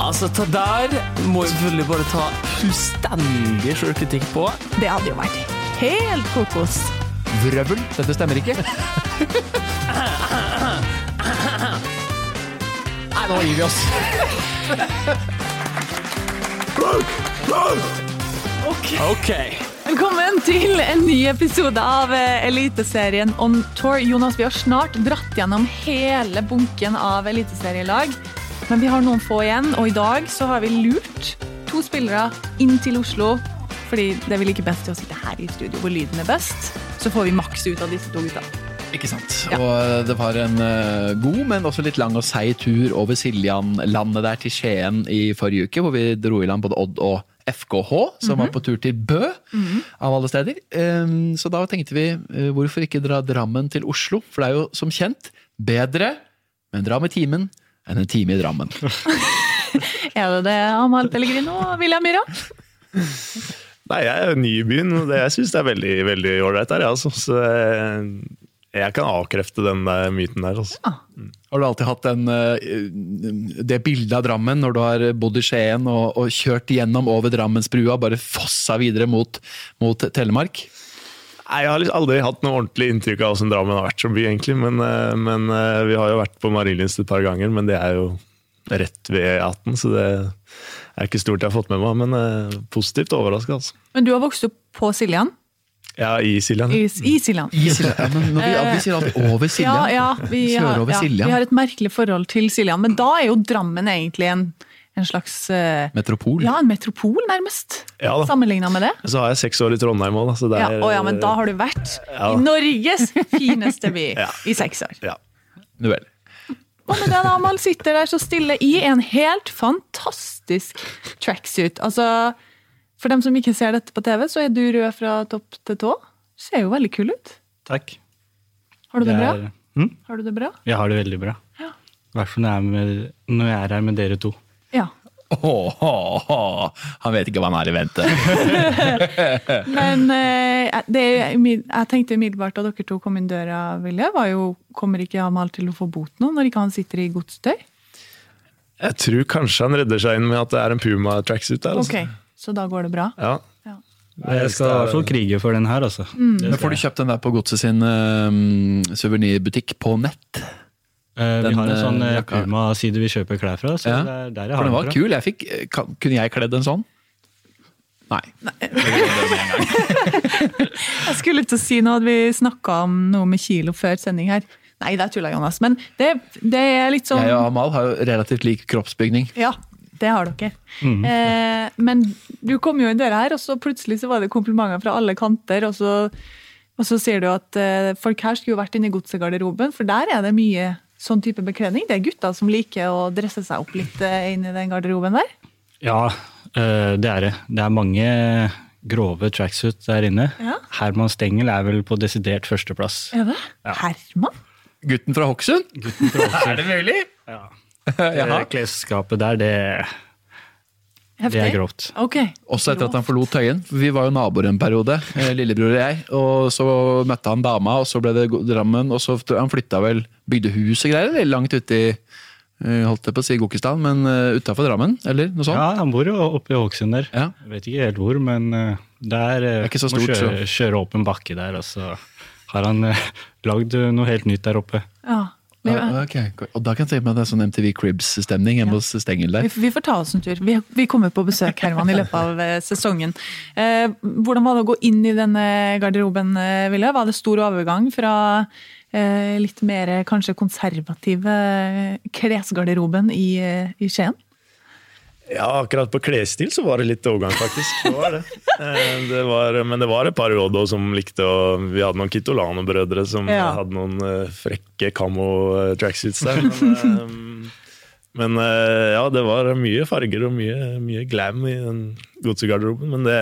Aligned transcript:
Altså, 0.00 0.26
det 0.28 0.52
der 0.52 0.88
må 1.28 1.42
vi 1.42 1.48
selvfølgelig 1.48 1.86
bare 1.88 2.04
ta 2.10 2.24
fullstendig 2.58 3.76
sjølkritikk 3.78 4.24
på. 4.34 4.46
Det 4.80 4.88
hadde 4.90 5.08
jo 5.12 5.16
vært 5.18 5.36
helt 5.82 6.26
kokos. 6.34 6.80
Vrøvl. 7.42 7.80
Dette 7.96 8.14
stemmer 8.16 8.38
ikke. 8.40 8.56
Nei, 13.12 13.24
nå 13.30 13.40
gir 13.46 13.54
vi 13.56 13.62
oss. 13.66 13.78
Ok. 19.02 19.32
Velkommen 19.86 20.38
til 20.46 20.78
en 20.80 21.02
ny 21.06 21.16
episode 21.30 21.80
av 21.82 22.12
eh, 22.16 22.46
Eliteserien 22.48 23.32
on 23.42 23.60
tour. 23.78 23.98
Jonas, 24.00 24.38
vi 24.38 24.46
har 24.46 24.54
snart 24.54 24.96
dratt 25.06 25.36
gjennom 25.36 25.66
hele 25.82 26.42
bunken 26.48 26.96
av 26.96 27.28
eliteserielag. 27.30 28.14
Men 28.70 28.80
vi 28.82 28.88
har 28.90 29.02
noen 29.04 29.20
få 29.22 29.42
igjen, 29.44 29.72
og 29.80 29.88
i 29.90 29.94
dag 29.94 30.28
så 30.30 30.46
har 30.50 30.62
vi 30.62 30.70
lurt 30.70 31.32
to 31.70 31.82
spillere 31.84 32.28
inn 32.62 32.78
til 32.82 33.00
Oslo. 33.00 33.34
Fordi 33.90 34.12
det 34.22 34.32
er 34.32 34.40
vel 34.40 34.52
ikke 34.52 34.64
best 34.64 34.86
til 34.86 34.94
å 34.94 34.96
sitte 34.96 35.16
her 35.18 35.40
i 35.42 35.48
studio 35.52 35.80
hvor 35.82 35.92
lyden 35.92 36.22
er 36.22 36.28
best. 36.28 36.70
Så 37.02 37.10
får 37.12 37.26
vi 37.28 37.34
maks 37.36 37.66
ut 37.66 37.82
av 37.84 37.92
disse 37.92 38.12
to 38.14 38.22
gutta. 38.24 38.40
Ikke 38.92 39.08
sant. 39.08 39.34
Ja. 39.50 39.58
Og 39.58 40.06
det 40.08 40.16
var 40.16 40.36
en 40.40 40.56
eh, 40.62 41.10
god, 41.20 41.42
men 41.48 41.68
også 41.68 41.84
litt 41.84 41.98
lang 42.00 42.16
og 42.16 42.24
seig 42.24 42.54
tur 42.62 42.94
over 42.96 43.18
Siljan-landet 43.18 44.24
der 44.24 44.40
til 44.40 44.52
Skien 44.54 45.02
i 45.10 45.20
forrige 45.36 45.68
uke, 45.68 45.84
hvor 45.84 45.96
vi 45.96 46.06
dro 46.20 46.42
i 46.44 46.48
land 46.48 46.64
både 46.64 46.78
Odd 46.80 47.00
og 47.04 47.20
FKH, 47.48 47.92
som 48.22 48.38
var 48.38 48.52
på 48.54 48.62
tur 48.62 48.76
til 48.78 48.94
Bø, 48.94 49.26
av 49.98 50.12
alle 50.14 50.28
steder. 50.30 50.60
Um, 51.02 51.32
så 51.40 51.50
da 51.50 51.64
tenkte 51.66 51.96
vi, 51.96 52.10
eh, 52.14 52.52
hvorfor 52.54 52.84
ikke 52.86 53.02
dra 53.02 53.18
Drammen 53.26 53.72
til 53.72 53.88
Oslo? 53.88 54.20
For 54.30 54.44
det 54.44 54.50
er 54.50 54.60
jo 54.60 54.68
som 54.76 54.92
kjent 54.94 55.32
bedre 55.58 56.14
men 56.72 56.86
dra 56.86 56.98
med 57.02 57.12
timen 57.12 57.50
enn 57.88 58.02
en 58.02 58.10
time 58.10 58.36
i 58.36 58.40
Drammen. 58.40 58.70
Er 60.12 60.28
det 60.28 60.42
det, 60.44 60.58
Amahl 60.76 61.08
Pellegrino 61.08 61.54
og 61.56 61.80
William 61.80 62.04
Myhra? 62.04 62.20
Nei, 63.88 64.02
jeg 64.04 64.12
er 64.12 64.38
ny 64.38 64.52
i 64.60 64.66
byen, 64.68 64.92
og 65.00 65.12
jeg 65.16 65.32
syns 65.34 65.52
det 65.54 65.60
er 65.62 65.68
veldig 65.70 65.94
veldig 66.10 66.34
ålreit 66.44 66.74
her. 66.74 66.84
Altså. 66.86 67.10
Så 67.16 67.38
jeg, 67.40 68.10
jeg 68.76 68.94
kan 68.96 69.08
avkrefte 69.08 69.64
den 69.64 69.82
der 69.88 70.12
myten 70.14 70.44
der. 70.44 70.60
Altså. 70.60 70.92
Har 71.52 71.60
du 71.60 71.66
alltid 71.66 71.88
hatt 71.88 72.06
den, 72.06 72.28
eh, 72.32 72.68
det 73.72 73.82
bildet 73.84 74.14
av 74.16 74.26
Drammen 74.28 74.62
når 74.64 74.76
du 74.76 74.80
har 74.84 75.06
bodd 75.16 75.40
i 75.40 75.44
Skien 75.44 75.88
og, 75.90 76.12
og 76.20 76.32
kjørt 76.32 76.72
gjennom 76.72 77.10
over 77.12 77.32
Drammensbrua, 77.32 77.98
bare 78.00 78.20
fossa 78.20 78.78
videre 78.80 79.08
mot, 79.10 79.40
mot 79.82 80.08
Telemark? 80.12 80.66
Nei, 81.52 81.64
Jeg 81.66 81.68
har 81.72 81.82
liksom 81.82 81.98
aldri 82.00 82.20
hatt 82.24 82.44
noe 82.46 82.58
ordentlig 82.62 82.86
inntrykk 82.94 83.22
av 83.26 83.34
hvordan 83.34 83.52
Drammen 83.52 83.76
har 83.76 83.84
vært 83.90 84.04
som 84.04 84.14
by, 84.16 84.22
egentlig. 84.30 84.56
Men, 84.56 84.80
eh, 84.80 85.14
men 85.20 85.50
eh, 85.52 85.82
vi 85.90 85.98
har 86.00 86.12
jo 86.14 86.20
vært 86.22 86.38
på 86.40 86.52
Marienlyst 86.54 87.02
et 87.02 87.10
par 87.10 87.24
ganger, 87.26 87.52
men 87.52 87.68
det 87.68 87.76
er 87.76 87.98
jo 87.98 88.06
rett 88.72 89.10
ved 89.10 89.26
E18, 89.34 89.76
så 89.76 89.90
det 89.92 90.06
er 90.06 91.08
ikke 91.08 91.20
stort 91.20 91.42
jeg 91.42 91.50
har 91.50 91.56
fått 91.56 91.68
med 91.72 91.82
meg. 91.82 91.98
Men 92.04 92.16
eh, 92.16 92.58
positivt 92.72 93.12
overraska, 93.16 93.58
altså. 93.60 93.76
Men 93.92 94.08
du 94.08 94.14
har 94.14 94.22
vokst 94.24 94.48
opp 94.48 94.56
på 94.78 94.92
Siljan? 94.96 95.34
Ja, 95.98 96.14
i 96.24 96.38
Siljan. 96.40 96.72
I, 96.72 96.86
i 96.88 97.18
Siljan. 97.20 97.50
I 97.52 97.68
Siljan. 97.68 97.98
Ja, 97.98 98.08
men 98.14 98.30
når 98.32 98.46
vi, 98.46 98.52
vi 98.72 98.80
sier 98.80 98.96
alltid 98.96 99.16
over 99.28 99.50
Siljan. 99.58 99.74
Ja, 99.76 99.88
ja, 99.92 100.28
vi, 100.30 100.42
Kjøre 100.54 100.70
har, 100.70 100.84
over 100.86 100.94
ja, 100.94 101.00
Siljan. 101.04 101.28
vi 101.28 101.36
har 101.36 101.44
et 101.44 101.52
merkelig 101.52 101.92
forhold 101.92 102.28
til 102.32 102.48
Siljan, 102.54 102.80
men 102.80 102.96
da 102.96 103.10
er 103.18 103.28
jo 103.28 103.36
Drammen 103.44 103.90
egentlig 103.92 104.30
en, 104.32 104.46
en 104.96 105.06
slags 105.08 105.34
eh, 105.50 105.88
Metropol. 105.96 106.42
Ja, 106.44 106.58
en 106.60 106.66
metropol, 106.68 107.16
nærmest. 107.30 107.78
Ja. 108.02 108.12
Sammenligna 108.28 108.68
med 108.70 108.82
det. 108.84 108.90
Så 109.08 109.22
har 109.22 109.30
jeg 109.32 109.38
seks 109.46 109.60
år 109.64 109.72
i 109.72 109.78
Trondheim 109.80 110.14
òg, 110.20 110.26
da. 110.28 110.34
Så 110.36 110.50
det 110.52 110.58
Ja, 110.60 110.68
er, 110.74 110.82
å 110.84 110.90
ja, 110.92 111.02
men 111.06 111.20
da 111.22 111.30
har 111.38 111.46
du 111.48 111.54
vært 111.56 111.94
Ja. 112.12 112.32
i 112.34 112.40
Norges 112.42 113.12
fineste 113.32 113.92
by 113.94 114.06
Ja. 114.26 114.28
i 114.44 114.52
seks 114.58 114.82
år. 114.84 114.98
ja. 115.02 115.16
Nu 115.80 115.88
vel. 115.94 116.04
Og 116.90 116.98
med 116.98 117.08
det 117.08 117.20
da, 117.24 117.36
man 117.40 117.56
sitter 117.62 117.94
der 117.96 118.06
så 118.10 118.18
stille 118.20 118.56
i 118.60 118.74
en 118.84 119.00
helt 119.00 119.48
fantastisk 119.54 120.78
tracksuit. 121.22 121.78
Altså, 121.80 122.04
for 123.00 123.08
dem 123.08 123.22
som 123.24 123.34
ikke 123.38 123.54
ser 123.56 123.72
dette 123.72 123.94
på 123.96 124.02
TV, 124.04 124.26
så 124.28 124.44
er 124.44 124.52
du 124.52 124.60
rød 124.76 124.92
fra 124.98 125.22
topp 125.30 125.56
til 125.64 125.78
tå. 125.80 125.94
Ser 126.36 126.64
jo 126.66 126.72
veldig 126.74 126.90
kul 126.92 127.10
ut. 127.14 127.32
Takk. 127.70 127.96
Har 128.92 129.00
du 129.00 129.06
det 129.08 129.16
bra? 129.16 129.32
er- 129.38 129.50
Hm? 129.72 129.88
Har 130.04 130.18
du 130.18 130.22
det 130.26 130.34
bra? 130.36 130.50
Jeg 130.68 130.76
har 130.76 130.88
det 130.92 130.98
veldig 131.00 131.18
bra. 131.22 131.32
Ja. 131.58 131.70
I 132.12 132.18
hvert 132.18 132.28
fall 132.28 132.44
jeg, 132.44 132.52
er 132.52 133.12
når 133.32 133.46
jeg 133.48 133.56
er 133.64 133.68
her 133.72 133.80
med 133.86 133.96
dere 133.96 134.18
to. 134.20 134.34
Ja. 134.72 134.88
Åh, 135.32 135.76
oh, 135.80 136.30
oh, 136.30 136.86
Han 137.00 137.14
vet 137.14 137.30
ikke 137.30 137.40
hva 137.40 137.48
han 137.48 137.56
har 137.56 137.68
i 137.70 137.72
vente. 137.72 138.04
Men 139.78 140.04
eh, 140.12 140.82
det, 140.92 141.04
jeg 141.32 141.88
tenkte 141.88 142.18
umiddelbart 142.18 142.58
da 142.58 142.66
dere 142.66 142.86
to 142.88 142.98
kom 143.00 143.16
inn 143.16 143.30
døra, 143.30 143.78
Vilje, 143.80 144.10
var 144.12 144.28
jo 144.28 144.50
Kommer 144.76 145.00
ikke 145.04 145.22
Amal 145.24 145.52
til 145.54 145.70
å 145.72 145.76
få 145.76 145.88
bot 145.92 146.12
nå, 146.20 146.32
når 146.36 146.50
ikke 146.50 146.66
han 146.66 146.74
sitter 146.74 147.04
i 147.04 147.08
godstøy? 147.14 147.54
Jeg 148.82 148.98
tror 148.98 149.24
kanskje 149.38 149.68
han 149.68 149.78
redder 149.80 150.00
seg 150.02 150.18
inn 150.18 150.28
med 150.28 150.40
at 150.42 150.52
det 150.52 150.60
er 150.60 150.74
en 150.74 150.82
Puma 150.82 151.16
tracksuit 151.24 151.62
der. 151.62 151.80
Altså. 151.80 152.02
Ok, 152.02 152.14
så 152.36 152.54
da 152.56 152.66
går 152.68 152.88
det 152.88 152.94
bra? 152.94 153.08
Ja. 153.20 153.38
Jeg 154.20 154.50
skal 154.52 154.68
i 154.68 154.72
hvert 154.76 154.92
fall 154.92 155.04
krige 155.08 155.38
for 155.40 155.56
den 155.56 155.66
her, 155.66 155.84
altså. 155.86 156.04
Mm. 156.12 156.36
Men 156.42 156.58
får 156.60 156.74
du 156.74 156.80
kjøpt 156.82 157.00
den 157.00 157.12
der 157.14 157.20
på 157.22 157.30
Godset 157.32 157.62
sin 157.62 157.80
um, 157.80 158.82
suvenirbutikk 158.98 159.78
på 159.80 159.94
nett? 160.02 160.42
Eh, 161.12 161.42
den, 161.44 161.50
vi 161.52 161.58
har 161.58 161.68
en 161.74 161.80
sånn 161.82 162.02
eh, 162.06 162.16
eh. 162.16 162.24
Puma-side 162.24 163.00
vi 163.02 163.10
kjøper 163.12 163.40
klær 163.40 163.60
fra, 163.60 163.74
så 163.76 163.90
Ja. 163.90 163.98
det 164.06 164.12
er 164.14 164.30
der 164.30 164.48
jeg 164.48 164.56
har 164.56 164.62
For 164.62 164.64
den 164.70 164.72
var 164.72 164.88
den 164.88 164.96
kul. 164.96 165.10
Jeg 165.12 165.22
fikk, 165.26 165.44
kan, 165.74 165.96
kunne 166.00 166.16
jeg 166.16 166.32
kledd 166.32 166.54
en 166.56 166.64
sånn? 166.64 166.84
Nei. 168.12 168.24
Jeg 171.06 171.16
skulle 171.16 171.44
til 171.48 171.56
å 171.56 171.60
si 171.60 171.78
noe 171.84 172.00
at 172.00 172.04
vi 172.04 172.16
snakka 172.36 172.82
om 172.86 172.96
noe 173.12 173.28
med 173.28 173.40
kilo 173.40 173.72
før 173.76 173.96
sending 174.00 174.28
her. 174.32 174.44
Nei, 174.82 174.96
det 174.98 175.06
er 175.06 175.12
tulla, 175.14 175.30
Jonas. 175.32 175.60
Men 175.64 175.76
det, 176.00 176.14
det 176.42 176.62
er 176.82 176.90
litt 176.92 177.08
sånn 177.08 177.22
Jeg 177.22 177.36
og 177.36 177.46
Amal 177.48 177.72
har 177.74 177.88
jo 177.88 178.06
relativt 178.08 178.44
lik 178.46 178.66
kroppsbygning. 178.70 179.30
Ja, 179.38 179.52
det 180.02 180.10
har 180.10 180.28
dere. 180.32 180.52
Mm. 180.82 181.02
Eh, 181.06 181.66
men 181.88 182.04
du 182.42 182.56
kom 182.62 182.80
jo 182.82 182.90
inn 182.90 183.00
døra 183.00 183.22
her, 183.24 183.36
og 183.36 183.40
så 183.42 183.56
plutselig 183.60 184.00
så 184.02 184.10
var 184.10 184.22
det 184.22 184.32
komplimenter 184.34 184.82
fra 184.82 184.96
alle 184.98 185.14
kanter. 185.18 185.68
Og 185.68 185.76
så, 185.78 185.92
og 186.76 186.88
så 186.88 186.98
sier 187.00 187.22
du 187.22 187.30
at 187.30 187.60
eh, 187.60 187.92
folk 188.00 188.24
her 188.26 188.38
skulle 188.38 188.56
jo 188.56 188.62
vært 188.62 188.76
inne 188.78 188.90
i 188.90 188.94
godsegarderoben, 188.94 189.72
for 189.76 189.88
der 189.88 190.10
er 190.18 190.26
det 190.26 190.34
mye 190.36 190.72
sånn 191.02 191.22
type 191.24 191.42
bekledning. 191.44 191.86
Det 191.88 191.98
er 191.98 192.04
gutter 192.06 192.34
som 192.36 192.50
liker 192.52 192.92
å 192.92 193.08
dresse 193.14 193.42
seg 193.46 193.64
opp 193.64 193.72
litt 193.76 193.98
eh, 194.04 194.32
inn 194.34 194.46
i 194.46 194.54
den 194.54 194.70
garderoben 194.72 195.18
der. 195.18 195.32
Ja, 195.82 196.04
eh, 196.54 196.94
det 197.00 197.10
er 197.10 197.26
det. 197.26 197.32
Det 197.50 197.64
er 197.64 197.74
mange 197.74 198.06
grove 198.82 199.30
tracksuit 199.34 199.82
der 199.86 200.06
inne. 200.08 200.30
Ja. 200.42 200.58
Herman 200.78 201.10
Stengel 201.12 201.50
er 201.52 201.66
vel 201.66 201.82
på 201.86 201.98
desidert 202.00 202.46
førsteplass. 202.50 203.08
Er 203.18 203.28
det? 203.32 203.38
Ja. 203.66 203.76
Herman? 203.82 204.40
Gutten 204.82 205.14
fra 205.14 205.28
Hokksund? 205.30 205.68
Gutten 205.74 206.10
fra 206.10 206.26
Ålesund. 206.26 206.48
Er 206.50 206.56
det 206.58 206.70
mulig? 206.70 207.02
Ja. 207.30 207.42
Det 207.92 208.48
Klesskapet 208.50 209.18
der, 209.18 209.38
det, 209.40 209.54
det 211.30 211.40
er 211.42 211.52
grovt. 211.54 211.88
Okay. 211.98 212.30
Også 212.50 212.72
etter 212.72 212.86
at 212.86 212.94
han 212.94 213.04
forlot 213.06 213.32
Tøyen. 213.34 213.62
Vi 213.70 213.90
var 213.94 214.06
jo 214.08 214.14
naboer 214.14 214.48
en 214.50 214.58
periode, 214.58 215.00
eh, 215.18 215.32
lillebror 215.34 215.70
og 215.70 215.78
jeg. 215.78 215.98
Og 216.14 216.52
så 216.54 216.66
møtte 217.06 217.34
han 217.34 217.42
dama, 217.42 217.76
og 217.82 217.88
så 217.90 218.02
ble 218.02 218.14
det 218.16 218.28
Drammen. 218.30 218.90
Og 218.94 219.02
så 219.02 219.18
han 219.32 219.50
flytta 219.50 219.82
vel, 219.84 220.04
bygde 220.32 220.52
hus 220.56 220.84
og 220.86 220.94
greier, 220.94 221.12
eller 221.12 221.30
langt 221.30 221.54
ute 221.54 221.78
i 221.78 221.88
eh, 221.92 222.84
holdt 222.86 223.08
jeg 223.08 223.16
på 223.16 223.24
å 223.24 223.26
si 223.26 223.38
Gokistan, 223.40 223.82
men 223.82 224.06
uh, 224.08 224.38
utafor 224.38 224.68
Drammen, 224.68 224.96
eller 225.08 225.32
noe 225.32 225.46
sånt? 225.46 225.58
Ja, 225.58 225.72
han 225.80 225.92
bor 225.94 226.08
jo 226.08 226.16
oppe 226.24 226.54
i 226.54 226.58
Hokksund 226.58 226.96
der. 226.96 227.10
Ja. 227.12 227.28
Jeg 227.44 227.54
vet 227.56 227.68
ikke 227.70 227.86
helt 227.88 228.00
hvor, 228.02 228.20
men 228.22 228.48
eh, 228.56 228.88
Der 229.12 229.46
er 229.48 229.68
ikke 229.68 229.82
så 229.82 229.90
må 229.92 230.02
stort, 230.02 230.16
kjøre, 230.16 230.48
kjøre 230.48 230.82
opp 230.82 230.96
en 230.98 231.06
bakke 231.06 231.36
der, 231.38 231.58
og 231.60 231.66
så 231.66 231.92
har 232.52 232.68
han 232.68 232.84
eh, 232.90 233.06
lagd 233.48 233.76
noe 233.96 234.08
helt 234.08 234.28
nytt 234.28 234.44
der 234.46 234.60
oppe. 234.60 234.82
Ja. 235.06 235.24
Vi, 235.62 235.70
Ja, 235.70 236.02
ok. 236.02 236.44
Og 236.56 236.62
da 236.66 236.74
kan 236.74 236.84
jeg 236.84 236.90
tenke 236.90 237.06
meg 237.06 237.12
at 237.12 237.20
det 237.20 237.22
er 237.22 237.30
sånn 237.30 237.44
MTV 237.46 237.68
Cribs-stemning 237.78 238.58
hjemme 238.58 238.74
hos 238.74 238.90
Stengel 238.98 239.30
der. 239.30 239.46
vi, 239.46 239.62
vi 239.62 239.70
får 239.70 239.84
ta 239.86 239.98
oss 240.02 240.14
en 240.16 240.24
tur. 240.24 240.40
Vi, 240.42 240.56
vi 240.74 240.86
kommer 240.90 241.12
på 241.14 241.22
besøk 241.28 241.62
Herman, 241.62 241.92
i 241.92 241.98
løpet 242.00 242.16
av 242.18 242.42
eh, 242.42 242.56
sesongen. 242.64 243.14
Eh, 243.54 243.86
hvordan 244.02 244.46
var 244.46 244.58
det 244.58 244.64
å 244.64 244.70
gå 244.72 244.78
inn 244.90 245.00
i 245.06 245.14
denne 245.14 245.46
garderoben, 245.82 246.34
eh, 246.40 246.66
Ville? 246.74 246.90
Var 246.96 247.06
det 247.06 247.14
stor 247.14 247.44
overgang 247.46 247.86
fra 247.94 248.14
eh, 248.90 249.38
litt 249.38 249.62
mer 249.62 250.00
kanskje 250.08 250.34
konservative 250.38 251.38
klesgarderoben 252.18 253.14
i, 253.14 253.28
eh, 253.38 253.70
i 253.78 253.90
Skien? 253.92 254.18
Ja, 255.32 255.46
akkurat 255.62 255.88
på 255.92 256.00
klesstil 256.04 256.50
så 256.52 256.64
var 256.66 256.78
det 256.82 256.86
litt 256.90 257.06
overgang, 257.08 257.32
faktisk. 257.38 257.70
Det 257.86 257.92
var 257.96 258.14
det. 258.18 258.20
Eh, 258.58 258.96
det 259.08 259.22
var, 259.28 259.56
men 259.64 259.80
det 259.80 259.88
var 259.88 260.08
et 260.10 260.16
par 260.18 260.30
råd 260.34 260.58
som 260.68 260.90
likte 260.96 261.24
å 261.24 261.56
Vi 261.72 261.80
hadde 261.80 261.98
noen 262.00 262.10
Kitolano-brødre 262.12 263.06
som 263.08 263.30
Ja. 263.32 263.48
hadde 263.56 263.72
noen 263.76 263.96
eh, 264.04 264.28
frekke 264.36 264.90
camo-tracksuits 264.98 266.20
der. 266.26 266.42
Men, 266.44 266.76
eh, 266.84 267.50
men 268.20 268.38
eh, 268.44 268.90
ja, 268.98 269.06
det 269.14 269.24
var 269.24 269.48
mye 269.56 269.86
farger 269.88 270.28
og 270.28 270.36
mye, 270.36 270.76
mye 270.84 271.06
glam 271.08 271.46
i 271.48 271.56
den 271.64 271.82
godsegarderoben. 272.26 272.92
Men 272.92 273.08
det 273.08 273.18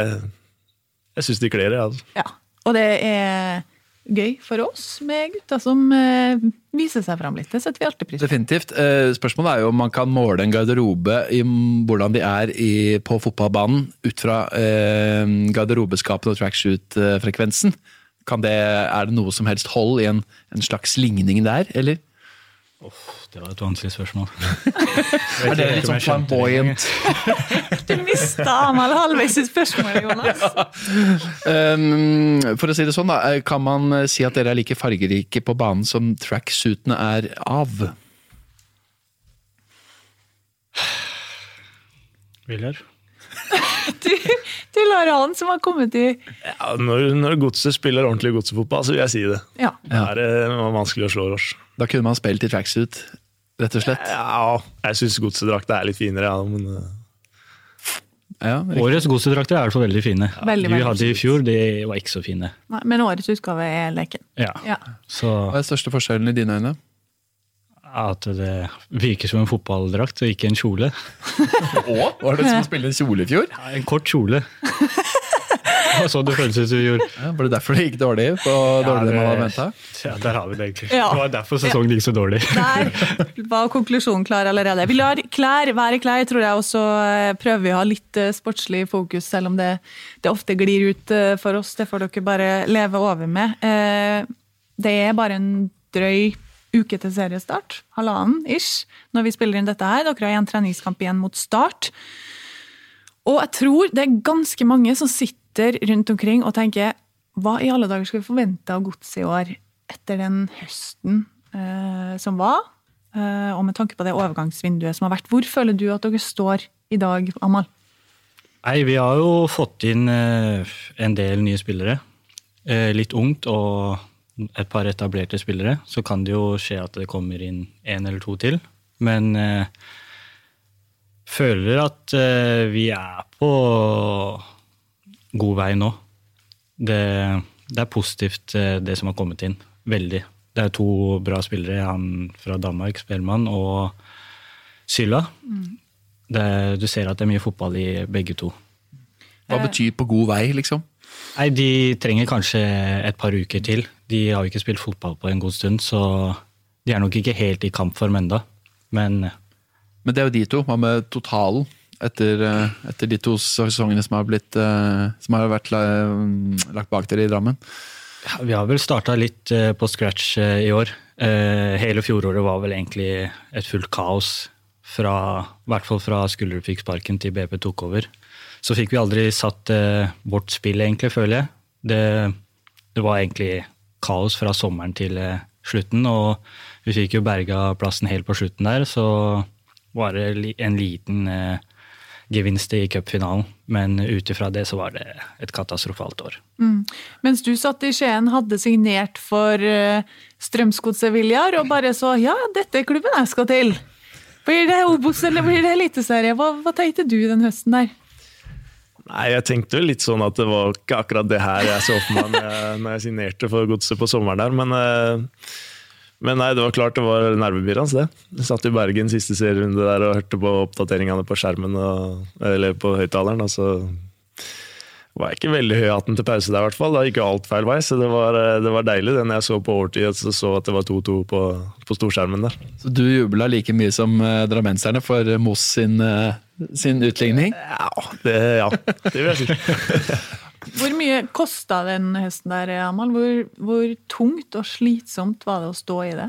Jeg 1.20 1.26
syns 1.28 1.40
de 1.42 1.50
kler 1.52 1.70
det, 1.74 1.80
altså. 1.84 2.04
Ja. 2.18 2.26
Og 2.66 2.74
det 2.76 2.86
er 3.06 3.62
gøy 4.08 4.35
for 4.43 4.62
oss 4.64 4.85
med 5.06 5.35
gutter 5.35 5.61
som 5.62 5.82
eh, 5.94 6.41
viser 6.76 7.05
seg 7.05 7.19
fram 7.20 7.37
litt. 7.38 7.50
Det 7.52 7.61
setter 7.62 7.82
vi 7.82 7.88
alltid 7.88 8.08
pris 8.08 8.20
på. 8.20 8.26
Definitivt. 8.26 8.75
Eh, 8.75 9.12
Spørsmålet 9.17 9.52
er 9.52 9.64
jo 9.64 9.70
om 9.73 9.81
man 9.82 9.93
kan 9.94 10.11
måle 10.11 10.44
en 10.44 10.55
garderobe 10.55 11.23
i 11.35 11.43
hvordan 11.44 12.17
de 12.17 12.25
er 12.25 12.52
i, 12.56 12.73
på 13.05 13.20
fotballbanen 13.23 13.88
ut 14.06 14.25
fra 14.25 14.43
eh, 14.56 15.25
garderobeskapet 15.55 16.32
og 16.32 16.41
trackshoot-frekvensen. 16.41 17.76
Er 18.31 19.08
det 19.08 19.17
noe 19.17 19.32
som 19.35 19.49
helst 19.50 19.73
hold 19.73 19.99
i 20.02 20.06
en, 20.06 20.20
en 20.55 20.62
slags 20.62 20.97
ligning 21.00 21.43
der, 21.47 21.67
eller? 21.75 21.99
Det 22.80 23.40
var 23.42 23.50
et 23.52 23.60
vanskelig 23.60 23.90
spørsmål. 23.92 24.28
Er 25.50 25.56
det 25.58 25.66
litt 25.68 25.88
sånn 25.88 26.00
flamboyant? 26.00 26.86
Du 27.90 27.92
mista 28.06 28.46
Amal 28.70 28.94
halvveis 28.96 29.36
i 29.36 29.44
spørsmålet, 29.44 30.06
Jonas. 30.06 30.40
Um, 31.44 32.40
for 32.56 32.72
å 32.72 32.76
si 32.76 32.86
det 32.88 32.94
sånn, 32.96 33.12
da, 33.12 33.18
eh, 33.28 33.42
kan 33.44 33.60
man 33.66 33.92
eh, 33.98 34.06
si 34.08 34.24
at 34.24 34.38
dere 34.38 34.54
er 34.54 34.60
like 34.62 34.78
fargerike 34.78 35.42
på 35.44 35.56
banen 35.60 35.84
som 35.84 36.14
tracksuitene 36.16 36.96
er 36.96 37.28
av? 37.44 37.90
Viljar? 42.48 42.80
Du, 44.00 44.12
du 44.76 44.78
lar 44.90 45.08
han 45.08 45.32
som 45.34 45.48
har 45.50 45.58
kommet 45.64 45.94
i 45.98 46.04
Ja, 46.44 46.74
når, 46.78 47.14
når 47.18 47.36
godset 47.42 47.74
spiller 47.74 48.06
ordentlig 48.06 48.34
godsefotball, 48.36 48.84
så 48.86 48.94
vil 48.94 49.00
jeg 49.02 49.12
si 49.12 49.22
det. 49.26 49.40
Ja. 49.60 49.72
Det 49.82 50.02
er 50.12 50.20
eh, 50.22 50.60
vanskelig 50.76 51.08
å 51.08 51.12
slå 51.16 51.26
Roche. 51.32 51.58
Da 51.80 51.88
kunne 51.88 52.04
man 52.04 52.16
spilt 52.18 52.44
i 52.44 52.50
tracksuit, 52.52 52.98
rett 53.60 53.76
og 53.78 53.84
slett. 53.84 54.08
Ja, 54.10 54.58
jeg 54.84 54.98
syns 55.00 55.16
godsedrakta 55.22 55.78
er 55.80 55.88
litt 55.88 56.00
finere, 56.00 56.28
ja, 56.28 56.42
men 56.44 56.66
eh, 56.76 56.88
Ja. 58.40 58.58
Årets 58.80 59.08
godsedrakter 59.08 59.56
er 59.56 59.64
i 59.64 59.68
hvert 59.68 59.76
fall 59.76 59.86
veldig 59.86 60.02
fine. 60.04 60.28
Veldig, 60.48 60.68
de 60.68 60.76
vi 60.76 60.84
hadde 60.84 61.08
i 61.08 61.16
fjor, 61.16 61.42
de 61.44 61.56
var 61.88 62.00
ikke 62.00 62.12
så 62.12 62.22
fine. 62.24 62.52
Nei, 62.72 62.84
men 62.88 63.02
årets 63.04 63.32
utgave 63.32 63.64
er 63.64 63.90
leken. 63.96 64.22
Ja. 64.40 64.52
Ja. 64.64 64.78
Så 65.08 65.28
Hva 65.28 65.56
er 65.58 65.60
den 65.64 65.68
største 65.72 65.92
forskjellen 65.92 66.32
i 66.32 66.36
dine 66.36 66.60
øyne? 66.60 66.76
at 67.90 68.22
det 68.38 68.68
virker 69.02 69.26
som 69.26 69.40
en 69.42 69.48
fotballdrakt 69.50 70.22
og 70.22 70.30
ikke 70.30 70.46
en 70.50 70.58
kjole. 70.58 70.90
Var 72.22 72.38
det 72.38 72.46
som 72.46 72.60
å 72.62 72.78
en 72.78 72.94
kjole 72.94 73.24
i 73.24 73.30
fjor? 73.30 73.48
Ja, 73.50 73.72
en 73.74 73.86
kort 73.88 74.06
kjole. 74.06 74.44
Var 76.00 76.11
sånn 76.12 76.26
det 76.29 76.35
føltes 76.38 76.58
ut 76.64 76.69
som 76.70 76.79
vi 76.81 76.87
gjorde. 76.88 77.06
Ja, 77.20 77.31
var 77.37 77.47
det 77.49 77.52
derfor 77.55 77.76
det 77.79 77.85
gikk 77.87 77.99
dårlig? 78.00 78.26
På 78.43 78.55
dårligere 78.87 79.11
enn 79.11 79.19
man 79.20 79.29
hadde 79.31 79.44
venta? 79.44 79.67
Ja, 80.05 80.14
der 80.25 80.38
har 80.41 80.49
vi 80.50 80.58
det 80.58 80.67
egentlig. 80.70 80.88
Ja. 80.97 81.06
Det 81.12 81.20
var 81.20 81.32
derfor 81.35 81.61
sesongen 81.62 81.94
gikk 81.94 82.05
så 82.08 82.14
dårlig. 82.17 82.41
Der 82.61 83.49
var 83.50 83.69
konklusjonen 83.73 84.25
klar 84.29 84.49
allerede. 84.50 84.87
Vi 84.91 84.97
lar 84.99 85.20
klær 85.35 85.73
være 85.76 85.99
klær, 86.02 86.25
tror 86.31 86.43
jeg, 86.44 86.61
også. 86.64 86.82
eh, 87.06 87.32
prøver 87.41 87.64
vi 87.67 87.73
å 87.75 87.79
ha 87.81 87.87
litt 87.88 88.20
eh, 88.20 88.31
sportslig 88.37 88.85
fokus, 88.91 89.26
selv 89.31 89.50
om 89.52 89.56
det, 89.61 89.70
det 90.25 90.31
ofte 90.32 90.56
glir 90.58 90.91
ut 90.93 91.11
eh, 91.14 91.35
for 91.41 91.58
oss. 91.61 91.75
Det 91.79 91.88
får 91.91 92.06
dere 92.06 92.25
bare 92.26 92.50
leve 92.70 92.99
over 93.00 93.26
med. 93.31 93.56
Eh, 93.64 94.25
Det 94.81 94.93
er 95.08 95.12
bare 95.12 95.37
en 95.37 95.50
drøy 95.93 96.31
uke 96.73 96.97
til 97.02 97.11
seriestart, 97.12 97.81
halvannen 97.99 98.44
ish, 98.47 98.87
når 99.12 99.25
vi 99.26 99.32
spiller 99.35 99.58
inn 99.58 99.67
dette 99.67 99.82
her. 99.85 100.05
Dere 100.06 100.29
har 100.31 100.38
en 100.38 100.47
treningskamp 100.47 101.00
igjen 101.02 101.19
mot 101.19 101.35
start. 101.37 101.91
Og 103.29 103.41
jeg 103.43 103.50
tror 103.58 103.91
det 103.93 104.05
er 104.06 104.14
ganske 104.25 104.64
mange 104.64 104.94
som 104.97 105.11
sitter 105.11 105.37
rundt 105.58 106.11
omkring 106.12 106.44
og 106.44 106.55
tenker 106.55 106.94
hva 107.41 107.58
i 107.62 107.70
alle 107.73 107.88
dager 107.91 108.06
skal 108.08 108.20
vi 108.20 108.29
forvente 108.29 108.75
av 108.75 108.85
godset 108.85 109.23
i 109.23 109.26
år 109.26 109.52
etter 109.91 110.20
den 110.20 110.44
høsten 110.61 111.25
eh, 111.55 112.14
som 112.20 112.38
var? 112.41 112.62
Eh, 113.17 113.50
og 113.56 113.64
med 113.67 113.75
tanke 113.79 113.97
på 113.99 114.06
det 114.06 114.14
overgangsvinduet 114.14 114.97
som 114.97 115.08
har 115.08 115.17
vært. 115.17 115.31
Hvor 115.31 115.47
føler 115.47 115.75
du 115.75 115.88
at 115.94 116.05
dere 116.06 116.20
står 116.23 116.67
i 116.91 116.99
dag, 117.00 117.31
Amal? 117.43 117.67
Nei, 118.61 118.82
vi 118.85 118.99
har 119.00 119.17
jo 119.17 119.47
fått 119.50 119.87
inn 119.88 120.05
eh, 120.12 120.76
en 121.00 121.17
del 121.17 121.43
nye 121.47 121.58
spillere. 121.58 121.97
Eh, 122.69 122.91
litt 122.93 123.14
ungt 123.17 123.49
og 123.50 123.97
et 124.58 124.69
par 124.73 124.88
etablerte 124.88 125.41
spillere. 125.41 125.79
Så 125.88 126.05
kan 126.06 126.25
det 126.26 126.35
jo 126.35 126.55
skje 126.61 126.82
at 126.82 126.99
det 126.99 127.08
kommer 127.11 127.41
inn 127.43 127.64
en 127.85 128.06
eller 128.06 128.20
to 128.23 128.37
til. 128.41 128.61
Men 129.00 129.32
eh, 129.38 129.67
føler 131.31 131.82
at 131.87 132.14
eh, 132.17 132.69
vi 132.73 132.91
er 132.94 133.25
på 133.41 133.50
god 135.32 135.56
vei 135.56 135.72
nå. 135.78 135.90
Det, 136.80 137.00
det 137.70 137.82
er 137.82 137.90
positivt, 137.92 138.54
eh, 138.58 138.78
det 138.82 138.96
som 138.98 139.10
har 139.10 139.18
kommet 139.18 139.42
inn. 139.46 139.56
Veldig. 139.90 140.22
Det 140.56 140.64
er 140.64 140.72
to 140.74 141.20
bra 141.22 141.38
spillere, 141.44 141.84
han 141.86 142.30
fra 142.40 142.56
Danmark, 142.58 142.98
Spellemann, 142.98 143.46
og 143.48 143.92
Sylla. 144.90 145.22
Det, 146.30 146.46
du 146.80 146.86
ser 146.90 147.10
at 147.10 147.18
det 147.18 147.26
er 147.26 147.30
mye 147.30 147.42
fotball 147.42 147.76
i 147.78 147.88
begge 148.10 148.34
to. 148.38 148.50
Hva 149.50 149.58
betyr 149.64 149.94
på 149.98 150.06
god 150.10 150.28
vei, 150.30 150.44
liksom? 150.54 150.82
Nei, 151.36 151.48
De 151.54 151.70
trenger 152.02 152.28
kanskje 152.30 152.60
et 153.06 153.18
par 153.18 153.34
uker 153.34 153.62
til. 153.66 153.84
De 154.10 154.28
har 154.30 154.42
jo 154.42 154.50
ikke 154.50 154.62
spilt 154.62 154.82
fotball 154.82 155.16
på 155.18 155.30
en 155.30 155.42
god 155.42 155.54
stund, 155.54 155.82
så 155.82 156.00
de 156.86 156.94
er 156.94 157.02
nok 157.02 157.18
ikke 157.18 157.34
helt 157.34 157.66
i 157.66 157.72
kampform 157.74 158.18
enda. 158.18 158.42
Men 158.90 159.30
Men 160.02 160.14
det 160.14 160.18
er 160.18 160.28
jo 160.30 160.34
de 160.38 160.44
to. 160.46 160.62
Hva 160.64 160.76
med 160.80 161.10
totalen? 161.10 161.66
Etter, 162.00 162.41
eh, 162.41 162.76
etter 162.88 163.11
de 163.11 163.19
to 163.20 163.35
sesongene 163.37 164.02
som 164.02 164.17
har, 164.17 164.25
blitt, 164.29 164.56
eh, 164.56 165.11
som 165.20 165.37
har 165.37 165.50
vært 165.52 165.70
lagt 165.75 166.91
bak 166.93 167.08
dere 167.11 167.26
i 167.26 167.31
Drammen. 167.31 167.58
ja, 168.25 168.38
vi 168.44 168.55
har 168.56 168.67
vel 168.69 168.81
starta 168.81 169.17
litt 169.17 169.52
eh, 169.52 169.73
på 169.76 169.88
scratch 169.88 170.38
eh, 170.40 170.62
i 170.66 170.73
år. 170.73 170.88
Eh, 171.21 171.76
Hele 171.80 172.00
fjoråret 172.04 172.42
var 172.45 172.61
vel 172.64 172.73
egentlig 172.73 173.28
et 173.28 173.66
fullt 173.69 173.90
kaos. 173.92 174.49
Fra, 174.90 175.45
I 175.45 175.71
hvert 175.71 175.87
fall 175.87 176.00
fra 176.02 176.25
Skullerud 176.26 176.64
fikk 176.66 176.80
sparken 176.83 177.21
til 177.23 177.30
BP 177.37 177.61
tok 177.62 177.85
over. 177.87 178.09
Så 178.61 178.75
fikk 178.75 178.90
vi 178.92 178.99
aldri 178.99 179.28
satt 179.33 179.71
eh, 179.71 180.11
vårt 180.25 180.50
spill, 180.50 180.80
egentlig, 180.83 181.12
føler 181.14 181.37
jeg. 181.37 181.50
Det, 181.92 182.00
det 182.97 183.04
var 183.04 183.21
egentlig 183.21 183.52
kaos 184.02 184.35
fra 184.40 184.52
sommeren 184.57 184.97
til 184.97 185.21
eh, 185.21 185.45
slutten, 185.62 186.04
og 186.09 186.40
vi 186.88 186.97
fikk 186.97 187.19
jo 187.19 187.25
berga 187.25 187.75
plassen 187.78 188.09
helt 188.11 188.26
på 188.26 188.35
slutten 188.40 188.66
der, 188.66 188.85
så 188.88 189.07
var 189.97 190.16
det 190.16 190.57
en 190.59 190.76
liten 190.80 191.28
eh, 191.28 191.61
gevinst 192.30 192.72
i 192.75 192.84
cupfinalen. 192.88 193.44
Men 193.70 193.99
ut 194.00 194.30
ifra 194.30 194.50
det 194.50 194.64
så 194.70 194.78
var 194.78 194.94
det 194.94 195.06
et 195.42 195.52
katastrofalt 195.54 196.22
år. 196.26 196.38
Mens 197.22 197.44
du 197.46 197.52
satt 197.58 197.84
i 197.87 197.92
Skien, 197.94 198.30
hadde 198.32 198.58
signert 198.58 199.18
for 199.22 199.62
uh, 199.62 200.02
Strømsgodset 200.42 201.14
Viljar, 201.14 201.58
og 201.60 201.70
bare 201.70 201.94
så 201.96 202.16
ja, 202.20 202.34
dette 202.56 202.82
er 202.82 202.88
klubben 202.88 203.14
jeg 203.18 203.30
skal 203.30 203.49
til. 203.50 203.75
Blir 204.46 204.66
det 204.70 204.82
Obos 204.88 205.22
eller 205.26 205.44
blir 205.46 205.62
det 205.62 205.75
Eliteserie? 205.76 206.34
Hva, 206.38 206.52
hva 206.64 206.75
tenkte 206.75 207.06
du 207.06 207.18
den 207.28 207.44
høsten 207.44 207.76
der? 207.76 207.90
Nei, 209.10 209.26
jeg 209.32 209.46
tenkte 209.49 209.80
jo 209.80 209.87
litt 209.88 210.04
sånn 210.04 210.22
at 210.22 210.37
det 210.38 210.46
var 210.46 210.75
ikke 210.75 211.00
akkurat 211.02 211.28
det 211.30 211.40
her 211.42 211.66
jeg 211.66 211.82
så 211.87 211.96
for 212.04 212.18
meg 212.18 212.30
når 212.30 212.46
jeg, 212.46 212.80
når 212.82 212.94
jeg 212.94 213.04
signerte 213.06 213.50
for 213.50 213.70
Godset 213.70 213.99
på 213.99 214.08
sommeren 214.10 214.42
der, 214.42 214.54
men, 214.54 214.75
eh, 214.76 215.46
men 216.20 216.36
nei, 216.40 216.50
det 216.56 216.64
var 216.64 216.74
klart 216.76 216.98
det 216.98 217.04
var 217.06 217.32
nervepirrende, 217.40 218.04
det. 218.04 218.26
Jeg 218.40 218.48
satt 218.50 218.68
i 218.68 218.74
Bergen 218.74 219.08
siste 219.12 219.36
serierunde 219.38 219.80
der 219.80 220.04
og 220.04 220.18
hørte 220.18 220.40
på 220.40 220.54
oppdateringene 220.66 221.24
på 221.24 221.38
skjermen, 221.38 221.76
og, 221.80 222.26
eller 222.44 222.76
på 222.76 222.92
høyttaleren, 222.98 223.48
så 223.48 223.72
var 225.18 225.32
jeg 225.32 225.40
ikke 225.40 225.52
veldig 225.52 225.78
høy 225.80 225.88
hatten 225.90 226.18
til 226.18 226.26
pause 226.26 226.52
der, 226.52 226.60
i 226.60 226.68
hvert 226.68 226.76
fall. 226.76 226.94
Da 226.94 227.02
gikk 227.06 227.18
jo 227.20 227.26
alt 227.26 227.48
feil 227.50 227.66
vei, 227.68 227.78
så 227.84 227.98
det 228.00 228.10
var, 228.12 228.36
det 228.62 228.74
var 228.74 228.86
deilig 228.86 229.16
det 229.16 229.24
når 229.26 229.40
jeg 229.40 229.46
så 229.48 229.58
på 229.64 229.78
overtid 229.80 230.18
så, 230.20 230.34
så 230.34 230.52
at 230.58 230.68
det 230.68 230.76
var 230.76 230.86
2-2 230.86 231.16
på, 231.30 231.40
på 231.88 231.96
storskjermen 231.98 232.46
der. 232.46 232.60
Så 232.82 232.92
du 232.94 233.02
jubla 233.08 233.48
like 233.50 233.74
mye 233.76 233.92
som 233.94 234.20
eh, 234.20 234.44
drammenserne 234.50 235.02
for 235.04 235.26
eh, 235.26 235.40
Moss 235.40 235.64
sin, 235.76 235.98
eh, 236.04 236.36
sin 236.78 237.02
utligning? 237.06 237.56
Ja, 237.56 237.90
det, 238.24 238.36
ja, 238.60 238.70
det 239.08 239.16
vil 239.16 239.32
jeg 239.32 239.42
si. 239.42 240.46
Hvor 240.61 240.93
mye 240.97 241.23
kosta 241.33 241.81
den 241.87 242.12
høsten 242.19 242.52
der, 242.52 242.73
Amal? 242.85 243.12
Hvor, 243.14 243.47
hvor 243.57 243.95
tungt 244.12 244.59
og 244.59 244.69
slitsomt 244.69 245.47
var 245.49 245.64
det 245.64 245.73
å 245.73 245.79
stå 245.79 245.99
i 246.05 246.12
det? 246.19 246.29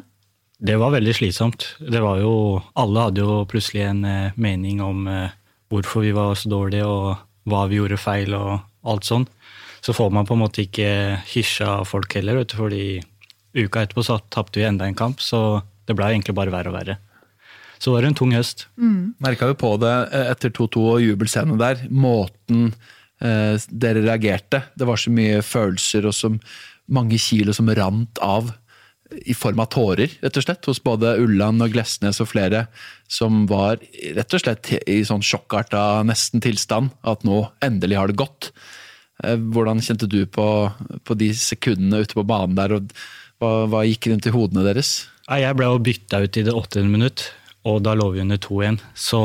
Det 0.62 0.78
var 0.78 0.94
veldig 0.94 1.14
slitsomt. 1.18 1.66
Det 1.82 2.00
var 2.04 2.22
jo, 2.22 2.62
alle 2.78 3.08
hadde 3.08 3.26
jo 3.26 3.42
plutselig 3.50 3.84
en 3.90 4.04
eh, 4.06 4.36
mening 4.38 4.82
om 4.86 5.08
eh, 5.10 5.34
hvorfor 5.74 6.06
vi 6.06 6.14
var 6.16 6.36
så 6.38 6.52
dårlige 6.52 6.86
og 6.86 7.24
hva 7.50 7.66
vi 7.70 7.80
gjorde 7.80 7.98
feil 7.98 8.36
og 8.38 8.60
alt 8.86 9.08
sånn. 9.08 9.26
så 9.82 9.94
får 9.98 10.12
man 10.14 10.28
på 10.30 10.36
en 10.36 10.44
måte 10.44 10.62
ikke 10.62 11.22
hysja 11.34 11.80
folk 11.90 12.14
heller, 12.14 12.38
vet 12.38 12.52
du, 12.54 12.58
fordi 12.60 12.84
uka 13.58 13.82
etterpå 13.82 14.04
så 14.06 14.20
tapte 14.30 14.60
vi 14.62 14.68
enda 14.68 14.86
en 14.86 14.98
kamp, 14.98 15.22
så 15.22 15.64
det 15.90 15.96
ble 15.98 16.12
egentlig 16.12 16.36
bare 16.38 16.54
verre 16.54 16.70
og 16.70 16.78
verre. 16.78 16.98
Så 17.82 17.94
var 17.94 18.06
det 18.06 18.12
en 18.12 18.20
tung 18.20 18.34
høst. 18.38 18.68
Merka 19.26 19.50
jo 19.50 19.58
på 19.58 19.74
det 19.82 19.94
eh, 20.14 20.30
etter 20.30 20.54
2-2 20.54 20.86
og 20.86 21.02
jubelscenen 21.02 21.58
der. 21.58 21.82
Måten 21.90 22.70
dere 23.22 24.02
reagerte. 24.02 24.64
Det 24.74 24.88
var 24.90 24.98
så 24.98 25.12
mye 25.14 25.44
følelser 25.46 26.08
og 26.10 26.16
så 26.18 26.32
mange 26.92 27.20
kilo 27.22 27.54
som 27.54 27.70
rant 27.70 28.18
av 28.26 28.50
i 29.28 29.34
form 29.36 29.60
av 29.60 29.70
tårer, 29.74 30.12
rett 30.24 30.38
og 30.40 30.46
slett, 30.46 30.68
hos 30.70 30.80
både 30.84 31.16
Ulland 31.20 31.64
og 31.64 31.74
Glesnes 31.74 32.22
og 32.24 32.30
flere, 32.32 32.66
som 33.12 33.44
var 33.50 33.82
rett 34.16 34.36
og 34.38 34.44
slett 34.44 34.72
i 34.88 35.02
sånn 35.08 35.24
sjokkarta 35.26 36.02
nesten 36.08 36.44
tilstand, 36.44 36.94
at 37.04 37.26
nå 37.28 37.44
endelig 37.66 38.00
har 38.00 38.12
det 38.12 38.20
gått. 38.22 38.52
Eh, 39.24 39.36
Hvordan 39.36 39.84
kjente 39.84 40.10
du 40.10 40.24
på, 40.32 40.48
på 41.04 41.20
de 41.20 41.32
sekundene 41.36 42.04
ute 42.06 42.18
på 42.18 42.26
banen 42.28 42.56
der, 42.60 42.78
og 42.78 42.96
hva, 43.42 43.52
hva 43.68 43.84
gikk 43.88 44.12
rundt 44.12 44.30
i 44.30 44.36
hodene 44.36 44.66
deres? 44.68 45.10
Jeg 45.32 45.56
ble 45.58 45.68
jo 45.70 45.84
bytta 45.84 46.24
ut 46.24 46.40
i 46.40 46.48
det 46.48 46.56
åttende 46.56 46.92
minutt, 46.92 47.28
og 47.68 47.84
da 47.86 47.94
lå 47.98 48.10
vi 48.16 48.24
under 48.24 48.40
2-1. 48.42 48.80
Så 48.98 49.20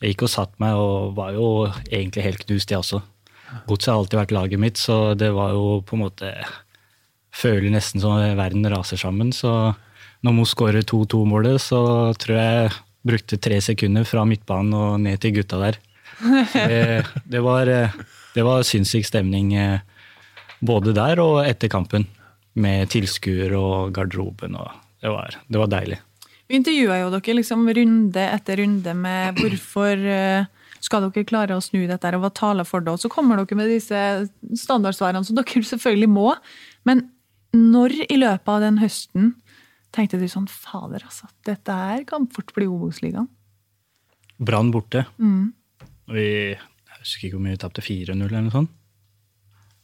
jeg 0.00 0.14
gikk 0.14 0.28
og 0.28 0.32
satt 0.32 0.54
meg 0.62 0.78
og 0.78 1.14
var 1.18 1.34
jo 1.36 1.48
egentlig 1.90 2.24
helt 2.24 2.46
knust, 2.46 2.70
jeg 2.70 2.80
også. 2.80 3.02
Godset 3.68 3.90
har 3.92 4.00
alltid 4.00 4.18
vært 4.20 4.34
laget 4.36 4.62
mitt, 4.62 4.80
så 4.80 5.14
det 5.18 5.30
var 5.36 5.54
jo 5.56 5.80
på 5.86 5.96
en 5.96 6.06
måte 6.06 6.32
Føler 7.38 7.70
nesten 7.70 8.00
som 8.02 8.16
verden 8.34 8.66
raser 8.66 8.98
sammen. 8.98 9.28
Så 9.36 9.50
når 10.26 10.34
Mo 10.34 10.46
skårer 10.48 10.82
2-2-målet, 10.82 11.60
så 11.62 12.10
tror 12.18 12.34
jeg 12.34 12.72
brukte 13.06 13.38
tre 13.38 13.60
sekunder 13.62 14.08
fra 14.08 14.24
midtbanen 14.26 14.74
og 14.74 14.96
ned 15.04 15.20
til 15.22 15.36
gutta 15.36 15.60
der. 15.60 15.78
Det, 16.18 16.80
det 17.30 17.42
var, 17.44 17.70
det 18.34 18.46
var 18.48 18.66
sinnssyk 18.66 19.06
stemning 19.06 19.52
både 20.58 20.96
der 20.96 21.22
og 21.22 21.44
etter 21.44 21.70
kampen. 21.70 22.08
Med 22.58 22.90
tilskuer 22.90 23.52
og 23.54 23.92
garderoben. 23.94 24.56
og 24.58 24.72
det 24.98 25.12
var, 25.14 25.36
det 25.46 25.58
var 25.60 25.70
deilig. 25.70 26.00
Vi 26.48 26.56
intervjua 26.58 27.02
jo 27.02 27.10
dere 27.12 27.34
liksom 27.36 27.66
runde 27.76 28.22
etter 28.24 28.58
runde 28.62 28.94
med 28.96 29.38
hvorfor 29.38 30.00
eh, 30.00 30.48
skal 30.84 31.06
dere 31.06 31.26
klare 31.28 31.56
å 31.56 31.64
snu 31.64 31.86
dette, 31.88 32.14
og 32.14 32.24
hva 32.24 32.32
taler 32.34 32.68
for 32.68 32.84
det? 32.84 32.94
Og 32.94 33.02
så 33.02 33.10
kommer 33.12 33.40
dere 33.40 33.58
med 33.58 33.70
disse 33.72 34.00
standardsvarene 34.62 35.26
som 35.26 35.38
dere 35.38 35.64
selvfølgelig 35.72 36.10
må. 36.12 36.32
Men 36.88 37.06
når 37.56 37.96
i 38.08 38.18
løpet 38.20 38.52
av 38.52 38.64
den 38.64 38.80
høsten 38.82 39.34
tenkte 39.94 40.20
du 40.20 40.26
sånn 40.28 40.48
Fader, 40.52 41.04
altså. 41.08 41.30
Dette 41.48 41.74
her 41.74 42.02
kan 42.08 42.28
fort 42.32 42.52
bli 42.56 42.68
Obos-ligaen. 42.68 43.30
Brann 44.38 44.68
borte. 44.70 45.06
Vi 46.12 46.28
jeg 46.98 47.06
husker 47.06 47.28
ikke 47.28 47.36
hvor 47.36 47.44
mye 47.44 47.54
vi 47.54 47.62
tapte 47.62 47.82
4-0 47.84 48.24
eller 48.26 48.40
noe 48.42 48.54
sånt. 48.54 48.70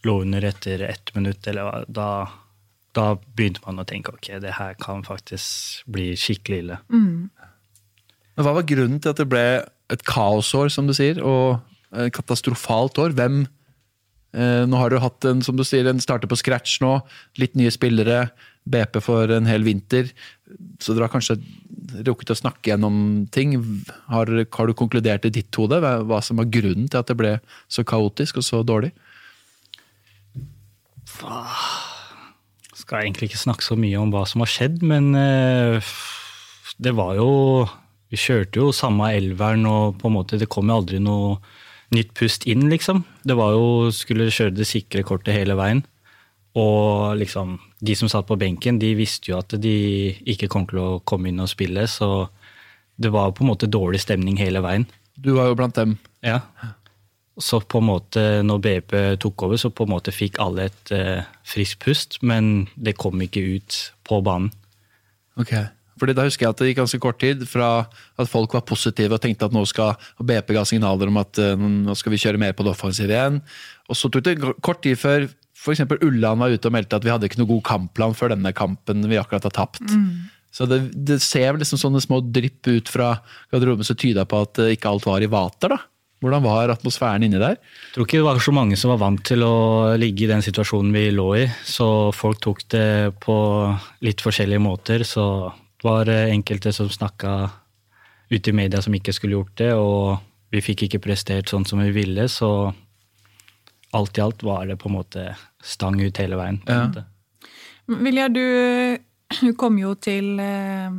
Lå 0.05 0.17
under 0.25 0.45
etter 0.45 0.83
ett 0.85 1.13
minutt, 1.15 1.47
eller. 1.47 1.85
Da, 1.87 2.27
da 2.93 3.05
begynte 3.15 3.63
man 3.65 3.79
å 3.81 3.87
tenke 3.89 4.13
ok, 4.13 4.33
det 4.43 4.57
her 4.59 4.75
kan 4.83 5.05
faktisk 5.07 5.87
bli 5.87 6.11
skikkelig 6.19 6.59
ille. 6.65 6.79
Men 8.35 8.43
Hva 8.49 8.57
var 8.59 8.67
grunnen 8.67 8.99
til 8.99 9.15
at 9.15 9.23
det 9.23 9.29
ble 9.31 9.45
et 9.93 10.05
kaosår, 10.09 10.71
som 10.73 10.89
du 10.89 10.95
sier, 10.97 11.21
og 11.21 11.61
et 11.95 12.15
katastrofalt 12.15 12.99
år? 13.03 13.15
Hvem 13.19 13.45
eh, 14.35 14.65
Nå 14.69 14.81
har 14.81 14.91
du 14.91 15.01
hatt 15.03 15.29
en 15.29 15.43
som 15.45 15.59
du 15.59 15.65
sier, 15.67 15.87
en 15.89 16.03
starter 16.03 16.31
på 16.31 16.39
scratch 16.41 16.81
nå, 16.85 16.99
litt 17.41 17.57
nye 17.59 17.73
spillere, 17.75 18.29
BP 18.65 19.01
for 19.05 19.29
en 19.29 19.49
hel 19.49 19.65
vinter. 19.67 20.09
Så 20.81 20.95
dere 20.95 21.09
har 21.09 21.13
kanskje 21.13 21.37
rukket 22.07 22.33
å 22.33 22.39
snakke 22.39 22.71
gjennom 22.71 23.27
ting. 23.35 23.59
Har, 24.09 24.31
har 24.31 24.69
du 24.71 24.77
konkludert 24.77 25.27
i 25.29 25.33
ditt 25.35 25.53
hode 25.61 25.83
hva, 25.85 25.99
hva 26.07 26.23
som 26.25 26.41
var 26.41 26.49
grunnen 26.53 26.89
til 26.89 27.03
at 27.03 27.11
det 27.11 27.19
ble 27.21 27.35
så 27.69 27.85
kaotisk 27.85 28.41
og 28.41 28.47
så 28.47 28.63
dårlig? 28.65 28.95
Skal 32.75 33.05
egentlig 33.05 33.31
ikke 33.31 33.45
snakke 33.45 33.67
så 33.67 33.77
mye 33.79 34.01
om 34.01 34.13
hva 34.15 34.25
som 34.29 34.43
har 34.45 34.51
skjedd, 34.51 34.81
men 34.87 35.13
eh, 35.19 35.95
det 36.83 36.95
var 36.97 37.19
jo 37.21 37.31
Vi 38.15 38.21
kjørte 38.21 38.61
jo 38.61 38.71
samme 38.71 39.09
elveren, 39.17 39.65
og 39.67 39.97
på 39.99 40.07
en 40.07 40.15
måte 40.15 40.39
det 40.39 40.47
kom 40.53 40.71
jo 40.71 40.79
aldri 40.79 41.01
noe 41.03 41.41
nytt 41.95 42.13
pust 42.15 42.47
inn, 42.51 42.69
liksom. 42.71 43.03
Det 43.27 43.35
var 43.35 43.57
jo 43.57 43.91
Skulle 43.95 44.31
kjøre 44.31 44.55
det 44.55 44.69
sikre 44.71 45.03
kortet 45.07 45.35
hele 45.35 45.57
veien. 45.59 45.83
Og 46.55 47.19
liksom, 47.19 47.57
de 47.83 47.97
som 47.99 48.11
satt 48.11 48.29
på 48.29 48.39
benken, 48.39 48.79
de 48.79 48.93
visste 48.95 49.33
jo 49.33 49.41
at 49.41 49.57
de 49.59 49.75
ikke 50.31 50.47
kom 50.53 50.69
til 50.71 50.79
å 50.79 51.03
komme 51.03 51.33
inn 51.33 51.43
og 51.43 51.51
spille, 51.51 51.89
så 51.91 52.29
det 52.95 53.11
var 53.11 53.35
på 53.35 53.43
en 53.43 53.51
måte 53.51 53.67
dårlig 53.67 54.05
stemning 54.05 54.39
hele 54.39 54.63
veien. 54.63 54.87
Du 55.19 55.33
var 55.35 55.51
jo 55.51 55.59
blant 55.59 55.75
dem. 55.75 55.97
Ja. 56.23 56.39
Så 57.43 57.59
på 57.67 57.83
en 57.83 57.89
måte, 57.89 58.23
når 58.47 58.63
BP 58.63 58.95
tok 59.25 59.49
over, 59.49 59.59
så 59.59 59.75
på 59.75 59.89
en 59.89 59.97
måte 59.97 60.15
fikk 60.15 60.39
alle 60.43 60.69
et 60.71 60.95
eh, 60.95 61.27
friskt 61.43 61.83
pust, 61.83 62.21
men 62.23 62.69
det 62.79 62.95
kom 63.03 63.19
ikke 63.27 63.43
ut 63.59 63.81
på 64.07 64.23
banen. 64.23 64.53
Ok. 65.35 65.57
Fordi 66.01 66.17
da 66.17 66.27
husker 66.27 66.47
jeg 66.47 66.55
at 66.55 66.61
det 66.61 66.71
gikk 66.71 66.81
ganske 66.83 67.01
kort 67.03 67.21
tid 67.23 67.45
fra 67.49 67.69
at 68.21 68.31
folk 68.31 68.57
var 68.57 68.67
positive 68.67 69.15
og 69.15 69.23
tenkte 69.23 69.49
at 69.49 69.55
nå 69.55 69.63
skal 69.71 69.95
og 69.95 70.27
BP 70.27 70.55
ga 70.57 70.67
signaler 70.69 71.11
om 71.11 71.21
at 71.23 71.41
eh, 71.43 71.55
nå 71.57 71.95
skal 71.99 72.15
vi 72.15 72.21
kjøre 72.23 72.41
mer 72.41 72.55
på 72.57 72.67
det 72.67 72.75
offensive 72.75 73.15
igjen. 73.15 73.41
Og 73.89 73.99
så 73.99 74.11
tok 74.11 74.27
det 74.27 74.39
kort 74.65 74.83
tid 74.85 74.99
før 75.01 75.29
f.eks. 75.55 75.85
Ulland 76.05 76.43
var 76.43 76.53
ute 76.53 76.69
og 76.69 76.75
meldte 76.75 76.99
at 76.99 77.07
vi 77.07 77.13
hadde 77.13 77.31
ikke 77.31 77.41
noe 77.41 77.53
god 77.55 77.65
kampplan 77.69 78.17
før 78.19 78.35
denne 78.35 78.53
kampen 78.57 79.07
vi 79.09 79.21
akkurat 79.21 79.47
har 79.49 79.55
tapt. 79.55 79.85
Så 80.55 80.69
det, 80.71 80.85
det 80.95 81.19
ser 81.25 81.57
liksom 81.59 81.81
sånne 81.81 82.03
små 82.03 82.21
drypp 82.23 82.69
ut 82.71 82.91
fra 82.91 83.17
garderoben 83.51 83.87
som 83.87 83.99
tyda 83.99 84.27
på 84.29 84.45
at 84.45 84.63
eh, 84.63 84.77
ikke 84.77 84.93
alt 84.93 85.09
var 85.09 85.25
i 85.25 85.31
vater. 85.31 85.75
da. 85.75 85.81
Hvordan 86.25 86.45
var 86.45 86.71
atmosfæren 86.73 87.27
inni 87.27 87.41
der? 87.41 87.59
Jeg 87.59 87.97
tror 87.97 88.07
ikke 88.07 88.21
det 88.21 88.29
var 88.29 88.39
så 88.41 88.53
mange 88.55 88.79
som 88.81 88.95
var 88.95 89.03
vant 89.03 89.21
til 89.27 89.43
å 89.45 89.57
ligge 90.01 90.25
i 90.25 90.31
den 90.31 90.45
situasjonen 90.45 90.95
vi 90.95 91.09
lå 91.13 91.27
i, 91.37 91.43
så 91.69 91.89
folk 92.17 92.41
tok 92.41 92.63
det 92.73 92.87
på 93.21 93.37
litt 94.07 94.25
forskjellige 94.25 94.63
måter. 94.65 95.05
Så 95.05 95.27
var 95.85 96.09
eh, 96.09 96.31
enkelte 96.33 96.73
som 96.73 96.89
snakka 96.91 97.35
ute 98.33 98.51
i 98.51 98.57
media 98.57 98.81
som 98.83 98.95
ikke 98.97 99.13
skulle 99.13 99.37
gjort 99.37 99.57
det, 99.61 99.73
og 99.77 100.19
vi 100.55 100.63
fikk 100.65 100.87
ikke 100.87 101.03
prestert 101.05 101.51
sånn 101.53 101.67
som 101.69 101.83
vi 101.83 101.91
ville, 101.95 102.25
så 102.33 102.73
alt 103.95 104.19
i 104.19 104.23
alt 104.25 104.43
var 104.43 104.67
det 104.67 104.79
på 104.81 104.89
en 104.91 104.97
måte 104.97 105.25
stang 105.63 106.01
ut 106.01 106.19
hele 106.19 106.39
veien. 106.41 106.59
på 106.65 106.73
Ja. 106.73 106.87
måte. 106.89 107.05
Viljar, 107.87 108.29
du, 108.33 108.99
du 109.43 109.53
kom 109.61 109.77
jo 109.79 109.95
til, 109.95 110.39
eh, 110.41 110.91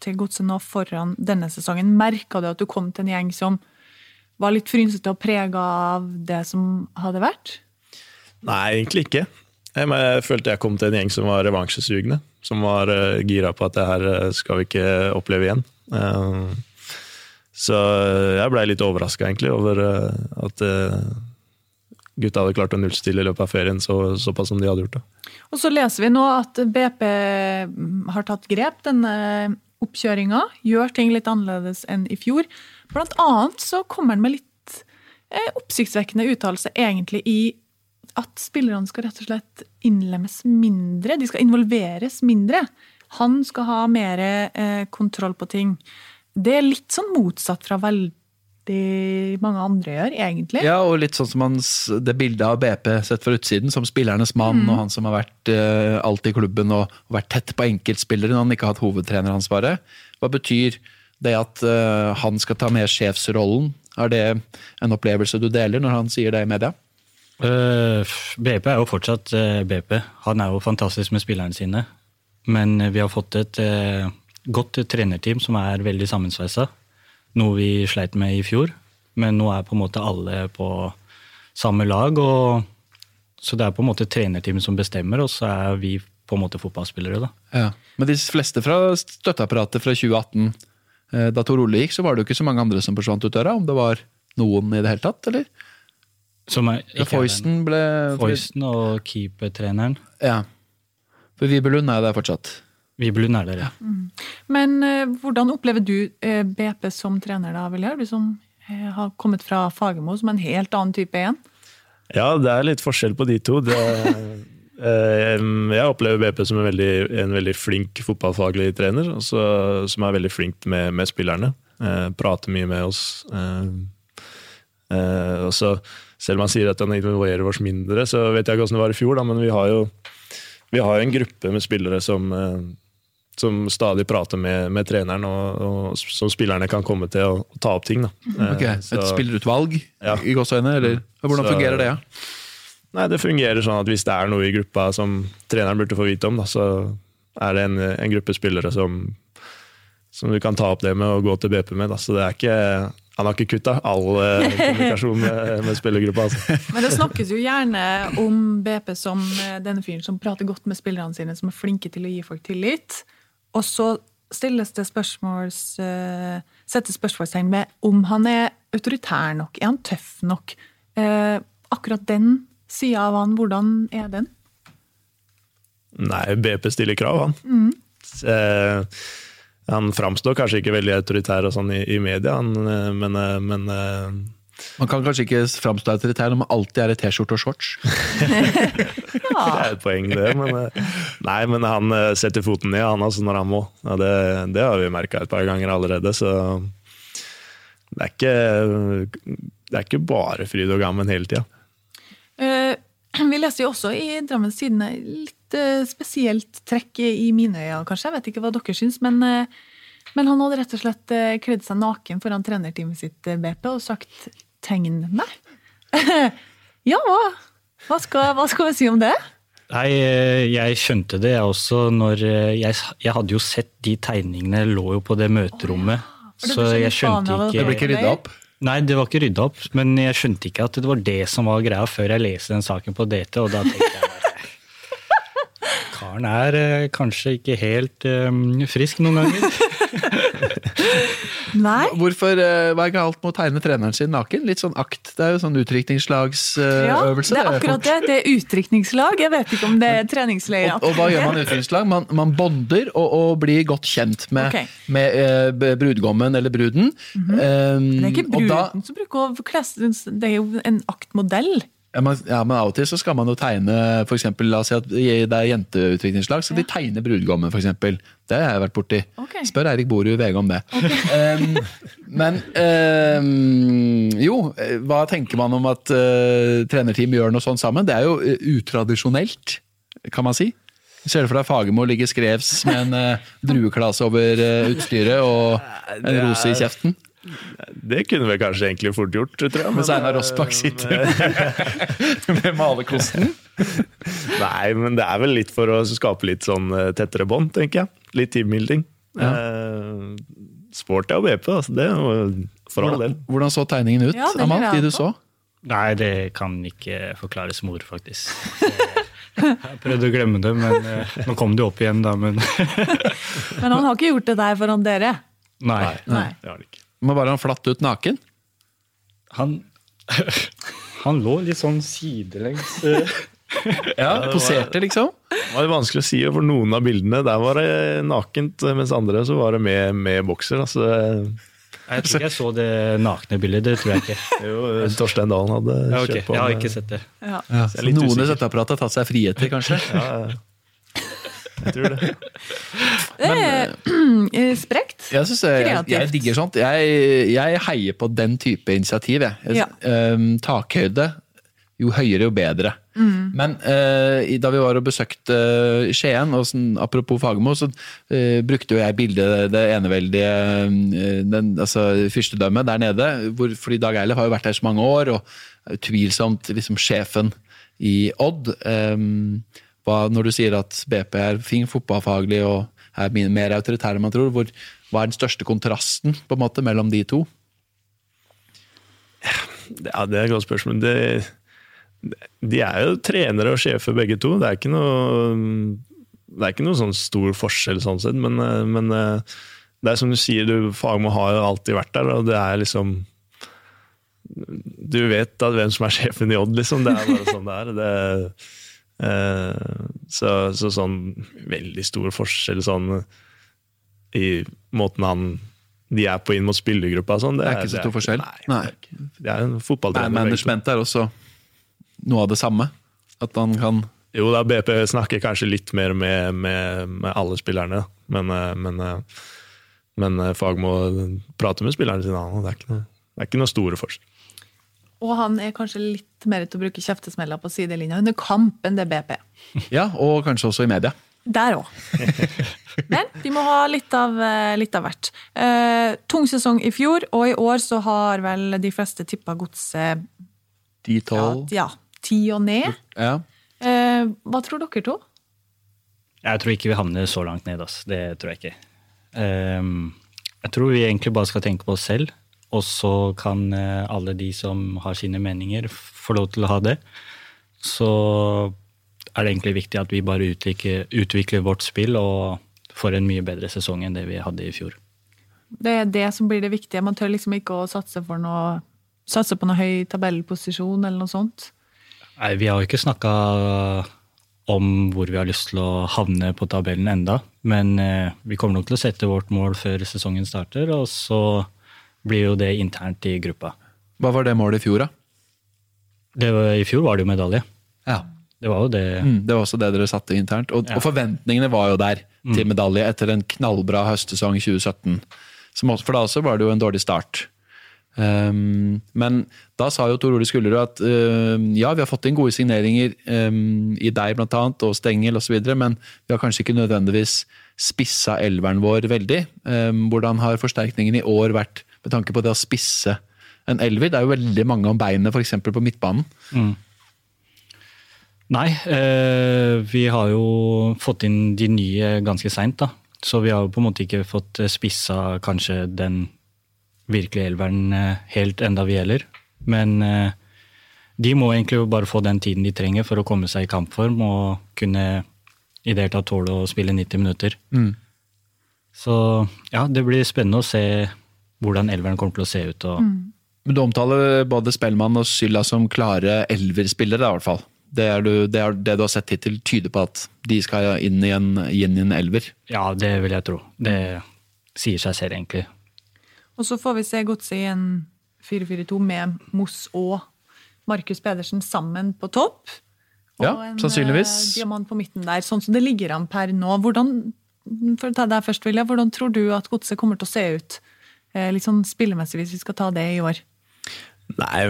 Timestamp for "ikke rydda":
227.74-228.10, 229.08-229.48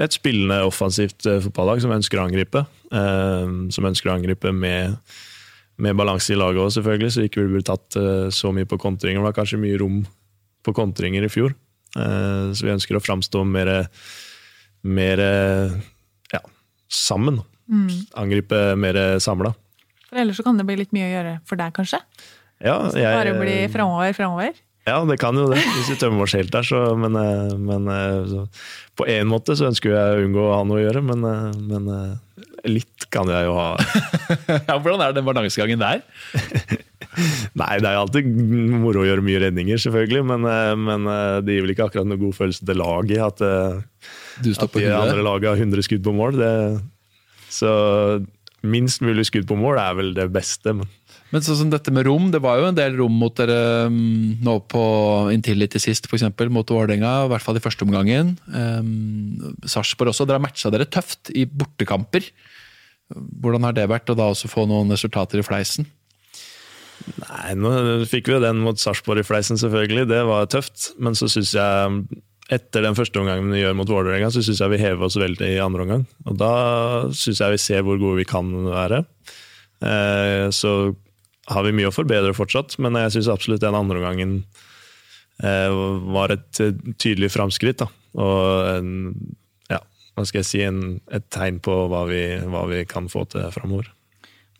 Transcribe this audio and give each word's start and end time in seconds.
et 0.00 0.14
spillende 0.16 0.60
offensivt 0.64 1.26
eh, 1.28 1.40
fotballag 1.44 1.82
som 1.82 1.92
ønsker 1.94 2.20
å 2.20 2.26
angripe. 2.28 2.62
Eh, 2.94 3.54
som 3.74 3.88
ønsker 3.90 4.10
å 4.12 4.14
angripe 4.14 4.52
med, 4.54 4.94
med 5.82 5.98
balanse 5.98 6.32
i 6.32 6.38
laget 6.38 6.62
òg, 6.62 6.70
selvfølgelig, 6.76 7.10
så 7.16 7.24
ikke 7.26 7.42
vi 7.42 7.56
blir 7.56 7.66
tatt 7.66 7.98
så 8.34 8.52
mye 8.54 8.68
på 8.70 8.78
kontringer. 8.80 9.18
Det 9.20 9.26
var 9.26 9.36
kanskje 9.40 9.60
mye 9.64 9.80
rom 9.82 10.04
på 10.64 10.72
kontringer 10.76 11.26
i 11.26 11.28
fjor, 11.28 11.52
så 11.94 12.64
vi 12.64 12.70
ønsker 12.72 12.96
å 12.96 13.02
framstå 13.04 13.42
mer, 13.44 13.68
mer 14.96 15.20
ja, 16.32 16.40
sammen. 16.88 17.42
Angripe 18.16 18.62
mer 18.80 18.96
samla. 19.20 19.52
For 20.08 20.22
ellers 20.22 20.40
så 20.40 20.46
kan 20.46 20.56
det 20.56 20.64
bli 20.70 20.78
litt 20.80 20.94
mye 20.96 21.10
å 21.10 21.12
gjøre 21.12 21.34
for 21.50 21.60
deg, 21.60 21.74
kanskje? 21.76 22.00
Ja, 22.64 22.78
jeg- 22.96 23.18
Bare 23.18 23.36
bli 23.36 23.58
framover, 23.68 24.14
framover? 24.16 24.63
Ja, 24.84 24.98
det 25.08 25.16
kan 25.20 25.36
jo 25.38 25.46
det, 25.48 25.62
hvis 25.62 25.94
vi 25.94 25.96
tømmer 26.00 26.26
oss 26.26 26.34
helt 26.36 26.52
der. 26.52 26.66
Så, 26.66 26.80
men 27.00 27.16
eh, 27.16 27.54
men 27.56 27.88
eh, 27.88 28.18
så, 28.28 28.44
på 29.00 29.06
en 29.08 29.30
måte 29.30 29.56
så 29.56 29.70
ønsker 29.70 29.94
jeg 29.94 30.16
å 30.16 30.24
unngå 30.26 30.42
å 30.44 30.56
ha 30.58 30.64
noe 30.68 30.82
å 30.82 30.84
gjøre, 30.84 31.02
men, 31.08 31.24
eh, 31.24 31.54
men 31.70 31.88
litt 32.68 33.06
kan 33.12 33.30
jeg 33.32 33.48
jo 33.48 33.56
ha. 33.56 33.70
Ja, 34.68 34.76
hvordan 34.76 35.06
er 35.06 35.16
den 35.16 35.26
balansegangen 35.26 35.80
der? 35.80 36.04
Nei, 37.60 37.72
det 37.78 37.88
er 37.88 37.96
jo 37.96 38.04
alltid 38.04 38.28
moro 38.82 39.04
å 39.04 39.08
gjøre 39.08 39.24
mye 39.24 39.40
redninger, 39.46 39.80
selvfølgelig, 39.80 40.24
men, 40.32 40.48
men 40.82 41.04
det 41.46 41.54
gir 41.54 41.62
vel 41.62 41.72
ikke 41.76 41.86
akkurat 41.86 42.08
noe 42.10 42.18
god 42.18 42.34
følelse 42.34 42.66
til 42.66 42.80
laget 42.80 43.22
at, 43.22 43.42
Du 44.42 44.48
at 44.50 44.74
de 44.74 44.88
andre 44.90 45.22
laget 45.22 45.52
har 45.52 45.62
100 45.62 45.86
skudd 45.86 46.02
på 46.02 46.16
mål. 46.16 46.40
Det, 46.40 46.50
så 47.54 47.70
minst 48.66 49.04
mulig 49.04 49.28
skudd 49.28 49.46
på 49.46 49.56
mål 49.60 49.78
er 49.78 49.94
vel 50.00 50.10
det 50.16 50.26
beste. 50.34 50.74
Men 50.74 50.90
Men 51.32 51.42
sånn 51.42 51.58
som 51.58 51.70
dette 51.72 51.90
med 51.94 52.06
rom, 52.06 52.28
det 52.30 52.40
var 52.44 52.60
jo 52.60 52.68
en 52.68 52.76
del 52.76 52.94
rom 52.98 53.14
mot 53.18 53.34
dere 53.34 53.88
mm, 53.90 54.44
nå 54.44 54.58
på 54.70 54.82
inntil 55.34 55.58
litt 55.58 55.72
til 55.74 55.82
sist, 55.82 56.06
f.eks. 56.06 56.26
mot 56.52 56.70
Vålerenga, 56.70 57.14
i 57.24 57.32
hvert 57.32 57.44
fall 57.44 57.58
i 57.58 57.64
første 57.64 57.86
omgangen. 57.86 58.36
Um, 58.52 59.54
Sarpsborg 59.66 60.12
også. 60.12 60.28
Dere 60.28 60.38
har 60.38 60.44
matcha 60.44 60.70
dere 60.70 60.86
tøft 60.86 61.32
i 61.34 61.46
bortekamper. 61.50 62.28
Hvordan 63.14 63.66
har 63.66 63.74
det 63.76 63.90
vært 63.90 64.12
å 64.12 64.18
da 64.18 64.30
også 64.32 64.50
få 64.52 64.68
noen 64.70 64.92
resultater 64.94 65.42
i 65.42 65.46
fleisen? 65.46 65.88
Nei, 67.20 67.54
nå 67.58 67.72
fikk 68.08 68.30
vi 68.30 68.36
jo 68.36 68.42
den 68.44 68.62
mot 68.64 68.78
Sarpsborg 68.80 69.24
i 69.24 69.26
fleisen, 69.26 69.58
selvfølgelig. 69.60 70.06
Det 70.10 70.22
var 70.28 70.48
tøft. 70.52 70.92
Men 71.02 71.18
så 71.18 71.28
syns 71.32 71.52
jeg, 71.56 72.20
etter 72.54 72.84
den 72.84 72.96
første 72.96 73.20
omgangen 73.20 73.52
vi 73.52 73.62
gjør 73.62 73.76
mot 73.80 73.90
Vålerenga, 73.90 74.30
så 74.32 74.44
syns 74.44 74.62
jeg 74.62 74.74
vi 74.74 74.82
hever 74.82 75.08
oss 75.08 75.18
veldig 75.20 75.50
i 75.56 75.62
andre 75.62 75.86
omgang. 75.86 76.06
Og 76.28 76.38
da 76.40 76.52
syns 77.16 77.42
jeg 77.42 77.56
vi 77.56 77.64
ser 77.64 77.84
hvor 77.86 78.00
gode 78.00 78.22
vi 78.22 78.28
kan 78.28 78.50
være. 78.70 79.02
Eh, 79.84 80.48
så 80.54 80.94
har 81.50 81.66
vi 81.66 81.74
mye 81.76 81.90
å 81.90 81.94
forbedre 81.94 82.34
fortsatt, 82.36 82.78
men 82.82 82.96
jeg 83.02 83.16
syns 83.16 83.32
absolutt 83.32 83.64
den 83.64 83.76
andre 83.76 84.00
omgangen 84.00 84.36
eh, 85.42 85.80
var 86.14 86.32
et 86.34 86.60
eh, 86.62 86.76
tydelig 87.00 87.32
framskritt. 87.34 87.84
Og 88.14 88.70
en, 88.70 88.90
ja, 89.72 89.82
hva 90.16 90.26
skal 90.28 90.40
jeg 90.40 90.50
si, 90.50 90.62
en, 90.64 90.98
et 91.12 91.26
tegn 91.34 91.60
på 91.64 91.76
hva 91.92 92.04
vi, 92.10 92.24
hva 92.48 92.64
vi 92.70 92.84
kan 92.88 93.10
få 93.12 93.26
til 93.30 93.44
framover. 93.54 93.90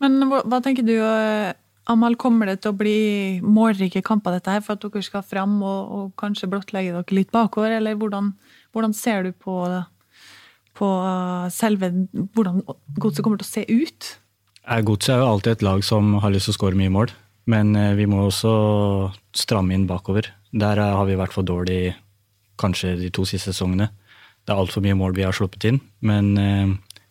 Men 0.03 0.19
hva, 0.29 0.43
hva 0.45 0.61
tenker 0.63 0.85
du, 0.85 0.97
eh, 0.99 1.53
Amal, 1.89 2.15
kommer 2.17 2.49
det 2.49 2.63
til 2.63 2.73
å 2.73 2.77
bli 2.77 3.41
målrike 3.45 4.01
kamper 4.05 4.33
dette 4.33 4.53
her, 4.53 4.63
for 4.65 4.73
at 4.73 4.85
dere 4.85 5.05
skal 5.05 5.25
fram 5.25 5.59
og, 5.61 5.91
og 5.97 6.05
kanskje 6.17 6.49
blottlegge 6.49 6.95
dere 6.95 7.17
litt 7.17 7.33
bakover, 7.33 7.77
eller 7.77 7.97
hvordan, 7.99 8.31
hvordan 8.73 8.95
ser 8.97 9.27
du 9.27 9.33
på, 9.33 9.59
på 10.77 10.91
eh, 11.09 11.49
selve 11.53 11.91
hvordan 12.37 12.61
godset 12.97 13.25
kommer 13.25 13.41
til 13.41 13.49
å 13.49 13.53
se 13.53 13.65
ut? 13.69 14.13
Eh, 14.65 14.81
Godset 14.85 15.13
er 15.13 15.21
jo 15.21 15.29
alltid 15.29 15.57
et 15.57 15.65
lag 15.65 15.83
som 15.85 16.15
har 16.23 16.33
lyst 16.33 16.49
til 16.49 16.55
å 16.55 16.59
skåre 16.59 16.79
mye 16.79 16.93
mål, 16.93 17.13
men 17.51 17.75
eh, 17.77 17.93
vi 17.97 18.07
må 18.09 18.23
også 18.25 18.55
stramme 19.35 19.75
inn 19.75 19.85
bakover. 19.89 20.31
Der 20.55 20.81
eh, 20.81 20.95
har 20.97 21.05
vi 21.09 21.19
vært 21.19 21.35
for 21.35 21.45
dårlig 21.45 21.93
kanskje 22.61 22.95
de 22.99 23.11
to 23.13 23.27
siste 23.27 23.53
sesongene. 23.53 23.91
det 24.45 24.53
er 24.53 24.61
altfor 24.61 24.81
mye 24.85 24.97
mål 24.97 25.15
vi 25.17 25.25
har 25.25 25.35
sluppet 25.35 25.65
inn. 25.67 25.81
Men 25.99 26.37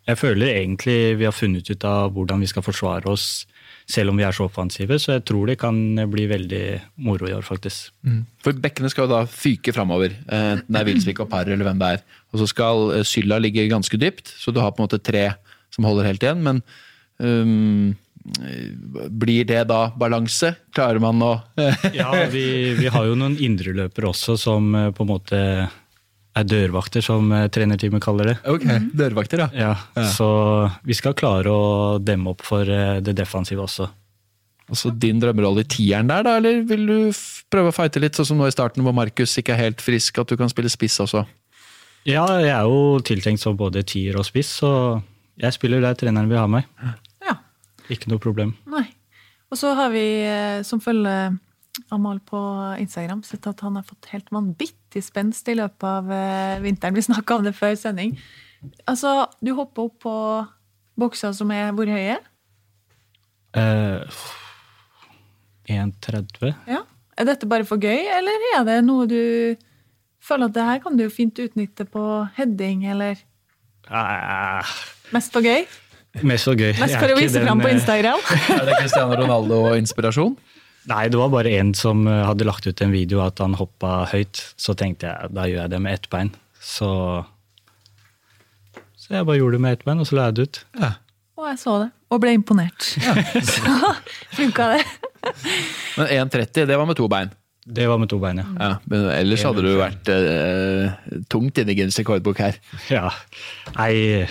jeg 0.07 0.17
føler 0.17 0.55
egentlig 0.55 1.19
vi 1.19 1.27
har 1.27 1.35
funnet 1.37 1.69
ut 1.69 1.85
av 1.85 2.15
hvordan 2.15 2.41
vi 2.41 2.49
skal 2.49 2.65
forsvare 2.65 3.11
oss, 3.11 3.45
selv 3.85 4.09
om 4.09 4.17
vi 4.17 4.25
er 4.25 4.33
så 4.33 4.47
offensive. 4.47 4.97
Så 4.97 5.19
jeg 5.19 5.25
tror 5.29 5.51
det 5.51 5.59
kan 5.61 5.77
bli 6.09 6.25
veldig 6.31 6.63
moro 7.05 7.29
i 7.29 7.35
år, 7.37 7.45
faktisk. 7.45 7.91
For 8.41 8.57
bekkene 8.57 8.89
skal 8.89 9.05
jo 9.05 9.13
da 9.13 9.21
fyke 9.29 9.75
framover, 9.77 10.17
enten 10.25 10.65
det 10.65 10.81
er 10.81 10.89
Wilsvik 10.89 11.21
og 11.21 11.29
Parr 11.35 11.53
eller 11.53 11.69
hvem 11.69 11.83
det 11.83 11.93
er. 11.99 12.09
Og 12.33 12.41
så 12.41 12.49
skal 12.49 13.05
Sylla 13.05 13.43
ligge 13.43 13.69
ganske 13.69 14.01
dypt, 14.01 14.33
så 14.33 14.55
du 14.55 14.63
har 14.65 14.73
på 14.73 14.81
en 14.81 14.89
måte 14.89 15.03
tre 15.05 15.27
som 15.75 15.85
holder 15.85 16.09
helt 16.09 16.25
igjen. 16.25 16.41
Men 16.47 16.65
øhm, 17.23 17.95
blir 19.11 19.45
det 19.45 19.67
da 19.69 19.91
balanse? 20.01 20.55
Klarer 20.75 20.99
man 21.03 21.21
å 21.23 21.33
Ja, 21.95 22.09
vi, 22.33 22.73
vi 22.79 22.89
har 22.89 23.05
jo 23.11 23.17
noen 23.21 23.37
indreløpere 23.37 24.09
også 24.15 24.39
som 24.41 24.71
eh, 24.79 24.91
på 24.97 25.05
en 25.05 25.11
måte 25.13 25.41
er 26.35 26.47
dørvakter, 26.51 27.05
som 27.05 27.29
eh, 27.37 27.47
trenerteamet 27.53 28.03
kaller 28.03 28.33
det. 28.33 28.37
Ok, 28.51 28.65
dørvakter, 28.97 29.45
ja. 29.45 29.51
Ja, 29.55 29.75
Ja. 29.95 30.07
Så 30.11 30.27
vi 30.83 30.97
skal 30.99 31.15
klare 31.15 31.53
å 31.53 31.99
demme 32.03 32.33
opp 32.33 32.43
for 32.47 32.67
eh, 32.67 32.99
det 33.05 33.15
defensive 33.21 33.63
også. 33.69 33.91
Altså 34.65 34.89
din 34.97 35.19
drømmerolle 35.21 35.61
i 35.61 35.69
tieren 35.69 36.09
der, 36.09 36.25
da? 36.25 36.39
Eller 36.41 36.63
vil 36.65 36.87
du 36.89 36.97
prøve 37.53 37.69
å 37.71 37.77
fighte 37.77 38.01
litt, 38.01 38.17
sånn 38.17 38.33
som 38.33 38.41
nå 38.41 38.49
i 38.49 38.55
starten 38.55 38.83
hvor 38.83 38.97
Markus 38.97 39.37
ikke 39.39 39.53
er 39.53 39.67
helt 39.67 39.85
frisk, 39.85 40.23
at 40.23 40.33
du 40.33 40.39
kan 40.41 40.49
spille 40.51 40.73
spiss 40.73 40.97
også? 41.05 41.27
Ja, 42.09 42.25
jeg 42.41 42.51
er 42.53 42.65
jo 42.69 42.99
tiltenkt 43.05 43.41
som 43.45 43.57
både 43.61 43.85
tier 43.87 44.17
og 44.21 44.25
spiss, 44.27 44.51
så 44.65 44.71
jeg 45.41 45.53
spiller 45.57 45.85
der 45.85 45.97
treneren 46.01 46.29
vil 46.33 46.41
ha 46.41 46.49
meg. 46.49 46.67
Ikke 47.93 48.09
noe 48.13 48.23
problem. 48.23 48.55
Nei. 48.71 48.87
Og 49.53 49.59
så 49.61 49.75
har 49.77 49.91
vi, 49.93 50.05
eh, 50.25 50.63
som 50.67 50.81
følger 50.81 51.37
Amal 51.93 52.21
på 52.23 52.39
Instagram, 52.81 53.23
sett 53.27 53.47
at 53.51 53.61
han 53.67 53.77
har 53.77 53.83
fått 53.87 54.07
helt 54.13 54.31
vanvittig 54.31 55.03
spenst 55.03 55.49
i 55.51 55.57
løpet 55.59 55.85
av 55.85 56.11
eh, 56.15 56.61
vinteren. 56.63 56.95
Vi 56.95 57.03
snakka 57.03 57.37
om 57.39 57.45
det 57.47 57.55
før 57.59 57.75
sending. 57.79 58.15
Altså, 58.89 59.27
du 59.45 59.53
hopper 59.59 59.89
opp 59.91 59.99
på 60.05 60.15
bokser 60.99 61.35
som 61.37 61.51
er 61.53 61.73
hvor 61.75 61.91
høye? 61.91 62.17
Eh, 63.59 64.19
1,30? 65.69 66.55
Ja. 66.71 66.83
Er 67.19 67.29
dette 67.29 67.47
bare 67.47 67.67
for 67.67 67.79
gøy, 67.79 68.09
eller 68.11 68.49
er 68.57 68.65
det 68.67 68.81
noe 68.87 69.07
du 69.07 69.21
føler 70.25 70.49
at 70.49 70.57
det 70.57 70.65
her 70.67 70.81
kan 70.83 70.97
du 70.99 71.05
fint 71.13 71.39
utnytte 71.39 71.87
på 71.91 72.03
heading, 72.39 72.87
eller 72.91 73.21
Eh, 73.85 74.69
mest 75.13 75.35
for 75.35 75.45
gøy? 75.45 75.67
Mest 76.23 76.47
så 76.47 76.55
gøy. 76.55 76.73
Mest 76.79 76.97
for 77.01 77.11
å 77.13 77.19
vise 77.19 77.43
fram 77.43 77.63
på 77.63 77.69
eh, 77.71 77.77
Instagram? 77.79 78.21
Er 78.59 78.67
det 78.69 78.77
Cristiano 78.81 79.17
Ronaldo-inspirasjon? 79.19 80.37
Nei, 80.91 81.05
det 81.09 81.17
var 81.17 81.31
bare 81.33 81.53
en 81.59 81.73
som 81.75 82.05
eh, 82.07 82.23
hadde 82.29 82.45
lagt 82.47 82.67
ut 82.69 82.83
en 82.85 82.93
video 82.95 83.23
at 83.25 83.41
han 83.43 83.57
hoppa 83.59 84.05
høyt. 84.13 84.43
Så 84.61 84.77
tenkte 84.79 85.09
jeg 85.11 85.33
da 85.35 85.47
gjør 85.51 85.63
jeg 85.65 85.75
det 85.75 85.81
med 85.85 85.99
ett 85.99 86.11
bein. 86.13 86.35
Så 86.61 86.91
Så 89.01 89.17
jeg 89.17 89.27
bare 89.29 89.41
gjorde 89.41 89.59
det 89.59 89.65
med 89.67 89.79
ett 89.79 89.85
bein, 89.85 90.01
og 90.01 90.09
så 90.09 90.17
la 90.17 90.29
jeg 90.31 90.37
det 90.39 90.47
ut. 90.49 90.61
Og 91.35 91.49
jeg 91.51 91.59
så 91.61 91.79
det, 91.83 91.89
og 92.15 92.21
ble 92.23 92.35
imponert. 92.37 92.85
Så 92.85 93.73
funka 94.39 94.69
det. 94.77 94.85
Men 95.99 96.29
1,30, 96.29 96.69
det 96.71 96.77
var 96.79 96.87
med 96.89 96.97
to 97.01 97.09
bein. 97.11 97.33
Det 97.65 97.87
var 97.89 97.97
med 98.01 98.11
to 98.13 98.19
bein, 98.21 98.37
ja. 98.43 98.45
Ja, 98.61 98.73
men 98.85 99.07
ellers 99.09 99.41
hadde 99.47 99.63
du 99.65 99.71
vært 99.79 100.09
eh, 100.13 100.91
tungt 101.33 101.57
inne 101.57 101.73
i 101.73 101.77
Guinness 101.79 101.97
rekordbok 101.97 102.43
her. 102.45 102.59
ja. 102.93 103.09
Nei, 103.79 104.27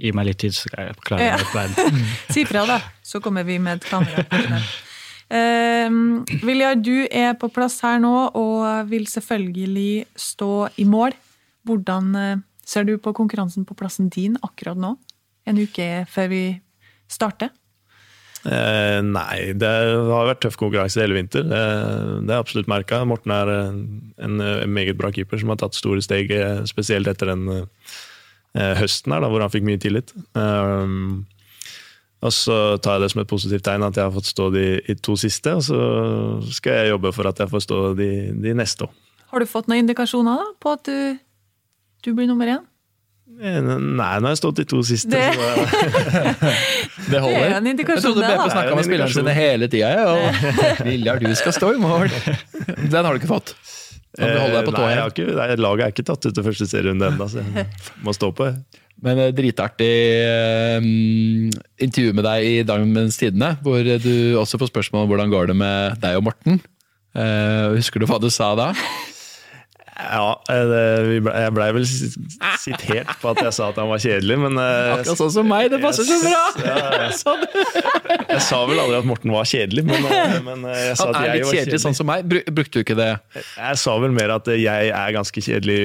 gi 0.00 0.10
meg 0.16 0.26
litt 0.30 0.40
tid, 0.42 0.54
så 0.56 0.68
skal 0.68 0.88
jeg 0.88 0.96
klare 1.06 1.28
Ja. 1.28 1.36
med. 1.54 2.02
Si 2.34 2.44
fra, 2.48 2.64
da, 2.66 2.80
så 3.02 3.20
kommer 3.22 3.44
vi 3.46 3.58
med 3.62 3.78
et 3.82 3.88
kamera. 3.90 4.24
Vilja, 5.34 5.88
Viljar, 6.44 6.74
du 6.84 7.06
er 7.10 7.34
på 7.40 7.48
plass 7.52 7.78
her 7.84 7.98
nå 8.02 8.12
og 8.36 8.90
vil 8.90 9.06
selvfølgelig 9.10 10.04
stå 10.20 10.50
i 10.78 10.84
mål. 10.88 11.14
Hvordan 11.64 12.10
eh, 12.20 12.42
ser 12.66 12.84
du 12.84 12.96
på 13.00 13.14
konkurransen 13.16 13.64
på 13.64 13.74
plassen 13.78 14.10
din 14.12 14.36
akkurat 14.44 14.76
nå? 14.78 14.94
En 15.48 15.58
uke 15.60 16.04
før 16.12 16.28
vi 16.32 16.42
starter? 17.10 17.50
Eh, 18.44 19.00
nei, 19.00 19.54
det 19.56 19.70
har 20.10 20.26
vært 20.28 20.42
tøff 20.44 20.58
konkurranse 20.60 21.00
hele 21.00 21.16
vinter. 21.16 21.46
Det, 21.48 21.62
det 22.28 22.34
er 22.34 22.42
absolutt 22.42 22.68
merka. 22.68 23.00
Morten 23.08 23.32
er 23.32 23.52
en, 23.54 23.78
en 24.20 24.36
meget 24.68 24.98
bra 25.00 25.08
keeper 25.14 25.40
som 25.40 25.54
har 25.54 25.62
tatt 25.64 25.78
store 25.78 26.04
steg, 26.04 26.30
eh, 26.36 26.60
spesielt 26.68 27.08
etter 27.08 27.32
den 27.32 27.46
eh, 27.48 27.64
høsten 28.54 29.12
her, 29.14 29.20
da, 29.24 29.28
hvor 29.32 29.42
han 29.42 29.50
fikk 29.52 29.64
mye 29.66 29.80
tillit. 29.82 30.12
Um, 30.38 31.24
og 32.24 32.32
så 32.32 32.58
tar 32.80 32.96
jeg 32.96 33.02
det 33.04 33.10
som 33.12 33.20
et 33.24 33.28
positivt 33.28 33.64
tegn 33.66 33.82
at 33.84 33.98
jeg 33.98 34.06
har 34.06 34.14
fått 34.14 34.30
stå 34.30 34.46
de 34.54 34.66
de 34.86 34.94
to 35.04 35.16
siste, 35.20 35.52
og 35.58 35.64
så 35.66 35.80
skal 36.56 36.78
jeg 36.78 36.92
jobbe 36.94 37.10
for 37.12 37.28
at 37.28 37.42
jeg 37.42 37.50
får 37.52 37.64
stå 37.66 37.80
de, 37.98 38.10
de 38.44 38.54
neste 38.56 38.86
òg. 38.86 38.94
Har 39.34 39.42
du 39.42 39.46
fått 39.50 39.66
noen 39.68 39.82
indikasjoner 39.82 40.38
da, 40.40 40.46
på 40.62 40.72
at 40.78 40.86
du, 40.86 41.18
du 42.06 42.14
blir 42.14 42.30
nummer 42.30 42.46
én? 42.54 42.62
Nei, 43.34 43.58
nå 43.58 43.98
har 43.98 44.28
jeg 44.30 44.38
stått 44.38 44.60
de 44.60 44.64
to 44.70 44.78
siste. 44.86 45.10
Det- 45.10 45.34
Så, 45.34 45.42
Det 47.10 47.20
holder. 47.20 47.40
Det 47.40 47.48
er 47.50 47.56
en 47.58 47.66
indikasjon, 47.66 48.14
Jeg 48.20 48.24
trodde. 48.30 48.44
BP 48.44 48.52
snakka 48.54 48.74
med 48.78 48.84
spillerne 48.86 49.12
sine 49.16 49.32
hele 49.34 49.66
tida. 49.72 49.88
Ja, 49.90 50.04
og 50.14 50.22
Viljar, 50.86 51.18
du 51.20 51.34
skal 51.36 51.52
stå 51.56 51.72
i 51.74 51.80
mål. 51.82 52.08
Den 52.92 53.00
har 53.04 53.10
du 53.10 53.18
ikke 53.18 53.32
fått. 53.32 53.56
Eh, 54.14 54.30
nei, 54.30 54.90
jeg 54.94 55.10
ikke, 55.10 55.26
nei, 55.34 55.46
laget 55.58 55.84
er 55.84 55.92
ikke 55.94 56.06
tatt 56.06 56.28
ut 56.28 56.36
til 56.36 56.46
første 56.46 56.68
serierunde 56.70 57.08
ennå, 57.10 57.26
så 57.30 57.42
jeg 57.42 57.66
må 58.06 58.14
stå 58.14 58.30
på. 58.36 58.50
Men 59.04 59.20
eh, 59.24 59.32
dritartig 59.34 59.90
eh, 60.22 60.86
intervju 61.82 62.14
med 62.14 62.26
deg 62.28 62.46
i 62.46 62.54
Dagens 62.66 63.18
Tidende, 63.20 63.54
hvor 63.64 63.82
du 63.82 64.14
også 64.40 64.60
får 64.60 64.70
spørsmål 64.70 65.06
om 65.06 65.10
hvordan 65.10 65.34
går 65.34 65.50
det 65.50 65.58
med 65.58 65.98
deg 66.04 66.20
og 66.20 66.28
Morten. 66.28 66.62
Eh, 67.14 67.74
husker 67.74 68.02
du 68.02 68.08
hva 68.10 68.20
du 68.22 68.30
sa 68.32 68.54
da? 68.58 68.70
Ja, 69.94 70.30
eh, 70.50 70.64
det, 70.66 70.80
jeg 71.22 71.52
blei 71.54 71.68
vel 71.76 71.84
sitert 71.86 73.12
på 73.22 73.30
at 73.30 73.38
jeg 73.44 73.54
sa 73.54 73.68
at 73.70 73.78
han 73.78 73.86
var 73.92 74.00
kjedelig, 74.02 74.36
men 74.42 74.58
eh, 74.58 74.94
Akkurat 74.96 75.20
sånn 75.20 75.30
som 75.36 75.46
meg, 75.46 75.68
det 75.70 75.78
passer 75.84 76.08
så 76.08 76.18
bra! 76.24 76.42
Ja, 76.64 76.76
jeg 78.34 78.42
sa 78.42 78.64
vel 78.66 78.80
aldri 78.82 78.98
at 78.98 79.06
Morten 79.06 79.30
var 79.34 79.46
kjedelig. 79.46 79.84
Men, 79.86 80.08
eh, 80.10 80.36
men 80.42 80.66
jeg 80.72 80.98
sa 80.98 81.06
Han 81.06 81.14
at 81.14 81.20
er 81.20 81.28
jeg 81.28 81.38
litt 81.38 81.46
var 81.46 81.54
kjedelig, 81.54 81.62
kjedelig. 81.62 81.82
sånn 81.86 81.98
som 82.00 82.10
meg. 82.10 82.26
Brukte 82.26 82.74
du 82.74 82.82
ikke 82.82 82.98
det? 82.98 83.10
Jeg 83.38 83.82
sa 83.84 83.96
vel 84.02 84.14
mer 84.16 84.34
at 84.40 84.50
jeg 84.50 84.90
er 84.90 85.14
ganske 85.14 85.44
kjedelig 85.46 85.84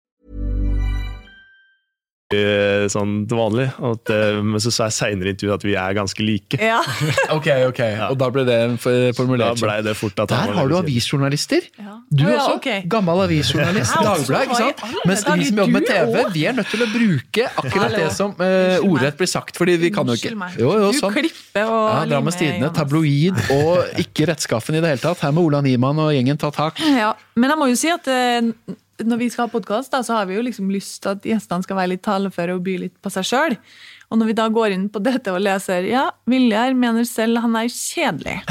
Eh, 2.37 2.85
sånn 2.91 3.21
til 3.29 3.39
vanlig. 3.39 3.67
Og 3.81 3.99
at, 3.99 4.11
eh, 4.15 4.39
men 4.45 4.61
så 4.63 4.71
sa 4.73 4.87
jeg 4.89 4.97
seinere 4.97 5.31
i 5.31 5.35
intervjuet 5.35 5.59
at 5.59 5.65
vi 5.67 5.75
er 5.79 5.97
ganske 5.97 6.25
like. 6.25 6.59
Ja. 6.61 6.81
Ok, 7.31 7.47
ok. 7.69 7.79
Og 8.11 8.17
da 8.19 8.27
ble 8.33 8.43
det 8.47 8.57
Da 8.81 9.11
formulert 9.15 9.55
sånn. 9.55 9.63
blei 9.63 9.77
det 9.85 9.93
fort 9.97 10.19
at 10.19 10.31
Der 10.31 10.51
har 10.55 10.67
du 10.67 10.75
avisjournalister. 10.77 11.65
Ja. 11.79 11.95
Du 12.09 12.25
oh, 12.25 12.31
ja, 12.31 12.39
også. 12.41 12.57
Okay. 12.59 12.83
Gammel 12.91 13.23
avisjournalist. 13.25 13.95
Dagbladet, 13.95 14.49
ikke 14.49 14.59
sant? 14.59 14.83
Mens 15.07 15.23
vi 15.25 15.47
som 15.47 15.61
jobber 15.61 15.73
med 15.77 15.87
TV, 15.87 16.17
vi 16.35 16.45
er 16.49 16.57
nødt 16.57 16.71
til 16.73 16.83
å 16.83 16.89
bruke 16.91 17.47
akkurat 17.63 17.95
det 17.95 18.09
som 18.15 18.35
uh, 18.35 18.83
ordrett 18.83 19.17
blir 19.19 19.31
sagt. 19.31 19.57
Fordi 19.59 19.77
vi 19.81 19.91
kan 19.95 20.11
jo 20.11 20.17
ikke. 20.19 20.33
Jo, 20.59 20.73
jo, 20.81 20.91
Du 20.91 20.99
sånn. 20.99 21.31
Ja, 21.55 21.67
Drammens 22.09 22.39
Tidende, 22.39 22.71
tabloid 22.75 23.39
og 23.55 24.01
ikke 24.01 24.27
rettskaffen 24.31 24.77
i 24.77 24.83
det 24.83 24.95
hele 24.95 25.03
tatt. 25.03 25.23
Her 25.23 25.35
må 25.35 25.45
Ola 25.47 25.61
Niemann 25.65 25.99
og 26.01 26.11
gjengen 26.15 26.39
ta 26.41 26.51
tak. 26.55 26.79
Ja, 26.81 27.13
men 27.39 27.53
jeg 27.53 27.61
må 27.61 27.67
jo 27.71 27.77
si 27.79 27.91
at 27.91 28.07
eh, 28.11 28.51
når 29.07 29.19
vi 29.21 29.29
skal 29.33 29.47
ha 29.47 29.51
podkast, 29.53 29.93
så 29.93 30.17
har 30.19 30.27
vi 30.29 30.37
jo 30.37 30.43
liksom 30.45 30.69
lyst 30.73 31.01
til 31.03 31.15
at 31.15 31.25
gjestene 31.27 31.65
skal 31.65 31.79
være 31.79 31.93
litt 31.95 32.03
taleføre 32.05 32.55
og 32.57 32.63
by 32.65 32.77
litt 32.85 32.95
på 33.01 33.11
seg 33.13 33.27
sjøl. 33.27 33.57
Og 34.11 34.19
når 34.19 34.27
vi 34.27 34.35
da 34.35 34.47
går 34.51 34.73
inn 34.75 34.89
på 34.91 34.99
dette 35.03 35.31
og 35.31 35.39
leser 35.39 35.85
ja, 35.87 36.09
Viljar 36.27 36.73
mener 36.75 37.05
selv 37.07 37.39
han 37.45 37.55
er 37.55 37.69
kjedelig. 37.71 38.41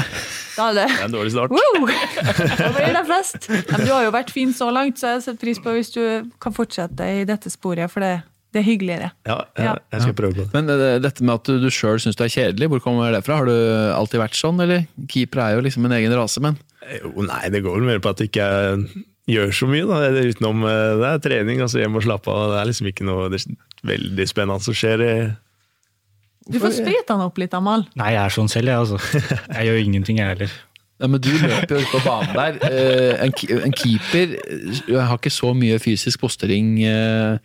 Da 0.55 0.71
er 0.71 0.77
det 0.79 0.87
Det 0.89 0.97
er 0.97 1.05
en 1.05 1.13
dårlig 1.13 1.33
start. 1.35 1.53
Wow, 1.53 1.85
Da 2.57 2.71
blir 2.75 2.95
det 2.97 3.03
flest. 3.11 3.45
Men 3.69 3.85
du 3.85 3.91
har 3.93 4.07
jo 4.07 4.15
vært 4.15 4.33
fin 4.33 4.55
så 4.57 4.71
langt, 4.73 4.97
så 4.99 5.15
jeg 5.15 5.25
setter 5.27 5.41
pris 5.45 5.61
på 5.61 5.75
hvis 5.77 5.93
du 5.93 6.01
kan 6.41 6.55
fortsette 6.57 7.07
i 7.21 7.23
dette 7.29 7.51
sporet, 7.53 7.93
for 7.93 8.03
det, 8.03 8.15
det 8.51 8.63
er 8.63 8.67
hyggeligere. 8.67 9.11
Ja, 9.29 9.37
jeg, 9.55 9.77
jeg 9.93 10.05
skal 10.07 10.17
prøve 10.17 10.33
på 10.39 10.47
det. 10.47 10.49
Men 10.57 10.73
eh, 10.73 10.97
dette 11.05 11.23
med 11.23 11.37
at 11.37 11.47
du, 11.47 11.61
du 11.61 11.69
sjøl 11.71 12.01
syns 12.01 12.17
du 12.19 12.25
er 12.25 12.33
kjedelig, 12.33 12.71
hvor 12.73 12.81
kommer 12.83 13.13
det 13.13 13.21
fra? 13.27 13.37
Har 13.43 13.47
du 13.47 13.55
alltid 13.93 14.23
vært 14.25 14.41
sånn, 14.41 14.59
eller? 14.65 14.89
Keeper 15.13 15.45
er 15.45 15.55
jo 15.59 15.63
liksom 15.69 15.85
en 15.87 15.97
egen 16.01 16.17
rase, 16.17 16.41
men 16.43 16.57
Jo, 16.97 17.13
nei, 17.29 17.43
det 17.53 17.61
går 17.61 17.77
vel 17.77 17.85
mer 17.93 18.01
på 18.01 18.09
at 18.09 18.17
det 18.19 18.31
ikke 18.31 18.49
gjør 19.29 19.53
så 19.53 19.69
mye. 19.69 19.85
Da. 19.89 20.01
Det 20.15 20.25
Utenom 20.35 20.65
eh, 20.65 20.95
det 21.01 21.11
er 21.11 21.23
trening, 21.27 21.61
altså 21.61 21.81
hjem 21.83 21.99
og 21.99 22.05
slappe 22.07 22.33
av. 22.33 22.49
Det 22.53 22.59
er 22.61 22.71
liksom 22.71 22.89
ikke 22.91 23.07
noe 23.07 23.29
veldig 23.91 24.27
spennende 24.29 24.65
som 24.65 24.77
skjer. 24.77 25.05
Du 26.49 26.57
får 26.59 26.73
sprita 26.79 27.15
han 27.15 27.27
opp 27.27 27.37
litt, 27.37 27.53
Amal. 27.53 27.85
Nei, 27.99 28.13
jeg 28.15 28.23
er 28.25 28.33
sånn 28.33 28.49
selv, 28.51 28.71
jeg, 28.71 28.81
altså. 28.81 28.99
Jeg 29.57 29.69
gjør 29.69 29.81
ingenting, 29.85 30.17
jeg 30.21 30.33
heller. 30.33 30.59
Ja, 31.01 31.07
men 31.09 31.21
du 31.21 31.31
løper 31.33 31.77
jo 31.77 31.81
ut 31.81 31.93
på 31.95 32.01
banen 32.05 32.35
der. 32.37 32.57
Eh, 32.67 33.23
En, 33.25 33.33
en 33.65 33.73
keeper 33.73 34.35
eh, 34.37 34.97
har 35.01 35.17
ikke 35.17 35.33
så 35.33 35.53
mye 35.57 35.79
fysisk 35.81 36.21
postering 36.21 36.75
eh, 36.85 37.37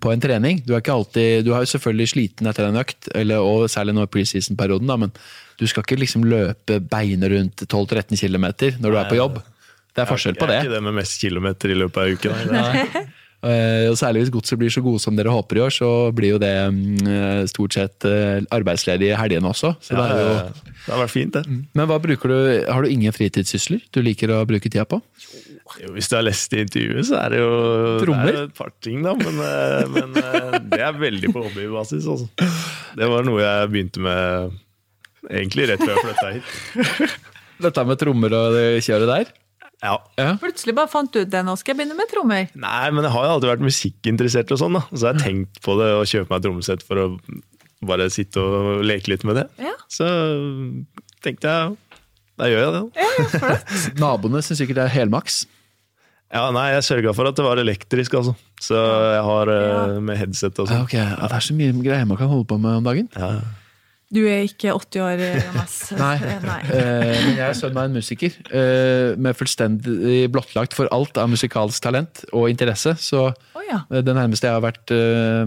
på 0.00 0.12
en 0.12 0.20
trening. 0.22 0.60
Du 0.66 0.74
er 0.74 0.82
ikke 0.82 0.92
alltid, 0.96 1.44
du 1.46 1.54
er 1.54 1.64
jo 1.64 1.70
selvfølgelig 1.72 2.10
sliten 2.12 2.50
etter 2.50 2.68
en 2.68 2.80
økt, 2.80 3.08
eller, 3.16 3.40
og 3.44 3.64
særlig 3.72 3.96
nå 3.96 4.04
i 4.04 4.10
preseason-perioden, 4.12 4.90
da, 4.92 4.98
men 5.00 5.14
du 5.60 5.64
skal 5.68 5.84
ikke 5.84 5.98
liksom 6.00 6.24
løpe 6.28 6.78
beinet 6.92 7.32
rundt 7.32 7.64
12-13 7.66 8.16
km 8.20 8.46
når 8.80 8.86
du 8.86 8.96
er 9.00 9.08
på 9.10 9.18
jobb. 9.18 9.40
Det 9.96 10.04
er 10.04 10.08
forskjell 10.10 10.36
på 10.38 10.46
det. 10.50 10.58
Jeg 10.60 10.66
er 10.66 10.68
ikke 10.70 10.76
det 10.78 10.84
med 10.86 10.94
mest 11.00 11.20
kilometer 11.22 11.72
i 11.74 11.78
løpet 11.82 12.04
av 12.04 12.14
uken. 12.18 12.52
nei. 12.54 12.84
Eh, 13.40 13.86
Og 13.88 13.94
særlig 13.96 14.20
hvis 14.26 14.30
godset 14.34 14.58
blir 14.60 14.68
så 14.68 14.82
gode 14.84 15.00
som 15.00 15.14
dere 15.16 15.32
håper 15.32 15.56
i 15.56 15.60
år, 15.64 15.70
så 15.72 15.86
blir 16.12 16.34
jo 16.34 16.40
det 16.42 16.50
mm, 16.74 17.06
eh, 17.08 17.38
stort 17.48 17.72
sett 17.72 18.04
arbeidsledig 18.52 19.06
i 19.08 19.14
helgene 19.16 19.48
også. 19.48 19.70
Så 19.80 19.94
det 19.96 20.02
Ja, 20.02 20.12
er 20.12 20.20
jo, 20.20 20.34
det 20.84 20.92
har 20.92 21.00
vært 21.00 21.12
fint, 21.14 21.32
det. 21.38 21.46
men 21.72 21.88
hva 21.88 21.96
bruker 22.04 22.28
du, 22.28 22.36
har 22.68 22.84
du 22.84 22.90
ingen 22.92 23.16
fritidssysler 23.16 23.80
du 23.96 24.02
liker 24.04 24.28
å 24.36 24.42
bruke 24.44 24.68
tida 24.68 24.84
på? 24.84 25.00
Jo, 25.80 25.88
hvis 25.96 26.12
du 26.12 26.18
har 26.18 26.26
lest 26.28 26.52
i 26.52 26.60
intervjuet, 26.66 27.08
så 27.08 27.16
er 27.22 27.32
det 27.32 27.40
jo 27.40 27.48
Trommer? 28.04 28.28
Det 28.28 28.42
er 28.42 28.48
et 28.50 28.56
par 28.60 28.74
ting, 28.84 29.00
da. 29.08 29.16
Men, 29.24 29.40
eh, 29.48 29.88
men 29.96 30.20
eh, 30.20 30.60
det 30.76 30.84
er 30.90 31.00
veldig 31.00 31.32
på 31.32 31.46
hobbybasis. 31.48 32.10
Altså. 32.12 32.28
Det 33.00 33.08
var 33.16 33.24
noe 33.24 33.40
jeg 33.40 33.72
begynte 33.72 34.04
med 34.04 34.58
egentlig 35.32 35.70
rett 35.72 35.80
før 35.88 35.96
jeg 35.96 36.10
flytta 36.10 36.32
hit. 36.36 37.20
Dette 37.70 37.88
med 37.88 38.04
trommer 38.04 38.36
og 38.36 38.52
det 38.60 38.66
kjøret 38.84 39.08
der? 39.16 39.32
Ja. 39.82 39.94
Ja. 40.20 40.34
Plutselig 40.42 40.74
bare 40.76 40.90
fant 40.92 41.12
du 41.14 41.20
ut 41.22 41.30
det, 41.32 41.40
nå 41.46 41.54
skal 41.56 41.72
jeg 41.74 41.78
begynne 41.80 41.96
med 41.96 42.10
trommer. 42.12 42.50
Nei, 42.54 42.90
men 42.92 43.06
jeg 43.06 43.12
har 43.14 43.24
jo 43.24 43.30
alltid 43.36 43.48
vært 43.54 43.64
musikkinteressert, 43.64 44.50
og 44.52 44.58
sånn 44.60 44.76
da. 44.76 44.82
så 44.92 45.06
jeg 45.06 45.14
har 45.14 45.22
tenkt 45.24 45.62
på 45.64 45.76
det 45.80 45.88
å 45.96 46.02
kjøpe 46.04 46.28
meg 46.30 46.36
et 46.42 46.48
trommesett 46.48 46.82
for 46.84 47.00
å 47.00 47.06
bare 47.88 48.10
sitte 48.12 48.42
og 48.44 48.82
leke 48.84 49.08
litt 49.14 49.24
med 49.24 49.38
det. 49.40 49.46
Ja. 49.64 49.72
Så 49.88 50.04
tenkte 51.24 51.48
jeg 51.48 51.78
da 52.40 52.46
gjør 52.48 52.62
jeg 52.64 52.72
det. 52.72 52.82
Ja, 53.00 53.56
Naboene 54.00 54.40
syns 54.44 54.60
sikkert 54.62 54.78
det 54.78 54.84
er 54.86 54.92
helmaks. 54.94 55.42
Ja, 56.30 56.44
nei, 56.54 56.68
Jeg 56.76 56.84
sørga 56.86 57.12
for 57.16 57.26
at 57.28 57.34
det 57.36 57.42
var 57.44 57.58
elektrisk, 57.60 58.14
altså. 58.16 58.36
Så 58.62 58.78
jeg 58.78 59.22
har 59.26 59.50
eh, 59.50 59.64
Ja. 59.66 60.00
med 60.00 60.16
headset 60.20 60.60
og 60.62 60.68
Ja, 60.70 60.76
sånn. 60.76 60.84
ok, 60.86 60.92
ja, 60.94 61.16
Det 61.26 61.36
er 61.36 61.44
så 61.48 61.56
mye 61.58 61.72
greier 61.82 62.06
man 62.06 62.16
kan 62.20 62.28
holde 62.30 62.46
på 62.46 62.56
med 62.60 62.76
om 62.78 62.84
dagen. 62.86 63.08
Ja. 63.16 63.40
Du 64.10 64.24
er 64.26 64.42
ikke 64.42 64.72
80 64.74 65.02
år, 65.04 65.20
Jonas. 65.38 65.74
Nei, 66.00 66.16
Nei. 66.42 66.58
Eh, 66.74 67.12
men 67.28 67.36
jeg 67.38 67.44
er 67.46 67.54
sønnen 67.54 67.78
av 67.78 67.86
en 67.86 67.94
musiker 67.94 68.34
eh, 68.50 69.12
med 69.14 69.38
fullstendig 69.38 70.24
blottlagt 70.34 70.74
for 70.74 70.90
alt 70.90 71.20
av 71.22 71.30
musikalsk 71.30 71.84
talent 71.84 72.24
og 72.34 72.48
interesse. 72.50 72.96
Så 72.98 73.28
oh, 73.30 73.62
ja. 73.68 73.84
eh, 73.86 74.02
det 74.02 74.16
nærmeste 74.18 74.48
jeg 74.50 74.56
har 74.56 74.64
vært 74.64 74.90
eh, 74.96 75.44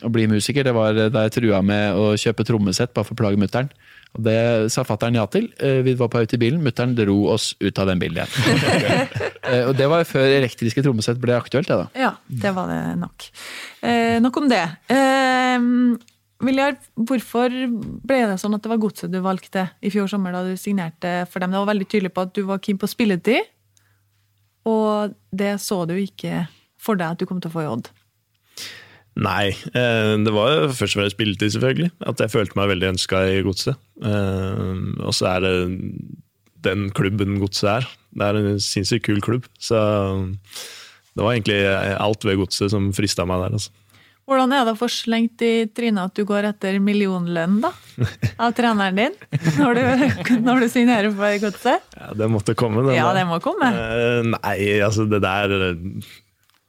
å 0.00 0.12
bli 0.14 0.24
musiker, 0.32 0.64
det 0.64 0.72
var 0.76 0.96
da 1.12 1.26
jeg 1.26 1.36
trua 1.36 1.60
med 1.60 2.00
å 2.00 2.14
kjøpe 2.20 2.46
trommesett 2.48 2.94
bare 2.96 3.04
for 3.10 3.18
å 3.18 3.20
plage 3.20 3.40
mutter'n. 3.42 3.68
Og 4.16 4.24
det 4.26 4.38
sa 4.74 4.82
fatter'n 4.82 5.20
ja 5.20 5.26
til. 5.30 5.50
Eh, 5.62 5.82
Vi 5.86 5.92
var 6.00 6.08
på 6.10 6.18
vei 6.18 6.26
ut 6.26 6.32
i 6.34 6.40
bilen, 6.40 6.62
mutter'n 6.64 6.96
dro 6.98 7.18
oss 7.34 7.52
ut 7.60 7.78
av 7.78 7.90
den 7.92 8.00
bilen 8.02 8.22
igjen. 8.22 9.18
Eh, 9.50 9.64
og 9.66 9.72
det 9.74 9.86
var 9.88 10.04
før 10.06 10.28
elektriske 10.36 10.82
trommesett 10.84 11.18
ble 11.18 11.32
aktuelt, 11.34 11.66
det 11.66 11.74
da. 11.80 11.86
Ja, 11.98 12.10
det 12.28 12.50
var 12.54 12.68
det 12.70 12.76
nok. 13.00 13.24
Eh, 13.82 14.18
nok 14.22 14.36
om 14.36 14.46
det. 14.52 14.60
Eh, 14.92 15.56
Viljar, 16.40 16.78
hvorfor 16.96 17.52
ble 18.08 18.20
det 18.30 18.38
sånn 18.40 18.56
at 18.56 18.64
det 18.64 18.70
var 18.72 18.80
godset 18.80 19.12
du 19.12 19.18
valgte 19.24 19.66
i 19.84 19.90
fjor 19.92 20.08
sommer 20.08 20.32
da 20.32 20.40
du 20.46 20.54
signerte 20.56 21.26
for 21.28 21.42
dem? 21.42 21.52
Det 21.52 21.60
var 21.60 21.68
veldig 21.68 21.88
tydelig 21.92 22.12
på 22.16 22.24
at 22.24 22.32
du 22.36 22.44
var 22.48 22.62
keen 22.64 22.80
på 22.80 22.88
spilletid, 22.88 23.50
og 24.68 25.16
det 25.36 25.54
så 25.60 25.82
du 25.88 25.96
ikke 26.00 26.46
for 26.80 26.96
deg 27.00 27.12
at 27.12 27.20
du 27.20 27.28
kom 27.28 27.42
til 27.42 27.52
å 27.52 27.56
få 27.58 27.64
i 27.66 27.68
Odd. 27.68 27.90
Nei, 29.20 29.50
eh, 29.76 30.14
det 30.22 30.32
var 30.32 30.70
først 30.72 30.94
og 30.94 31.02
fremst 31.02 31.16
spilletid, 31.16 31.52
selvfølgelig. 31.52 31.90
At 32.08 32.22
jeg 32.22 32.32
følte 32.32 32.56
meg 32.56 32.70
veldig 32.70 32.92
ønska 32.94 33.22
i 33.28 33.40
Godset. 33.44 33.76
Eh, 34.00 34.74
og 35.02 35.12
så 35.16 35.34
er 35.34 35.44
det 35.44 35.54
den 36.64 36.88
klubben 36.96 37.40
Godset 37.42 37.72
er. 37.74 37.88
Det 38.16 38.28
er 38.28 38.38
en 38.38 38.62
sinnssykt 38.62 39.04
kul 39.08 39.20
klubb. 39.24 39.48
Så 39.60 39.76
det 39.76 41.24
var 41.24 41.34
egentlig 41.34 41.60
alt 42.00 42.24
ved 42.24 42.40
Godset 42.40 42.72
som 42.72 42.92
frista 42.96 43.26
meg 43.28 43.44
der. 43.44 43.58
altså. 43.58 43.74
Hvordan 44.30 44.52
er 44.54 44.62
det 44.68 44.76
å 44.76 44.78
få 44.78 44.86
slengt 44.86 45.42
i 45.42 45.66
trynet 45.74 46.04
at 46.12 46.14
du 46.14 46.22
går 46.28 46.46
etter 46.52 46.76
millionlønn 46.78 47.56
da, 47.64 47.72
av 48.38 48.52
treneren 48.54 48.94
din, 49.00 49.16
når 49.58 49.80
du, 49.80 50.34
når 50.46 50.62
du 50.62 50.66
signerer 50.70 51.10
for 51.10 51.34
godset? 51.42 51.88
Ja, 51.98 52.12
det 52.14 52.28
måtte 52.30 52.54
komme. 52.54 52.84
den 52.86 52.94
Ja, 52.94 53.08
det 53.16 53.24
må 53.26 53.40
komme. 53.42 53.72
Uh, 53.74 54.20
nei, 54.36 54.58
altså 54.86 55.08
det 55.10 55.18
der 55.24 55.56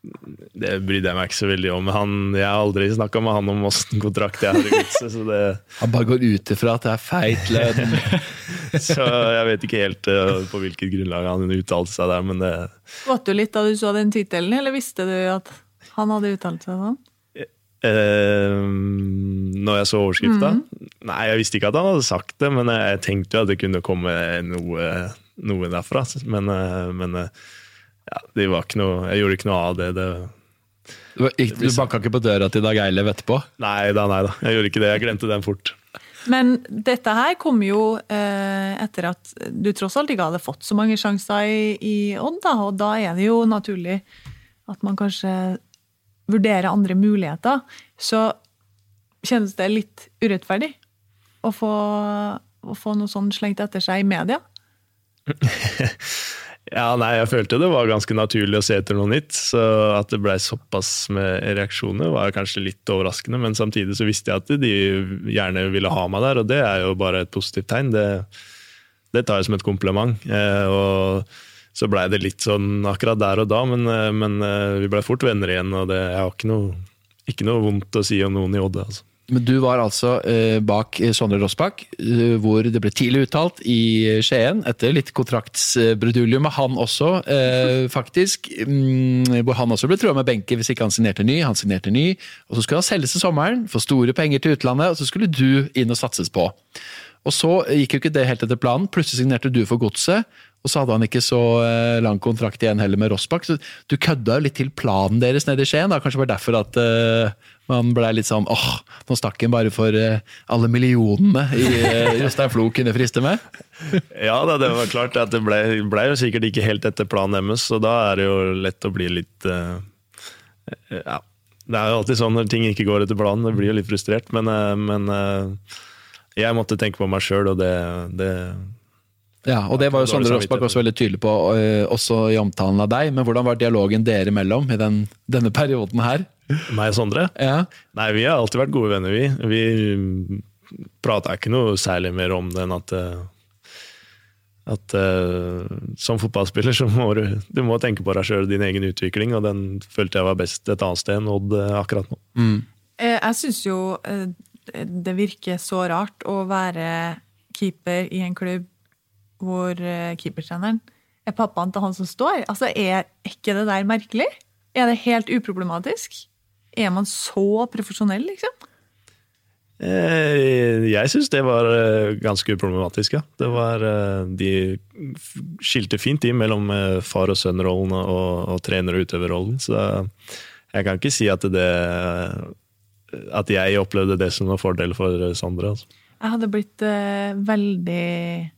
Det 0.01 0.71
brydde 0.81 1.11
jeg 1.11 1.17
meg 1.19 1.29
ikke 1.29 1.37
så 1.37 1.49
veldig 1.51 1.69
om. 1.75 1.91
Han, 1.93 2.15
jeg 2.33 2.47
har 2.47 2.63
aldri 2.63 2.87
snakka 2.95 3.21
med 3.21 3.35
han 3.37 3.51
om 3.53 3.61
åssen 3.69 4.01
kontrakt 4.01 4.41
jeg 4.41 4.55
har 4.57 4.65
i 4.65 4.71
Godset, 4.73 5.11
så, 5.13 5.21
det- 5.29 5.77
Han 5.83 5.93
bare 5.93 6.09
går 6.09 6.25
ut 6.25 6.53
ifra 6.55 6.73
at 6.79 6.87
det 6.87 6.95
er 6.95 7.03
feit 7.05 7.53
lønn. 7.53 7.93
så 8.89 9.05
jeg 9.05 9.45
vet 9.51 9.67
ikke 9.69 9.83
helt 9.85 10.09
uh, 10.09 10.41
på 10.49 10.63
hvilket 10.65 10.89
grunnlag 10.97 11.29
han 11.29 11.45
uttalte 11.59 11.93
seg 11.93 12.09
der, 12.09 12.25
men 12.25 12.41
det 12.41 12.51
Skvatt 13.03 13.29
du 13.29 13.35
litt 13.37 13.53
da 13.53 13.61
du 13.69 13.77
så 13.77 13.93
den 13.93 14.09
tittelen, 14.17 14.57
eller 14.57 14.73
visste 14.73 15.05
du 15.05 15.15
at 15.37 15.53
han 15.93 16.09
hadde 16.17 16.33
uttalt 16.33 16.65
seg 16.65 16.81
sånn? 16.81 16.97
Eh, 17.81 18.57
når 19.65 19.79
jeg 19.81 19.89
så 19.89 20.01
overskrifta? 20.05 20.51
Nei, 21.09 21.21
jeg 21.31 21.39
visste 21.41 21.57
ikke 21.57 21.71
at 21.71 21.77
han 21.79 21.87
hadde 21.91 22.05
sagt 22.05 22.35
det, 22.41 22.51
men 22.53 22.69
jeg, 22.69 23.01
tenkte 23.07 23.39
jo 23.39 23.45
at 23.45 23.51
det 23.51 23.57
kunne 23.61 23.81
komme 23.85 24.13
noe, 24.45 24.91
noe 25.41 25.71
derfra. 25.73 26.03
Men, 26.29 26.51
eh, 26.53 26.91
men 26.97 27.17
eh, 27.23 27.41
ja, 28.11 28.21
det 28.37 28.47
var 28.51 28.67
ikke 28.67 28.81
noe, 28.83 29.09
jeg 29.11 29.23
gjorde 29.23 29.39
ikke 29.39 29.49
noe 29.51 29.59
av 29.71 29.79
det. 29.81 29.89
det 29.97 30.07
Du, 31.17 31.25
gikk- 31.39 31.57
du 31.61 31.67
banka 31.75 32.01
ikke 32.01 32.13
på 32.17 32.23
døra 32.23 32.49
til 32.53 32.63
Dag 32.65 32.77
Eilev 32.85 33.09
etterpå? 33.13 33.41
nei 33.61 33.91
da, 33.97 34.07
nei 34.11 34.21
da. 34.29 34.35
Jeg 34.45 34.57
gjorde 34.57 34.71
ikke 34.73 34.83
det. 34.85 34.91
Jeg 34.95 35.05
glemte 35.07 35.31
den 35.31 35.45
fort. 35.45 35.73
Men 36.29 36.59
dette 36.69 37.13
her 37.17 37.33
kom 37.41 37.63
jo 37.65 37.95
eh, 37.97 38.75
etter 38.83 39.07
at 39.09 39.31
du 39.49 39.71
tross 39.73 39.97
alt 39.97 40.11
ikke 40.13 40.27
hadde 40.29 40.41
fått 40.43 40.61
så 40.67 40.77
mange 40.77 40.93
sjanser 41.01 41.49
i, 41.49 41.63
i 41.81 41.95
Odd, 42.21 42.37
da, 42.45 42.53
og 42.61 42.77
da 42.77 42.91
er 43.01 43.17
det 43.17 43.25
jo 43.25 43.39
naturlig 43.49 44.03
at 44.69 44.85
man 44.85 44.93
kanskje 44.99 45.31
vurderer 46.31 46.69
andre 46.69 46.97
muligheter. 46.97 47.63
Så 47.97 48.29
kjennes 49.25 49.55
det 49.57 49.69
litt 49.71 50.07
urettferdig 50.23 50.73
å 51.45 51.51
få, 51.53 51.71
å 52.37 52.77
få 52.77 52.93
noe 52.97 53.09
sånn 53.09 53.31
slengt 53.33 53.61
etter 53.63 53.83
seg 53.83 54.03
i 54.03 54.07
media. 54.07 54.41
Ja, 56.71 56.93
nei, 56.95 57.17
jeg 57.17 57.27
følte 57.27 57.57
det 57.59 57.67
var 57.67 57.89
ganske 57.89 58.15
naturlig 58.15 58.59
å 58.61 58.63
se 58.63 58.77
etter 58.79 58.95
noe 58.95 59.09
nytt. 59.11 59.33
Så 59.35 59.59
at 59.97 60.11
det 60.13 60.21
blei 60.23 60.37
såpass 60.39 61.09
med 61.11 61.43
reaksjoner 61.57 62.13
var 62.13 62.31
kanskje 62.35 62.63
litt 62.63 62.91
overraskende. 62.93 63.41
Men 63.41 63.57
samtidig 63.57 63.97
så 63.97 64.07
visste 64.07 64.31
jeg 64.31 64.43
at 64.43 64.61
de 64.61 64.71
gjerne 65.33 65.65
ville 65.73 65.91
ha 65.91 66.05
meg 66.11 66.23
der, 66.23 66.39
og 66.39 66.47
det 66.51 66.61
er 66.63 66.85
jo 66.85 66.93
bare 66.99 67.25
et 67.25 67.33
positivt 67.33 67.67
tegn. 67.73 67.91
Det, 67.91 68.05
det 69.17 69.25
tar 69.27 69.41
jeg 69.41 69.49
som 69.49 69.57
et 69.57 69.67
kompliment. 69.67 70.15
Eh, 70.29 70.71
og 70.71 71.33
så 71.73 71.87
blei 71.91 72.07
det 72.11 72.21
litt 72.23 72.43
sånn 72.43 72.83
akkurat 72.89 73.19
der 73.21 73.43
og 73.43 73.51
da, 73.51 73.61
men, 73.67 73.85
eh, 73.87 74.09
men 74.15 74.41
eh, 74.45 74.81
vi 74.83 74.91
blei 74.91 75.03
fort 75.05 75.23
venner 75.23 75.53
igjen. 75.53 75.71
Og 75.77 75.87
det, 75.91 76.01
jeg 76.01 76.19
har 76.19 76.33
ikke 76.33 76.51
noe, 76.51 76.75
ikke 77.31 77.47
noe 77.47 77.63
vondt 77.63 78.01
å 78.01 78.05
si 78.05 78.19
om 78.25 78.35
noen 78.35 78.57
i 78.57 78.63
Odde. 78.63 78.85
altså. 78.87 79.07
Men 79.31 79.45
du 79.47 79.53
var 79.63 79.79
altså 79.79 80.17
eh, 80.27 80.57
bak 80.65 80.99
eh, 80.99 81.13
Sondre 81.15 81.39
Rossbakk, 81.39 81.85
hvor 82.43 82.67
det 82.67 82.81
ble 82.83 82.91
tidlig 82.91 83.27
uttalt 83.27 83.61
i 83.63 84.19
Skien, 84.25 84.59
etter 84.67 84.91
litt 84.95 85.13
kontraktsbrudulje 85.15 86.41
med 86.43 86.51
han 86.57 86.75
også, 86.81 87.11
eh, 87.31 87.85
faktisk. 87.91 88.51
Mm, 88.67 89.45
hvor 89.47 89.55
han 89.61 89.71
også 89.71 89.87
ble 89.87 89.99
trua 90.01 90.15
med 90.17 90.27
benke 90.27 90.57
hvis 90.59 90.73
ikke 90.73 90.83
han 90.83 90.91
signerte 90.93 91.23
ny. 91.27 91.39
Han 91.45 91.55
signerte 91.55 91.93
ny, 91.95 92.09
og 92.49 92.57
så 92.57 92.65
skulle 92.65 92.81
han 92.81 92.89
selges 92.89 93.15
til 93.15 93.23
sommeren, 93.23 93.63
få 93.71 93.79
store 93.83 94.15
penger 94.17 94.43
til 94.43 94.57
utlandet, 94.57 94.91
og 94.91 94.99
så 94.99 95.07
skulle 95.07 95.31
du 95.31 95.71
inn 95.79 95.93
og 95.93 96.01
satses 96.01 96.31
på. 96.33 96.49
Og 97.21 97.35
så 97.35 97.53
gikk 97.69 97.95
jo 97.95 98.01
ikke 98.01 98.15
det 98.15 98.27
helt 98.27 98.43
etter 98.43 98.59
planen. 98.59 98.89
Plutselig 98.91 99.21
signerte 99.21 99.51
du 99.53 99.61
for 99.69 99.79
Godset, 99.79 100.25
og 100.61 100.69
så 100.69 100.81
hadde 100.81 100.93
han 100.93 101.05
ikke 101.07 101.23
så 101.25 101.39
eh, 101.65 101.99
lang 102.05 102.19
kontrakt 102.21 102.61
igjen 102.61 102.81
heller 102.81 102.99
med 103.01 103.09
Rossbakk. 103.13 103.47
Så 103.47 103.57
du 103.89 103.97
kødda 103.97 104.37
jo 104.37 104.45
litt 104.45 104.57
til 104.59 104.69
planen 104.77 105.21
deres 105.21 105.47
nede 105.47 105.65
i 105.65 105.69
Skien. 105.69 105.89
da. 105.89 105.97
Kanskje 106.01 106.19
det 106.19 106.21
var 106.21 106.31
derfor 106.35 106.57
at 106.59 106.77
uh, 106.77 107.53
man 107.71 107.95
ble 107.97 108.11
litt 108.13 108.29
sånn 108.29 108.45
åh, 108.51 108.67
nå 109.09 109.17
stakk 109.17 109.41
han 109.41 109.53
bare 109.55 109.71
for 109.73 109.95
uh, 109.97 110.21
alle 110.53 110.69
millionene 110.69 111.47
i 111.57 111.65
uh, 111.65 112.19
Jostein 112.21 112.53
Flo 112.53 112.67
kunne 112.73 112.93
friste 112.97 113.23
med. 113.25 113.41
Ja 114.21 114.35
da, 114.45 114.59
det 114.61 114.67
var 114.77 114.91
klart 114.91 115.15
at 115.17 115.31
det 115.33 115.39
ble, 115.41 115.57
ble 115.89 116.03
jo 116.11 116.17
sikkert 116.19 116.45
ikke 116.45 116.61
helt 116.61 116.83
etter 116.85 117.07
planen 117.09 117.33
deres, 117.39 117.63
så 117.65 117.79
da 117.81 117.95
er 118.11 118.19
det 118.19 118.27
jo 118.27 118.35
lett 118.61 118.85
å 118.85 118.91
bli 118.93 119.07
litt 119.09 119.47
Ja. 120.93 121.17
Det 121.71 121.79
er 121.79 121.89
jo 121.89 121.97
alltid 122.01 122.19
sånn 122.19 122.35
når 122.37 122.51
ting 122.51 122.67
ikke 122.67 122.85
går 122.85 123.07
etter 123.07 123.17
planen, 123.17 123.47
det 123.47 123.55
blir 123.57 123.71
jo 123.71 123.77
litt 123.79 123.89
frustrert, 123.89 124.29
men, 124.35 124.49
men 124.85 125.09
jeg 126.37 126.57
måtte 126.57 126.77
tenke 126.77 127.01
på 127.01 127.09
meg 127.09 127.23
sjøl, 127.25 127.49
og 127.53 127.57
det, 127.57 127.73
det 128.21 128.29
Ja, 129.47 129.63
og 129.73 129.79
det 129.81 129.89
var 129.89 130.03
jo 130.03 130.09
Sondre 130.11 130.35
Rossbakk 130.35 130.67
også 130.67 130.81
veldig 130.81 130.93
tydelig 130.93 131.19
på, 131.21 131.31
eh, 131.57 131.81
også 131.89 132.27
i 132.33 132.37
omtalen 132.37 132.81
av 132.83 132.91
deg. 132.91 133.09
Men 133.15 133.25
hvordan 133.25 133.47
var 133.47 133.57
dialogen 133.57 134.05
dere 134.05 134.29
imellom 134.29 134.69
i 134.69 134.77
den, 134.77 135.03
denne 135.25 135.49
perioden 135.53 136.01
her? 136.05 136.27
Meg 136.77 136.91
og 136.91 136.97
Sondre? 136.99 137.27
Ja, 137.39 137.65
Nei, 137.97 138.11
vi 138.13 138.27
har 138.27 138.37
alltid 138.37 138.61
vært 138.61 138.73
gode 138.75 138.91
venner, 138.93 139.13
vi. 139.15 139.29
Vi 139.49 140.81
prata 141.01 141.33
ikke 141.35 141.51
noe 141.53 141.77
særlig 141.79 142.13
mer 142.15 142.33
om 142.35 142.51
det 142.53 142.65
enn 142.65 142.75
at 142.75 142.93
eh, 142.95 143.21
at 144.71 144.93
eh, 144.93 145.71
som 145.97 146.19
fotballspiller 146.21 146.75
så 146.77 146.85
må 146.85 147.09
du, 147.17 147.23
du 147.49 147.63
må 147.65 147.79
tenke 147.81 148.05
på 148.05 148.13
deg 148.13 148.27
sjøl, 148.27 148.45
din 148.47 148.61
egen 148.61 148.85
utvikling, 148.85 149.33
og 149.33 149.41
den 149.47 149.81
følte 149.81 150.21
jeg 150.21 150.27
var 150.27 150.37
best 150.37 150.69
et 150.69 150.85
annet 150.85 151.01
sted 151.01 151.17
enn 151.17 151.31
Odd 151.33 151.55
akkurat 151.81 152.11
nå. 152.13 152.19
Mm. 152.37 152.59
Jeg 153.01 153.37
syns 153.39 153.63
jo 153.65 153.79
det 154.69 155.15
virker 155.17 155.57
så 155.57 155.81
rart 155.89 156.21
å 156.29 156.43
være 156.45 157.17
keeper 157.57 158.05
i 158.13 158.21
en 158.21 158.37
klubb 158.37 158.69
hvor 159.41 159.77
eh, 159.77 160.15
keepertreneren 160.21 160.79
er 161.27 161.35
pappaen 161.37 161.71
til 161.73 161.83
han 161.83 161.93
som 161.97 162.07
står. 162.09 162.45
Altså, 162.49 162.71
Er 162.75 163.05
ikke 163.27 163.53
det 163.57 163.67
der 163.69 163.85
merkelig? 163.85 164.27
Er 164.73 164.87
det 164.89 165.01
helt 165.03 165.29
uproblematisk? 165.29 166.15
Er 166.77 166.89
man 166.95 167.05
så 167.05 167.65
profesjonell, 167.69 168.23
liksom? 168.25 168.53
Eh, 169.81 170.85
Jeg 170.91 171.09
syns 171.11 171.29
det 171.33 171.41
var 171.45 171.65
eh, 171.73 172.15
ganske 172.21 172.53
uproblematisk, 172.55 173.17
ja. 173.17 173.21
Det 173.41 173.49
var, 173.51 173.83
de 174.37 174.77
skilte 175.61 175.97
fint 176.01 176.23
i 176.25 176.33
mellom 176.37 176.69
far 177.05 177.33
og 177.33 177.37
sønn-rollen 177.39 177.93
og, 177.97 178.49
og 178.55 178.61
trener- 178.65 178.97
og 178.97 179.05
utøverrollen. 179.07 179.59
Så 179.61 179.75
jeg 180.71 180.87
kan 180.87 180.97
ikke 181.01 181.11
si 181.13 181.27
at 181.29 181.43
det 181.51 181.69
At 183.35 183.49
jeg 183.51 183.79
opplevde 183.81 184.15
det 184.17 184.31
som 184.31 184.47
noen 184.47 184.61
fordel 184.61 184.93
for 184.95 185.33
Sondre. 185.35 185.73
Altså. 185.73 185.85
Jeg 186.21 186.31
hadde 186.31 186.47
blitt 186.53 186.83
veldig 187.51 188.51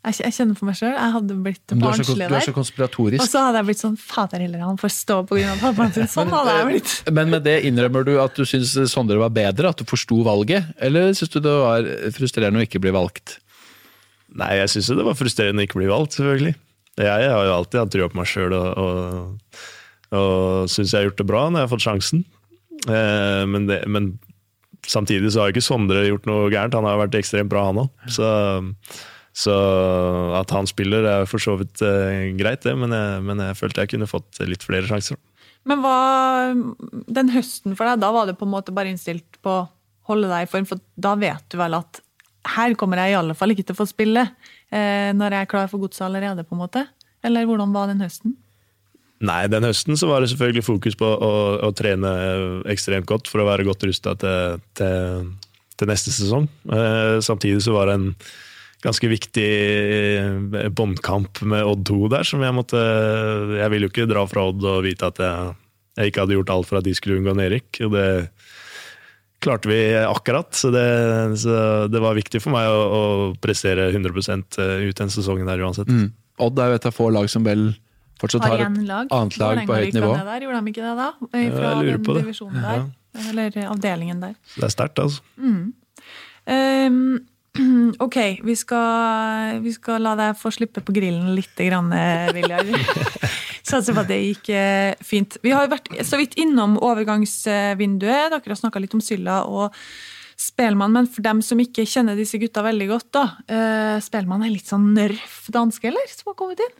jeg, 0.00 0.16
jeg 0.24 0.32
kjenner 0.32 0.56
for 0.56 0.68
meg 0.70 0.76
sjøl. 0.78 0.94
Jeg 0.94 1.12
hadde 1.14 1.34
blitt 1.44 1.74
barnsleder. 1.76 2.32
Du 2.32 2.36
er 2.38 2.46
så, 2.46 2.54
konspiratorisk. 2.56 3.20
Og 3.20 3.28
så 3.28 3.42
hadde 3.44 3.60
jeg 3.60 3.68
blitt 3.68 3.82
sånn 3.82 3.98
Fader 4.00 4.40
heller, 4.40 4.62
han 4.64 4.80
får 4.80 4.94
stå 4.94 5.18
på 5.28 5.36
grunn 5.36 5.52
av 5.52 5.60
pappaen 5.60 5.92
sin. 5.96 6.08
Sånn 6.14 6.32
hadde 6.32 6.54
jeg 6.56 6.68
blitt. 6.70 6.94
Men 7.18 7.34
med 7.34 7.44
det 7.44 7.58
innrømmer 7.68 8.06
du 8.08 8.14
at 8.22 8.38
du 8.38 8.46
syns 8.48 8.72
Sondre 8.92 9.20
var 9.20 9.34
bedre, 9.36 9.74
at 9.74 9.82
du 9.82 9.84
forsto 9.88 10.22
valget? 10.24 10.72
Eller 10.80 11.12
syns 11.18 11.34
du 11.34 11.38
det 11.44 11.52
var 11.52 11.90
frustrerende 12.16 12.62
å 12.62 12.64
ikke 12.64 12.80
bli 12.80 12.94
valgt? 12.96 13.36
Nei, 14.40 14.54
jeg 14.62 14.72
syns 14.72 14.88
det 14.96 15.04
var 15.04 15.18
frustrerende 15.18 15.60
å 15.60 15.68
ikke 15.68 15.82
bli 15.82 15.90
valgt, 15.90 16.16
selvfølgelig. 16.16 16.56
Jeg 17.00 17.28
har 17.34 17.44
jo 17.46 17.54
alltid 17.58 17.82
hatt 17.82 17.92
trua 17.92 18.10
på 18.10 18.18
meg 18.18 18.28
sjøl 18.28 18.56
og, 18.56 18.66
og, 18.80 19.62
og 20.16 20.72
syns 20.72 20.94
jeg 20.94 20.98
har 20.98 21.08
gjort 21.10 21.20
det 21.20 21.28
bra 21.28 21.44
når 21.48 21.60
jeg 21.60 21.68
har 21.68 21.72
fått 21.74 21.86
sjansen. 21.86 22.24
Eh, 22.88 23.44
men, 23.52 23.68
det, 23.68 23.82
men 23.84 24.12
samtidig 24.88 25.32
så 25.34 25.44
har 25.44 25.52
ikke 25.52 25.64
Sondre 25.64 26.08
gjort 26.08 26.28
noe 26.28 26.48
gærent. 26.52 26.76
Han 26.78 26.88
har 26.88 27.00
vært 27.04 27.20
ekstremt 27.20 27.52
bra, 27.52 27.68
han 27.68 27.84
òg. 27.84 28.12
Så, 29.36 29.54
at 30.34 30.50
han 30.50 30.66
spiller 30.66 31.06
er 31.06 31.26
for 31.30 31.42
så 31.42 31.54
vidt 31.60 31.82
eh, 31.86 32.30
greit, 32.38 32.64
det. 32.66 32.74
Men 32.78 32.94
jeg, 32.94 33.24
men 33.26 33.42
jeg 33.44 33.58
følte 33.60 33.84
jeg 33.84 33.92
kunne 33.94 34.10
fått 34.10 34.40
litt 34.48 34.66
flere 34.66 34.88
sjanser. 34.88 35.20
Men 35.68 35.82
hva, 35.84 35.96
den 37.12 37.32
høsten 37.34 37.76
for 37.76 37.86
deg, 37.86 38.00
da 38.02 38.10
var 38.14 38.26
du 38.26 38.34
på 38.38 38.48
en 38.48 38.54
måte 38.54 38.74
bare 38.74 38.90
innstilt 38.92 39.38
på 39.44 39.60
å 39.60 39.66
holde 40.10 40.30
deg 40.30 40.46
i 40.46 40.50
form, 40.50 40.66
for 40.66 40.80
da 40.98 41.14
vet 41.20 41.44
du 41.52 41.58
vel 41.60 41.76
at 41.78 42.00
her 42.56 42.74
kommer 42.80 43.02
jeg 43.02 43.12
i 43.12 43.18
alle 43.18 43.36
fall 43.36 43.52
ikke 43.52 43.66
til 43.68 43.76
å 43.76 43.80
få 43.82 43.86
spille 43.90 44.24
eh, 44.24 45.10
når 45.14 45.36
jeg 45.36 45.44
er 45.44 45.50
klar 45.50 45.68
for 45.70 45.82
godset 45.82 46.06
allerede, 46.08 46.46
på 46.48 46.56
en 46.56 46.62
måte? 46.64 46.86
Eller 47.26 47.44
hvordan 47.46 47.74
var 47.76 47.90
den 47.90 48.00
høsten? 48.00 48.34
Nei, 49.20 49.42
den 49.52 49.66
høsten 49.68 49.98
så 50.00 50.08
var 50.08 50.22
det 50.22 50.30
selvfølgelig 50.32 50.64
fokus 50.64 50.96
på 50.96 51.04
å, 51.04 51.32
å 51.60 51.70
trene 51.76 52.10
ekstremt 52.72 53.08
godt 53.08 53.28
for 53.28 53.42
å 53.42 53.48
være 53.50 53.66
godt 53.68 53.84
rusta 53.84 54.14
til, 54.22 54.62
til, 54.80 55.26
til 55.76 55.90
neste 55.92 56.14
sesong. 56.16 56.48
Eh, 56.72 57.18
samtidig 57.24 57.60
så 57.66 57.76
var 57.76 57.90
det 57.90 57.98
en 57.98 58.06
ganske 58.84 59.10
viktig 59.10 59.48
eh, 60.16 60.68
båndkamp 60.72 61.42
med 61.48 61.66
Odd 61.68 61.84
2 61.88 61.98
der, 62.14 62.24
som 62.28 62.44
jeg 62.44 62.56
måtte 62.56 62.80
Jeg 63.58 63.72
ville 63.72 63.88
jo 63.88 63.92
ikke 63.92 64.08
dra 64.08 64.24
fra 64.30 64.46
Odd 64.48 64.64
og 64.64 64.84
vite 64.86 65.10
at 65.10 65.20
jeg, 65.20 65.52
jeg 66.00 66.12
ikke 66.12 66.24
hadde 66.24 66.38
gjort 66.38 66.54
alt 66.54 66.70
for 66.70 66.80
at 66.80 66.86
de 66.88 66.94
skulle 66.96 67.20
unngå 67.20 67.34
nedrykk. 67.36 67.82
Og 67.86 67.92
det 67.96 68.06
klarte 69.40 69.70
vi 69.70 69.80
akkurat, 70.04 70.52
så 70.56 70.68
det, 70.72 70.86
så 71.40 71.52
det 71.88 72.00
var 72.04 72.16
viktig 72.18 72.42
for 72.44 72.52
meg 72.52 72.68
å, 72.68 72.80
å 72.80 73.02
prestere 73.40 73.88
100% 73.92 74.58
ut 74.60 74.98
den 75.00 75.12
sesongen 75.12 75.48
der 75.48 75.62
uansett. 75.64 75.88
Mm. 75.88 76.10
Odd 76.40 76.60
er 76.60 76.72
jo 76.72 76.80
et 76.80 76.88
av 76.88 76.96
få 76.96 77.08
lag 77.12 77.28
som 77.32 77.44
vel 77.44 77.70
fortsatt 78.20 78.44
Har 78.44 78.56
har 78.58 78.66
et 78.66 78.86
lag? 78.88 79.12
annet 79.16 79.38
lag 79.40 79.62
på 79.64 79.76
høyt 79.76 79.96
nivå. 79.96 80.12
Der, 80.16 80.44
gjorde 80.44 80.60
de 80.60 80.72
ikke 80.74 80.84
det 80.84 80.94
da? 80.98 81.10
Fra 81.20 81.40
jeg 81.40 81.52
lurer 81.56 81.92
den 81.96 82.04
på 82.04 82.16
det. 82.16 82.24
divisjonen 82.26 82.64
der. 82.64 82.86
Eller 83.30 83.56
eh, 83.58 83.70
avdelingen 83.70 84.20
der. 84.22 84.34
Det 84.54 84.66
er 84.68 84.72
sterkt, 84.72 85.00
altså. 85.02 85.24
Ehm, 86.50 87.08
ok, 88.06 88.16
vi 88.46 88.54
skal, 88.56 89.58
vi 89.64 89.72
skal 89.74 90.02
la 90.04 90.12
deg 90.18 90.36
få 90.38 90.52
slippe 90.54 90.82
på 90.86 90.94
grillen 90.94 91.32
litt, 91.34 91.54
grann, 91.58 91.90
eh, 91.92 92.30
Viljar. 92.36 92.64
Satser 93.70 93.94
på 93.94 94.02
at 94.02 94.08
det 94.10 94.20
gikk 94.22 94.48
eh, 94.54 94.94
fint. 95.04 95.36
Vi 95.44 95.50
har 95.54 95.68
vært 95.70 95.90
så 96.06 96.18
vidt 96.20 96.36
innom 96.40 96.78
overgangsvinduet. 96.80 98.30
Dere 98.32 98.40
har 98.54 98.58
snakka 98.58 98.80
litt 98.82 98.94
om 98.96 99.02
Sylla 99.04 99.42
og 99.46 99.74
Spelmann, 100.40 100.94
men 100.94 101.06
for 101.10 101.20
dem 101.26 101.42
som 101.44 101.60
ikke 101.60 101.84
kjenner 101.86 102.16
disse 102.16 102.38
gutta 102.40 102.62
veldig 102.64 102.86
godt, 102.88 103.10
da. 103.12 103.24
eh, 103.50 103.96
Spelmann 104.02 104.46
er 104.46 104.54
litt 104.54 104.70
sånn 104.70 104.94
røff 104.96 105.50
danske, 105.52 105.90
eller? 105.90 106.06
Som 106.08 106.30
har 106.32 106.38
kommet 106.38 106.62
inn? 106.64 106.78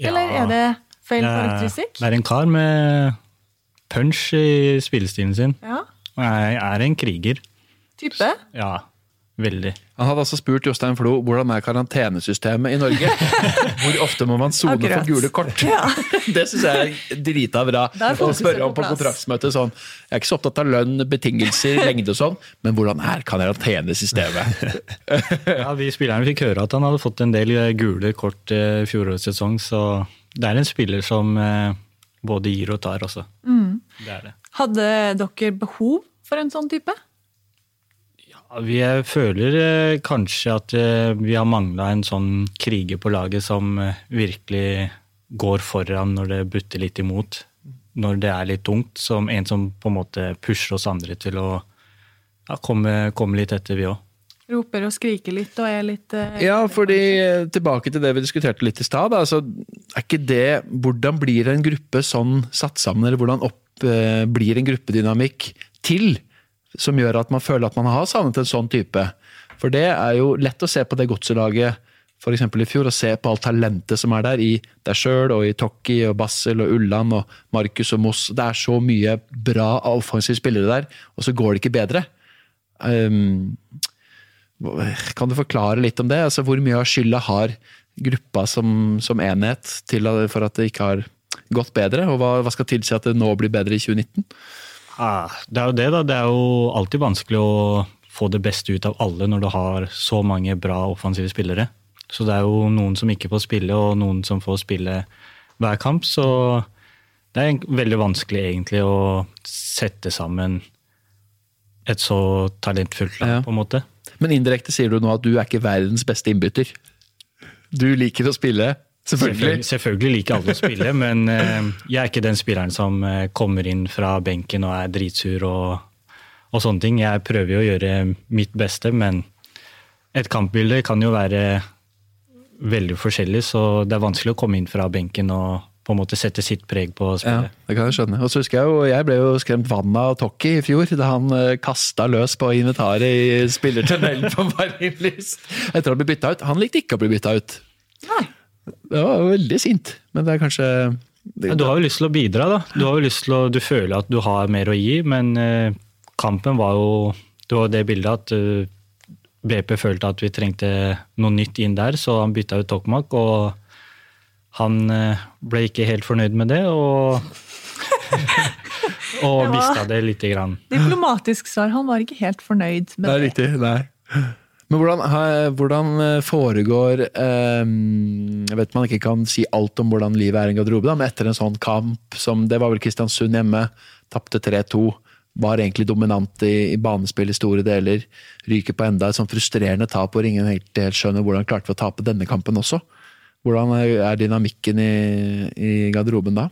Eller 0.00 0.30
Ja. 0.32 0.44
er 0.44 0.46
det 0.48 0.62
feil 1.04 1.24
er- 1.26 1.34
karakteristikk? 1.36 1.98
Det 1.98 2.06
er 2.08 2.16
en 2.16 2.22
kar 2.24 2.46
med 2.46 3.14
punch 3.90 4.32
i 4.38 4.78
spillestilen 4.80 5.34
sin. 5.36 5.54
Ja, 5.62 5.82
Og 6.16 6.24
jeg 6.24 6.56
er 6.62 6.80
en 6.86 6.96
kriger. 6.96 7.38
type? 8.00 8.30
Ja, 8.54 8.78
veldig. 9.42 9.72
Han 10.00 10.08
hadde 10.08 10.22
altså 10.22 10.38
spurt 10.38 10.66
Jostein 10.68 10.96
Flo 10.96 11.16
hvordan 11.24 11.50
er 11.54 11.62
karantenesystemet 11.64 12.74
i 12.76 12.78
Norge. 12.80 13.10
Hvor 13.82 13.98
ofte 14.06 14.26
må 14.28 14.38
man 14.40 14.54
sone 14.56 14.78
for 14.80 15.04
gule 15.08 15.30
kort? 15.34 15.64
Det 16.36 16.46
syns 16.48 16.64
jeg 16.64 16.94
er 16.94 17.20
drita 17.26 17.64
bra. 17.68 17.86
Å 17.90 18.30
spørre 18.36 18.64
om 18.66 18.74
på 18.76 18.80
på 18.80 18.94
kontraktsmøtet 18.94 19.54
sånn 19.54 19.72
Jeg 19.74 20.14
er 20.14 20.22
ikke 20.22 20.30
så 20.30 20.38
opptatt 20.38 20.60
av 20.62 20.70
lønn, 20.72 21.04
betingelser, 21.10 21.80
lengde 21.88 22.14
og 22.14 22.18
sånn, 22.20 22.38
men 22.64 22.76
hvordan 22.78 23.02
er 23.12 23.24
karantenesystemet? 23.28 24.64
Ja, 25.50 25.74
Vi 25.78 25.90
spillerne 25.94 26.28
fikk 26.30 26.44
høre 26.48 26.64
at 26.64 26.76
han 26.76 26.86
hadde 26.86 27.02
fått 27.02 27.22
en 27.24 27.34
del 27.34 27.52
eh, 27.56 27.72
gule 27.78 28.14
kort 28.16 28.54
i 28.54 28.86
fjorårets 28.88 29.28
sesong, 29.30 29.58
så 29.62 29.82
det 30.36 30.48
er 30.48 30.60
en 30.60 30.68
spiller 30.68 31.04
som 31.04 31.36
eh, 31.40 31.76
både 32.26 32.52
gir 32.52 32.72
og 32.74 32.80
tar 32.84 33.04
også. 33.04 33.26
Det 33.44 34.12
er 34.16 34.30
det. 34.30 34.34
Hadde 34.58 34.88
dere 35.20 35.52
behov 35.60 36.00
for 36.26 36.40
en 36.40 36.50
sånn 36.52 36.68
type? 36.70 36.94
Vi 38.58 38.80
eh, 38.82 39.02
føler 39.06 39.56
eh, 39.60 40.00
kanskje 40.02 40.56
at 40.56 40.74
eh, 40.74 41.12
vi 41.18 41.36
har 41.38 41.46
mangla 41.46 41.92
en 41.92 42.02
sånn 42.06 42.48
kriger 42.58 42.98
på 42.98 43.12
laget 43.14 43.46
som 43.46 43.78
virkelig 44.10 44.90
går 45.38 45.62
foran 45.62 46.16
når 46.16 46.32
det 46.32 46.40
butter 46.50 46.82
litt 46.82 46.98
imot. 46.98 47.44
Når 48.00 48.18
det 48.22 48.30
er 48.34 48.48
litt 48.50 48.64
tungt. 48.66 48.98
Som 48.98 49.30
en 49.30 49.46
som 49.46 49.68
på 49.70 49.90
en 49.90 49.98
måte 50.00 50.32
pusher 50.42 50.74
oss 50.78 50.88
andre 50.90 51.14
til 51.14 51.38
å 51.38 51.48
ja, 51.60 52.56
komme, 52.58 53.12
komme 53.14 53.38
litt 53.38 53.54
etter, 53.54 53.78
vi 53.78 53.86
òg. 53.86 54.00
Roper 54.50 54.88
og 54.88 54.94
skriker 54.94 55.34
litt 55.36 55.58
og 55.62 55.68
er 55.68 55.84
litt 55.86 56.14
eh, 56.18 56.40
Ja, 56.48 56.58
fordi 56.66 56.98
tilbake 57.54 57.92
til 57.92 58.02
det 58.02 58.10
vi 58.16 58.24
diskuterte 58.24 58.66
litt 58.66 58.82
i 58.82 58.86
stad. 58.86 59.14
Altså, 59.14 59.44
er 59.94 60.02
ikke 60.02 60.18
det 60.26 60.64
Hvordan 60.66 61.20
blir 61.22 61.52
en 61.52 61.62
gruppe 61.62 62.02
sånn 62.02 62.40
satt 62.50 62.82
sammen, 62.82 63.06
eller 63.06 63.20
hvordan 63.20 63.46
opp, 63.46 63.62
eh, 63.86 64.24
blir 64.26 64.58
en 64.58 64.66
gruppedynamikk 64.66 65.52
til 65.86 66.18
som 66.78 66.98
gjør 66.98 67.20
at 67.22 67.30
man 67.34 67.42
føler 67.42 67.66
at 67.66 67.78
man 67.78 67.88
har 67.90 68.08
savnet 68.10 68.38
en 68.38 68.48
sånn 68.48 68.70
type? 68.70 69.06
For 69.60 69.72
det 69.72 69.88
er 69.90 70.18
jo 70.20 70.34
lett 70.40 70.62
å 70.62 70.70
se 70.70 70.84
på 70.86 70.98
det 70.98 71.08
godselaget 71.10 71.80
f.eks. 72.20 72.42
i 72.44 72.68
fjor, 72.68 72.88
og 72.88 72.92
se 72.94 73.14
på 73.16 73.30
alt 73.30 73.44
talentet 73.46 74.00
som 74.00 74.12
er 74.12 74.24
der, 74.26 74.40
i 74.44 74.58
deg 74.86 74.96
sjøl 74.96 75.32
og 75.32 75.46
i 75.48 75.54
Tokki 75.56 76.02
og 76.10 76.18
Bassel 76.20 76.60
og 76.60 76.74
Ulland 76.76 77.16
og 77.16 77.36
Markus 77.56 77.94
og 77.96 78.02
Moss. 78.04 78.26
Det 78.36 78.44
er 78.44 78.58
så 78.60 78.76
mye 78.84 79.16
bra 79.48 79.70
offensive 79.88 80.36
spillere 80.36 80.68
der, 80.68 80.88
og 81.16 81.24
så 81.24 81.34
går 81.36 81.54
det 81.54 81.62
ikke 81.62 81.76
bedre. 81.78 82.04
Um, 82.80 83.56
kan 85.16 85.30
du 85.30 85.38
forklare 85.38 85.80
litt 85.80 86.00
om 86.02 86.10
det? 86.10 86.20
Altså, 86.28 86.44
hvor 86.44 86.60
mye 86.60 86.76
av 86.76 86.88
skylda 86.88 87.22
har 87.24 87.56
gruppa 88.00 88.44
som, 88.48 88.98
som 89.00 89.20
enhet 89.24 89.80
til, 89.88 90.08
for 90.32 90.44
at 90.44 90.60
det 90.60 90.68
ikke 90.70 90.90
har 90.90 91.06
gått 91.56 91.72
bedre? 91.76 92.04
Og 92.12 92.20
hva, 92.20 92.34
hva 92.44 92.52
skal 92.52 92.68
tilsi 92.68 92.92
at 92.96 93.08
det 93.08 93.16
nå 93.16 93.32
blir 93.40 93.52
bedre 93.52 93.76
i 93.76 93.80
2019? 93.80 94.28
Ah, 95.00 95.32
det 95.48 95.60
er 95.62 95.70
jo 95.70 95.76
det, 95.78 95.88
da. 95.94 96.02
Det 96.04 96.16
er 96.20 96.26
jo 96.28 96.70
alltid 96.76 97.00
vanskelig 97.00 97.38
å 97.40 97.86
få 98.10 98.28
det 98.34 98.42
beste 98.44 98.74
ut 98.74 98.84
av 98.90 98.98
alle 99.00 99.28
når 99.30 99.40
du 99.44 99.48
har 99.54 99.86
så 99.94 100.18
mange 100.26 100.56
bra 100.60 100.82
offensive 100.92 101.30
spillere. 101.32 101.68
Så 102.10 102.26
det 102.26 102.34
er 102.34 102.42
jo 102.44 102.66
noen 102.74 102.96
som 102.98 103.08
ikke 103.12 103.30
får 103.30 103.44
spille, 103.46 103.72
og 103.76 103.96
noen 104.00 104.20
som 104.26 104.42
får 104.42 104.58
spille 104.64 104.96
hver 105.62 105.78
kamp. 105.80 106.04
Så 106.04 106.26
det 107.36 107.44
er 107.46 107.64
veldig 107.80 108.00
vanskelig 108.02 108.42
egentlig 108.50 108.82
å 108.84 109.24
sette 109.46 110.10
sammen 110.12 110.58
et 111.88 112.02
så 112.02 112.50
talentfullt 112.62 113.20
lag, 113.22 113.28
Ja. 113.28 113.40
på 113.46 113.50
en 113.54 113.60
måte. 113.62 113.82
Men 114.20 114.34
indirekte 114.36 114.72
sier 114.74 114.90
du 114.90 114.98
nå 115.00 115.14
at 115.14 115.22
du 115.22 115.38
er 115.38 115.44
ikke 115.46 115.62
verdens 115.62 116.04
beste 116.04 116.28
innbytter. 116.30 116.68
Du 117.72 117.86
liker 117.96 118.26
å 118.28 118.34
spille, 118.34 118.74
selvfølgelig. 119.10 119.64
Selvfølgelig, 119.66 120.12
liker 120.16 120.36
alle 120.36 120.54
å 120.54 120.58
spille, 120.58 120.92
men 121.04 121.26
eh, 121.32 121.70
jeg 121.88 122.02
er 122.02 122.10
ikke 122.10 122.24
den 122.24 122.38
spilleren 122.38 122.74
som 122.74 123.02
eh, 123.06 123.26
kommer 123.36 123.66
inn 123.66 123.86
fra 123.90 124.16
benken 124.24 124.66
og 124.68 124.76
er 124.76 124.92
dritsur 124.92 125.46
og, 125.48 126.14
og 126.50 126.64
sånne 126.64 126.84
ting. 126.84 127.02
Jeg 127.02 127.24
prøver 127.26 127.56
jo 127.56 127.62
å 127.62 127.66
gjøre 127.66 127.92
mitt 128.36 128.54
beste, 128.58 128.92
men 128.92 129.24
et 130.16 130.30
kampbilde 130.30 130.82
kan 130.86 131.02
jo 131.02 131.12
være 131.14 131.44
veldig 132.60 132.96
forskjellig, 133.00 133.42
så 133.46 133.64
det 133.88 133.96
er 133.96 134.04
vanskelig 134.04 134.34
å 134.34 134.40
komme 134.42 134.58
inn 134.60 134.68
fra 134.68 134.88
benken 134.92 135.30
og 135.32 135.70
på 135.90 135.94
en 135.94 135.98
måte 135.98 136.18
sette 136.18 136.42
sitt 136.44 136.66
preg 136.70 136.92
på 136.94 137.14
Ja, 137.24 137.48
det 137.66 137.74
kan 137.74 137.88
jeg 137.88 137.96
skjønne. 137.96 138.20
Og 138.22 138.30
så 138.30 138.42
husker 138.42 138.60
Jeg 138.60 138.68
jo, 138.68 138.82
jeg 138.86 139.06
ble 139.08 139.16
jo 139.16 139.30
skremt 139.42 139.70
vann 139.70 139.96
av 139.98 140.18
Tokki 140.20 140.58
i 140.58 140.64
fjor, 140.64 140.90
da 140.98 141.08
han 141.14 141.32
uh, 141.32 141.56
kasta 141.62 142.06
løs 142.10 142.36
på 142.38 142.52
inventaret 142.60 143.06
i 143.08 143.48
spillertunnelen 143.50 144.30
på 144.34 144.46
Marienlyst 144.52 145.40
etter 145.72 145.90
å 145.90 145.94
ha 145.94 145.98
blitt 145.98 146.12
bytta 146.12 146.34
ut. 146.36 146.44
Han 146.50 146.60
likte 146.62 146.84
ikke 146.84 146.98
å 146.98 147.02
bli 147.02 147.10
bytta 147.16 147.34
ut. 147.40 147.56
Nei. 148.10 148.22
Det 148.90 149.04
var 149.04 149.24
veldig 149.28 149.60
sint, 149.62 149.94
men 150.14 150.26
det 150.26 150.34
er 150.34 150.42
kanskje 150.42 150.66
det, 151.20 151.52
du 151.60 151.64
har 151.68 151.76
jo 151.76 151.84
lyst 151.84 152.00
til 152.00 152.08
å 152.08 152.12
bidra, 152.12 152.46
da. 152.48 152.58
Du 152.74 152.84
har 152.86 152.96
jo 152.96 153.04
lyst 153.04 153.26
til 153.26 153.34
å, 153.36 153.40
du 153.52 153.60
føler 153.62 153.98
at 153.98 154.08
du 154.10 154.18
har 154.24 154.48
mer 154.52 154.70
å 154.72 154.76
gi, 154.76 155.00
men 155.06 155.34
eh, 155.38 155.74
kampen 156.20 156.56
var 156.60 156.78
jo 156.78 156.88
Det 157.50 157.58
var 157.58 157.68
det 157.72 157.82
bildet 157.88 158.10
at 158.10 158.32
eh, 158.36 158.68
BP 159.42 159.76
følte 159.80 160.10
at 160.12 160.22
vi 160.22 160.30
trengte 160.32 160.70
noe 161.20 161.32
nytt 161.34 161.58
inn 161.58 161.74
der, 161.74 161.96
så 161.98 162.20
han 162.22 162.34
bytta 162.36 162.60
ut 162.60 162.68
Tokmak. 162.70 163.14
Og 163.16 163.52
han 164.60 164.80
eh, 164.90 165.22
ble 165.40 165.64
ikke 165.68 165.86
helt 165.88 166.04
fornøyd 166.08 166.36
med 166.36 166.52
det, 166.52 166.64
og 166.68 167.20
Og 169.26 169.50
mista 169.52 169.84
det 169.88 170.00
lite 170.06 170.30
grann. 170.32 170.56
Diplomatisk 170.72 171.48
svar, 171.50 171.70
han 171.74 171.86
var 171.88 172.02
ikke 172.02 172.16
helt 172.20 172.40
fornøyd 172.44 172.94
med 172.96 173.06
Det 173.06 173.12
er 173.12 173.18
det. 173.18 173.26
riktig, 173.28 173.48
nei. 173.60 174.24
Men 174.70 174.78
hvordan, 174.78 175.00
hvordan 175.58 175.88
eh, 176.04 176.20
foregår 176.22 177.00
eh, 177.08 177.70
Jeg 178.46 178.58
vet 178.60 178.74
man 178.76 178.86
ikke 178.86 179.00
kan 179.02 179.24
si 179.26 179.42
alt 179.50 179.82
om 179.82 179.90
hvordan 179.90 180.14
livet 180.18 180.38
er 180.38 180.50
i 180.50 180.54
en 180.54 180.60
garderobe, 180.60 180.86
da, 180.86 180.94
men 180.98 181.10
etter 181.10 181.26
en 181.26 181.36
sånn 181.36 181.58
kamp 181.62 182.18
som 182.18 182.46
Det 182.50 182.60
var 182.62 182.70
vel 182.70 182.82
Kristiansund 182.82 183.34
hjemme, 183.34 183.64
tapte 184.14 184.38
3-2. 184.42 184.84
Var 185.42 185.62
egentlig 185.62 185.88
dominant 185.90 186.46
i, 186.46 186.72
i 186.74 186.78
banespill 186.78 187.30
i 187.30 187.36
store 187.36 187.66
deler. 187.66 188.06
Ryker 188.50 188.78
på 188.78 188.86
enda 188.86 189.10
et 189.10 189.18
sånn 189.18 189.30
frustrerende 189.30 189.90
tap 189.90 190.14
hvor 190.14 190.26
ingen 190.26 190.46
helt, 190.50 190.70
helt 190.78 190.98
skjønner 190.98 191.26
hvordan 191.26 191.46
klarte 191.50 191.70
vi 191.70 191.74
å 191.74 191.82
tape 191.82 192.06
denne 192.06 192.26
kampen 192.30 192.58
også. 192.62 192.78
Hvordan 193.46 193.74
er 193.78 193.92
er 194.04 194.18
dynamikken 194.20 194.78
i, 194.82 194.94
i 195.56 195.74
garderoben 195.94 196.36
da? 196.36 196.50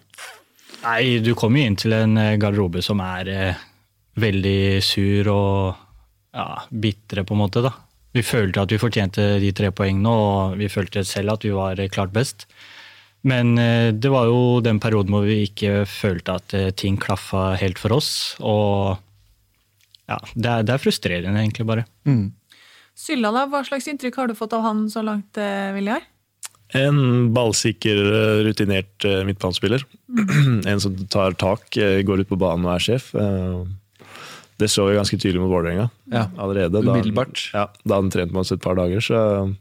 Nei, 0.83 1.19
du 1.23 1.35
kommer 1.39 1.61
jo 1.61 1.71
inn 1.71 1.79
til 1.79 1.95
en 1.97 2.15
eh, 2.19 2.37
garderobe 2.41 2.83
som 2.85 3.03
er 3.03 3.31
eh, 3.33 3.67
veldig 4.19 4.61
sur 4.85 5.31
og 5.33 5.85
ja, 6.35 6.49
bitre, 6.71 7.25
på 7.27 7.35
en 7.35 7.43
måte. 7.43 7.63
da. 7.65 7.75
Vi 8.19 8.25
følte 8.27 8.65
at 8.65 8.73
vi 8.75 8.81
fortjente 8.83 9.25
de 9.39 9.53
tre 9.55 9.71
poengene, 9.71 10.11
og 10.11 10.59
vi 10.59 10.67
følte 10.73 11.05
selv 11.07 11.37
at 11.37 11.45
vi 11.47 11.55
var 11.55 11.79
klart 11.95 12.11
best. 12.15 12.49
Men 13.27 13.57
eh, 13.59 13.91
det 13.95 14.11
var 14.11 14.29
jo 14.31 14.59
den 14.65 14.81
perioden 14.83 15.15
hvor 15.15 15.27
vi 15.27 15.43
ikke 15.49 15.85
følte 15.91 16.39
at 16.39 16.55
eh, 16.55 16.71
ting 16.75 16.99
klaffa 17.01 17.53
helt 17.59 17.79
for 17.79 17.95
oss. 17.95 18.11
Og 18.39 18.99
ja, 20.09 20.19
det 20.35 20.51
er, 20.51 20.67
det 20.67 20.75
er 20.75 20.83
frustrerende, 20.83 21.39
egentlig, 21.43 21.67
bare. 21.69 21.87
Sylla, 22.99 23.33
da, 23.35 23.47
hva 23.51 23.63
slags 23.67 23.87
inntrykk 23.91 24.23
har 24.23 24.31
du 24.31 24.39
fått 24.39 24.55
av 24.57 24.65
han 24.67 24.87
så 24.91 25.05
langt, 25.07 25.39
eh, 25.39 25.71
Viljar? 25.77 26.07
En 26.77 27.31
ballsikker, 27.33 27.99
rutinert 28.45 29.07
midtbanespiller. 29.25 29.87
Mm. 30.11 30.65
en 30.75 30.83
som 30.83 30.97
tar 31.09 31.39
tak, 31.41 31.71
går 31.75 32.25
ut 32.25 32.33
på 32.33 32.41
banen 32.41 32.67
og 32.67 32.75
er 32.75 32.89
sjef. 32.91 33.13
Eh, 34.59 34.65
Det 34.65 34.69
så 34.71 34.87
vi 34.89 34.97
ganske 34.99 35.19
tydelig 35.19 35.41
mot 35.41 35.51
Vålerenga 35.53 35.89
Ja, 36.11 36.27
allerede. 36.37 36.83
Da, 36.83 36.93
umiddelbart. 36.93 37.51
ja, 37.55 37.67
da 37.85 37.95
hadde 37.95 38.03
han 38.03 38.11
trent 38.11 38.33
med 38.33 38.41
oss 38.41 38.53
et 38.53 38.61
par 38.61 38.75
dager, 38.75 38.99
så 39.01 39.55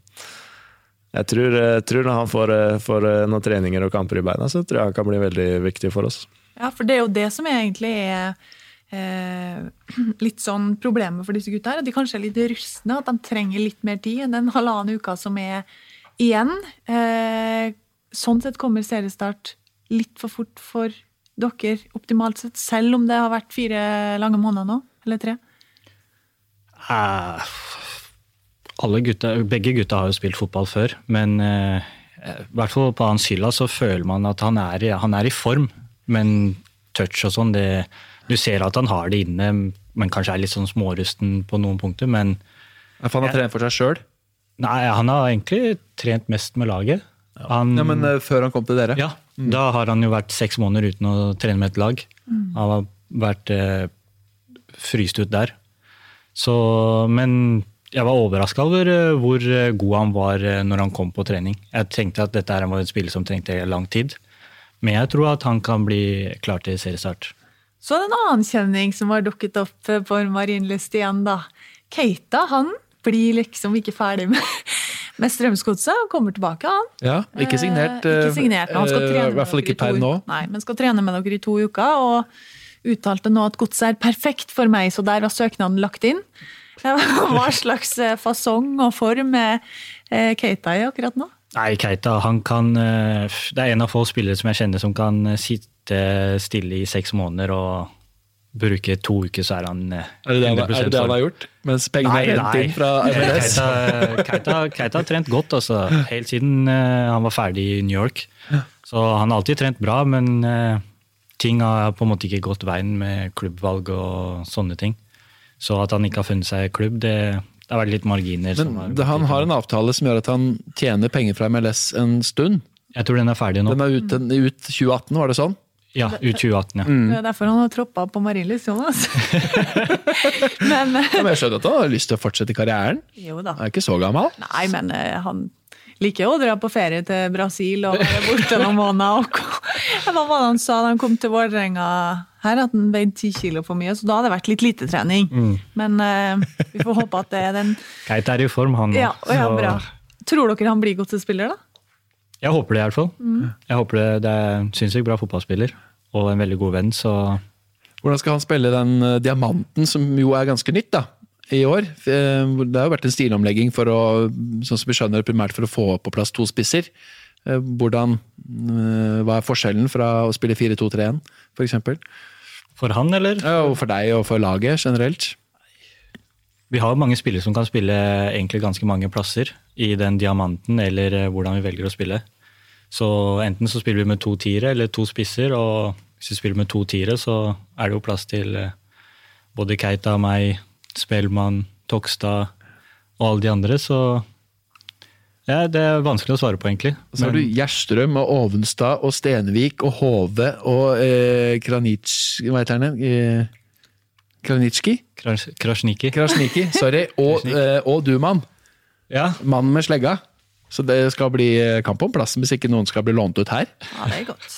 jeg 1.14 1.26
tror, 1.26 1.54
jeg 1.54 1.84
tror 1.88 2.04
når 2.04 2.16
han 2.18 2.26
får, 2.28 2.50
eh, 2.52 2.78
får 2.84 3.06
eh, 3.08 3.26
noen 3.30 3.42
treninger 3.42 3.84
og 3.86 3.92
kamper 3.94 4.18
i 4.18 4.22
beina, 4.26 4.48
så 4.50 4.60
tror 4.66 4.78
jeg 4.80 4.90
han 4.90 4.96
kan 4.98 5.06
bli 5.08 5.18
veldig 5.22 5.48
viktig 5.64 5.92
for 5.94 6.04
oss. 6.04 6.26
Ja, 6.58 6.70
for 6.70 6.84
det 6.84 6.96
er 6.96 7.04
jo 7.04 7.08
det 7.08 7.28
som 7.32 7.46
egentlig 7.46 7.92
er 7.94 8.34
eh, 8.92 9.62
litt 10.26 10.40
sånn 10.42 10.76
problemet 10.82 11.24
for 11.24 11.32
disse 11.32 11.50
gutta 11.54 11.70
her. 11.72 11.78
At 11.78 11.88
de 11.88 11.94
kanskje 11.94 12.18
er 12.18 12.26
litt 12.26 12.40
rustne, 12.52 12.98
at 12.98 13.06
de 13.08 13.16
trenger 13.24 13.62
litt 13.62 13.80
mer 13.86 13.96
tid 14.02 14.26
enn 14.26 14.34
den 14.36 14.50
halvannen 14.54 14.98
uka 14.98 15.16
som 15.16 15.38
er 15.38 15.62
igjen. 16.20 16.50
Eh, 16.90 17.72
sånn 18.12 18.42
sett 18.42 18.58
kommer 18.58 18.82
seriestart 18.82 19.54
litt 19.94 20.18
for 20.20 20.28
fort 20.28 20.58
for 20.60 20.92
dere, 21.38 21.76
optimalt 21.94 22.40
sett, 22.42 22.56
selv 22.58 22.96
om 22.98 23.06
det 23.08 23.16
har 23.18 23.30
vært 23.30 23.52
fire 23.54 23.80
lange 24.18 24.40
måneder 24.42 24.66
nå, 24.68 24.80
eller 25.06 25.20
tre. 25.22 25.36
Eh, 26.88 27.52
alle 28.84 29.00
gutta, 29.02 29.32
begge 29.50 29.72
gutta 29.76 30.02
har 30.02 30.10
jo 30.12 30.16
spilt 30.18 30.38
fotball 30.38 30.68
før, 30.70 30.94
men 31.10 31.38
eh, 31.42 31.88
i 32.28 32.36
hvert 32.58 32.72
fall 32.74 32.92
på 32.96 33.06
han 33.08 33.20
Sylla 33.22 33.50
så 33.54 33.66
føler 33.70 34.06
man 34.06 34.26
at 34.30 34.42
han 34.44 34.58
er, 34.62 34.88
han 35.02 35.14
er 35.18 35.28
i 35.28 35.34
form. 35.34 35.68
Men 36.08 36.56
touch 36.96 37.24
og 37.28 37.34
sånn, 37.34 37.50
det, 37.54 37.84
du 38.30 38.36
ser 38.40 38.62
at 38.64 38.78
han 38.78 38.88
har 38.90 39.10
det 39.12 39.24
inne, 39.26 39.50
men 39.98 40.12
kanskje 40.14 40.34
er 40.36 40.42
litt 40.42 40.54
sånn 40.54 40.68
smårusten 40.70 41.42
på 41.50 41.58
noen 41.60 41.78
punkter. 41.80 42.08
Men 42.10 42.36
Ja, 43.02 43.10
for 43.10 43.20
han 43.20 43.28
har 43.28 43.36
trent 43.36 43.54
for 43.54 43.62
seg 43.66 43.74
sjøl? 43.76 44.00
nei, 44.58 44.80
han 44.90 45.06
har 45.12 45.28
egentlig 45.28 45.76
trent 46.00 46.26
mest 46.32 46.56
med 46.58 46.66
laget. 46.70 47.04
Han, 47.38 47.76
Ja, 47.78 47.84
men 47.86 48.02
eh, 48.06 48.16
før 48.24 48.46
han 48.48 48.54
kom 48.54 48.64
til 48.66 48.78
dere? 48.80 48.96
ja, 48.98 49.12
da 49.38 49.68
har 49.74 49.86
han 49.86 50.02
jo 50.02 50.10
vært 50.10 50.34
seks 50.34 50.58
måneder 50.58 50.90
uten 50.90 51.06
å 51.06 51.16
trene 51.38 51.60
med 51.62 51.72
et 51.72 51.80
lag. 51.80 52.04
Han 52.26 52.58
har 52.58 52.86
vært 53.22 53.52
eh, 53.54 53.86
fryst 54.74 55.18
ut 55.22 55.30
der. 55.30 55.54
Så, 56.38 56.54
men 57.10 57.62
jeg 57.94 58.04
var 58.04 58.20
overraska 58.20 58.64
over 58.68 58.88
eh, 58.92 59.16
hvor 59.16 59.42
eh, 59.42 59.72
god 59.72 59.94
han 59.96 60.10
var 60.12 60.44
eh, 60.44 60.64
når 60.66 60.84
han 60.84 60.94
kom 60.94 61.12
på 61.14 61.24
trening. 61.26 61.56
Jeg 61.72 61.88
tenkte 61.94 62.26
at 62.26 62.34
dette 62.36 62.58
var 62.60 62.82
en 62.82 62.88
spiller 62.88 63.14
som 63.14 63.24
trengte 63.24 63.56
lang 63.64 63.86
tid. 63.88 64.16
Men 64.84 65.00
jeg 65.00 65.12
tror 65.14 65.32
at 65.32 65.46
han 65.48 65.62
kan 65.64 65.86
bli 65.88 66.34
klar 66.44 66.60
til 66.62 66.78
seriestart. 66.78 67.32
Så 67.82 67.94
er 67.94 68.04
det 68.04 68.10
en 68.10 68.18
annen 68.18 68.44
kjenning 68.46 68.92
som 68.94 69.10
har 69.14 69.24
dukket 69.24 69.56
opp 69.58 69.88
på 70.06 70.20
Marienlyst 70.34 70.94
igjen, 70.98 71.24
da. 71.26 71.40
Keita, 71.94 72.44
han 72.50 72.70
blir 73.06 73.38
liksom 73.38 73.76
ikke 73.78 73.94
ferdig 73.96 74.28
med, 74.30 74.44
med 75.22 75.32
Strømsgodset 75.34 76.04
og 76.04 76.12
kommer 76.12 76.34
tilbake, 76.34 76.70
han. 76.70 76.92
Ja, 77.04 77.18
ikke 77.40 77.58
signert. 77.60 78.06
Eh, 78.06 78.28
ikke 78.28 78.36
signert, 78.40 78.74
han 78.74 78.88
skal 78.90 79.02
eh, 79.02 79.10
trene 79.12 79.32
I 79.32 79.38
hvert 79.40 79.50
fall 79.52 79.64
ikke 79.64 79.78
per 79.80 79.98
nå. 79.98 80.12
Nei, 80.30 80.44
men 80.52 80.64
skal 80.64 80.78
trene 80.78 81.04
med 81.04 81.18
dere 81.18 81.38
i 81.38 81.42
to 81.42 81.58
uker, 81.64 82.04
og 82.04 82.88
uttalte 82.88 83.32
nå 83.32 83.48
at 83.48 83.58
godset 83.60 83.90
er 83.90 83.98
perfekt 84.00 84.54
for 84.54 84.70
meg, 84.70 84.92
så 84.94 85.02
der 85.06 85.24
var 85.26 85.34
søknaden 85.34 85.80
lagt 85.82 86.06
inn. 86.06 86.22
Hva 86.82 87.48
slags 87.54 87.96
eh, 87.98 88.14
fasong 88.20 88.76
og 88.78 88.92
form 88.94 89.34
er 89.38 89.58
eh, 90.10 90.34
Keita 90.38 90.76
i 90.78 90.86
akkurat 90.86 91.18
nå? 91.18 91.26
Nei, 91.56 91.72
Keita 91.80 92.18
han 92.22 92.42
kan 92.44 92.74
eh, 92.76 93.38
Det 93.54 93.62
er 93.62 93.72
en 93.72 93.84
av 93.86 93.92
få 93.92 94.04
spillere 94.08 94.36
som 94.38 94.50
jeg 94.50 94.62
kjenner 94.62 94.82
som 94.82 94.94
kan 94.96 95.22
eh, 95.32 95.40
sitte 95.40 96.36
stille 96.42 96.82
i 96.82 96.88
seks 96.88 97.14
måneder 97.16 97.54
og 97.54 97.97
bruke 98.58 98.96
to 99.04 99.18
uker, 99.28 99.44
så 99.44 99.58
er 99.60 99.66
han 99.68 99.92
eh, 99.92 100.06
Er 100.26 100.32
det 100.34 100.40
det, 100.42 100.48
han- 100.48 100.58
100% 100.58 100.78
er 100.78 100.84
det 100.88 100.92
det 100.94 101.00
han 101.00 101.10
har 101.12 101.20
gjort? 101.20 101.46
Mens 101.68 101.88
pengene 101.92 102.14
Nei, 102.14 102.22
er 102.24 102.38
hentet 102.38 102.64
inn 102.64 102.72
fra 102.72 102.90
MLS? 103.04 103.50
Keita, 103.58 104.22
Keita, 104.24 104.54
Keita 104.74 104.98
har 105.02 105.04
trent 105.10 105.28
godt, 105.28 105.52
altså. 105.58 105.82
Helt 106.08 106.30
siden 106.32 106.68
eh, 106.68 107.10
han 107.12 107.22
var 107.26 107.34
ferdig 107.34 107.66
i 107.78 107.82
New 107.82 107.98
York. 108.00 108.24
Så 108.88 108.96
han 109.18 109.28
har 109.30 109.36
alltid 109.42 109.60
trent 109.60 109.78
bra, 109.84 110.00
men 110.08 110.42
eh, 110.48 110.80
ting 111.38 111.60
har 111.60 111.92
på 111.92 112.06
en 112.06 112.12
måte 112.14 112.26
ikke 112.30 112.40
gått 112.48 112.64
veien 112.66 112.96
med 112.98 113.34
klubbvalg 113.38 113.92
og 113.94 114.48
sånne 114.48 114.78
ting. 114.80 114.96
Så 115.60 115.76
at 115.82 115.92
han 115.92 116.06
ikke 116.08 116.22
har 116.22 116.28
funnet 116.30 116.48
seg 116.48 116.72
klubb, 116.72 116.98
det, 117.02 117.14
det 117.36 117.70
har 117.74 117.82
vært 117.84 117.92
litt 117.98 118.08
marginer. 118.08 118.54
som 118.56 118.72
Men 118.74 118.96
har 118.96 119.12
han 119.12 119.28
har 119.28 119.44
en 119.44 119.54
avtale 119.58 119.92
som 119.94 120.08
gjør 120.08 120.22
at 120.22 120.32
han 120.32 120.50
tjener 120.78 121.12
penger 121.12 121.36
fra 121.38 121.50
MLS 121.52 121.92
en 121.98 122.22
stund. 122.26 122.62
Jeg 122.96 123.04
tror 123.04 123.18
den 123.20 123.28
er 123.28 123.36
ferdig 123.38 123.62
nå. 123.66 123.74
Den 123.76 123.84
er 123.84 123.98
ut, 124.00 124.12
ut 124.48 124.60
2018, 124.72 125.18
var 125.20 125.28
det 125.28 125.36
sånn? 125.36 125.56
Ja, 125.98 126.08
ut 126.14 126.38
2018, 126.38 126.78
ja. 126.78 126.86
Mm. 126.86 127.04
Det 127.10 127.18
er 127.18 127.26
derfor 127.26 127.50
han 127.50 127.60
har 127.64 127.70
troppa 127.74 128.06
på 128.14 128.22
Marienlyst, 128.22 128.68
Jonas. 128.70 129.04
men 130.72 130.96
eh, 130.96 131.12
Ja, 131.14 131.22
men 131.22 131.32
jeg 131.34 131.40
skjønner 131.42 131.60
at 131.60 131.68
han 131.68 131.78
har 131.82 131.92
lyst 131.92 132.10
til 132.12 132.18
å 132.18 132.22
fortsette 132.22 132.56
karrieren. 132.56 133.02
jo 133.18 133.40
da. 133.42 133.56
Han 133.58 133.66
er 133.68 133.72
ikke 133.72 133.84
så 133.84 133.98
gammel. 134.00 134.30
Nei, 134.46 134.64
men 134.72 134.92
eh, 134.94 135.18
han 135.24 135.48
liker 136.02 136.28
jo 136.28 136.36
å 136.36 136.38
dra 136.40 136.54
på 136.62 136.70
ferie 136.70 137.02
til 137.06 137.32
Brasil 137.34 137.82
og 137.88 137.98
være 137.98 138.24
borte 138.28 138.58
noen 138.62 138.78
måneder. 138.82 139.26
Og, 139.26 140.12
hva 140.14 140.24
var 140.28 140.34
det 140.44 140.48
han 140.52 140.60
sa 140.62 140.80
da 140.84 140.92
han 140.92 141.00
kom 141.02 141.16
til 141.20 141.32
Vålerenga 141.34 141.86
her? 142.44 142.60
At 142.64 142.74
han 142.76 142.90
veide 142.94 143.16
ti 143.18 143.32
kilo 143.34 143.64
for 143.66 143.78
mye, 143.78 143.96
så 143.98 144.06
da 144.06 144.20
hadde 144.20 144.30
det 144.30 144.36
vært 144.36 144.50
litt 144.52 144.66
lite 144.66 144.88
trening. 144.90 145.26
Mm. 145.32 145.54
Men 145.80 145.98
uh, 145.98 146.44
vi 146.72 146.84
får 146.86 147.00
håpe 147.02 147.24
at 147.24 147.32
det 147.34 147.40
er 147.48 147.56
den 147.58 147.72
Geit 148.06 148.30
er 148.30 148.44
i 148.46 148.50
form, 148.52 148.78
han 148.78 148.94
nå. 148.94 149.00
Ja, 149.02 149.10
ja, 149.26 149.48
så- 149.48 149.56
bra. 149.58 149.78
Tror 150.28 150.50
dere 150.52 150.68
han 150.68 150.80
blir 150.82 150.92
god 150.98 151.08
til 151.08 151.20
spiller, 151.22 151.54
da? 151.54 151.56
Jeg 152.38 152.52
håper 152.54 152.76
det, 152.76 152.78
i 152.78 152.84
hvert 152.86 152.94
fall. 152.94 153.08
Mm. 153.18 153.46
Jeg 153.66 153.78
håper 153.80 153.98
det, 153.98 154.06
det 154.22 154.32
er 154.44 154.66
sinnssykt 154.78 155.06
bra 155.08 155.16
fotballspiller, 155.18 155.72
og 156.16 156.30
en 156.32 156.40
veldig 156.40 156.58
god 156.60 156.76
venn, 156.78 156.92
så 156.94 157.12
Hvordan 157.98 158.20
skal 158.20 158.36
han 158.36 158.42
spille 158.44 158.70
den 158.70 158.90
uh, 159.02 159.16
diamanten, 159.18 159.86
som 159.90 160.04
jo 160.20 160.30
er 160.38 160.46
ganske 160.46 160.70
nytt 160.70 160.92
da, 160.94 161.00
i 161.50 161.64
år? 161.66 161.82
Eh, 162.06 162.46
Det 162.62 162.78
har 162.78 162.86
jo 162.86 162.92
vært 162.92 163.08
en 163.08 163.14
stilomlegging 163.14 163.72
for 163.74 163.90
å, 163.90 163.96
sånn 164.62 164.78
som 164.78 164.86
vi 164.86 164.94
skjønner, 164.94 165.24
primært 165.26 165.56
for 165.56 165.66
å 165.66 165.70
få 165.72 165.86
på 165.98 166.12
plass 166.14 166.30
to 166.30 166.46
spisser. 166.46 166.86
Eh, 167.42 167.58
Hvordan, 167.58 168.20
Hva 169.26 169.40
er 169.40 169.42
forskjellen 169.48 169.90
fra 169.90 170.28
å 170.28 170.32
spille 170.36 170.54
4-2-3-1, 170.54 171.18
for 171.58 171.66
eksempel? 171.66 171.98
For 172.78 172.94
han, 172.94 173.10
eller? 173.18 173.42
Ja, 173.42 173.64
og 173.66 173.74
for 173.80 173.90
deg 173.90 174.14
og 174.14 174.22
for 174.30 174.38
laget 174.38 174.78
generelt? 174.78 175.32
Vi 176.70 176.78
har 176.78 176.94
mange 177.00 177.16
spillere 177.18 177.42
som 177.42 177.56
kan 177.56 177.66
spille 177.66 177.98
egentlig 178.30 178.62
ganske 178.62 178.86
mange 178.86 179.10
plasser 179.10 179.50
i 179.74 179.96
den 179.98 180.22
diamanten, 180.22 180.78
eller 180.78 181.32
hvordan 181.32 181.58
vi 181.58 181.66
velger 181.66 181.88
å 181.88 181.90
spille. 181.90 182.22
Så 182.90 183.06
enten 183.44 183.68
så 183.68 183.82
spiller 183.82 184.02
vi 184.02 184.12
med 184.12 184.20
to 184.24 184.34
tiere 184.40 184.72
eller 184.72 184.88
to 184.88 185.04
spisser, 185.08 185.52
og 185.56 185.98
hvis 186.18 186.32
vi 186.32 186.38
spiller 186.40 186.62
med 186.62 186.70
to 186.72 186.84
tiere, 186.88 187.18
så 187.20 187.54
er 187.78 187.88
det 187.88 187.98
jo 187.98 188.04
plass 188.04 188.24
til 188.28 188.56
eh, 188.56 188.72
både 189.58 189.76
Keita, 189.78 190.16
meg, 190.20 190.58
Spellemann, 190.98 191.66
Tokstad 191.88 192.48
og 193.18 193.28
alle 193.28 193.44
de 193.44 193.52
andre, 193.52 193.78
så 193.82 194.00
ja, 195.48 195.62
det 195.64 195.80
er 195.80 196.02
vanskelig 196.04 196.34
å 196.36 196.40
svare 196.42 196.58
på, 196.60 196.68
egentlig. 196.68 196.92
Så 197.16 197.24
har 197.24 197.32
du 197.32 197.40
Gjerstrøm 197.40 198.18
og 198.20 198.32
Ovenstad 198.34 199.04
og 199.06 199.14
Stenvik 199.16 199.80
og 199.86 199.94
Hove 200.02 200.50
og 200.68 201.00
eh, 201.00 201.54
Kranitsj... 201.64 202.44
Hva 202.50 202.60
heter 202.60 202.82
han? 202.82 202.98
Eh, 203.00 203.46
Kranitsjki? 204.44 204.98
Krasjniki. 205.16 206.12
Krasjniki. 206.12 206.66
Sorry. 206.76 207.06
Og, 207.16 207.48
eh, 207.48 207.80
og 207.88 208.04
Duman. 208.04 208.44
Ja, 209.08 209.30
Mannen 209.40 209.72
med 209.72 209.88
slegga. 209.88 210.18
Så 210.68 210.84
det 210.86 210.98
skal 211.14 211.30
bli 211.34 211.48
eh, 211.60 211.78
kamp 211.86 212.02
om 212.04 212.12
plassen 212.12 212.42
hvis 212.44 212.52
ikke 212.58 212.70
noen 212.72 212.86
skal 212.88 213.04
bli 213.06 213.14
lånt 213.16 213.38
ut 213.40 213.48
her. 213.52 213.70
Ja, 213.94 214.08
det 214.10 214.18
er 214.20 214.26
godt. 214.28 214.56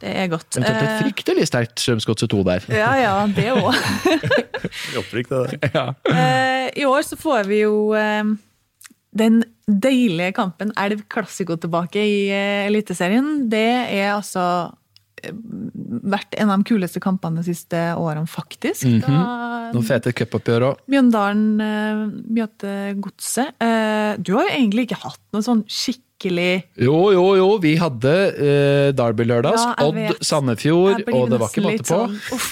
Det 0.00 0.12
er 0.12 0.28
godt. 0.32 0.48
Eventuelt 0.56 0.82
et 0.82 0.90
Eh, 0.90 1.00
fryktelig 1.04 1.46
sterkt 1.50 1.80
Strømsgodset 1.82 2.30
2 2.32 2.42
der. 2.48 2.64
Ja, 2.72 2.92
ja, 3.00 3.14
det 3.28 3.50
òg. 3.52 3.74
Opprykk, 5.00 5.28
det 5.32 5.42
der. 5.42 5.70
Ja. 5.74 5.86
Eh, 6.12 6.70
I 6.80 6.86
år 6.88 7.04
så 7.08 7.18
får 7.20 7.48
vi 7.48 7.60
jo 7.64 7.92
den 9.16 9.42
deilige 9.66 10.32
kampen 10.36 10.72
Elv 10.78 11.02
Klassiko 11.12 11.56
tilbake 11.60 12.00
i 12.04 12.18
Eliteserien. 12.68 13.46
Det 13.50 13.66
er 13.96 14.14
altså 14.14 14.46
vært 16.06 16.36
en 16.36 16.50
av 16.52 16.60
de 16.60 16.68
kuleste 16.68 17.00
kampene 17.02 17.40
de 17.40 17.50
siste 17.50 17.82
årene, 17.98 18.28
faktisk. 18.30 18.86
da 19.04 19.46
Noen 19.74 19.86
fete 19.86 20.12
cupoppgjør 20.16 20.70
òg. 20.70 20.82
Mjøndalen 20.92 21.46
uh, 21.60 22.02
møter 22.38 22.96
Godset. 23.02 23.54
Uh, 23.62 24.14
du 24.20 24.36
har 24.36 24.48
jo 24.48 24.58
egentlig 24.58 24.86
ikke 24.86 25.00
hatt 25.02 25.22
noe 25.34 25.44
sånn 25.44 25.64
skikkelig 25.66 26.04
Jo, 26.80 26.94
jo, 27.12 27.24
jo. 27.36 27.48
Vi 27.62 27.74
hadde 27.80 28.14
uh, 28.36 28.88
Derby 28.96 29.26
lørdags. 29.28 29.64
Ja, 29.64 29.74
Odd 29.88 29.98
vet. 29.98 30.22
Sandefjord, 30.24 31.04
og 31.10 31.28
det 31.32 31.42
var 31.42 31.52
ikke 31.52 31.66
måte 31.66 31.86
på. 31.88 32.00
Sånn, 32.06 32.16
uff, 32.36 32.50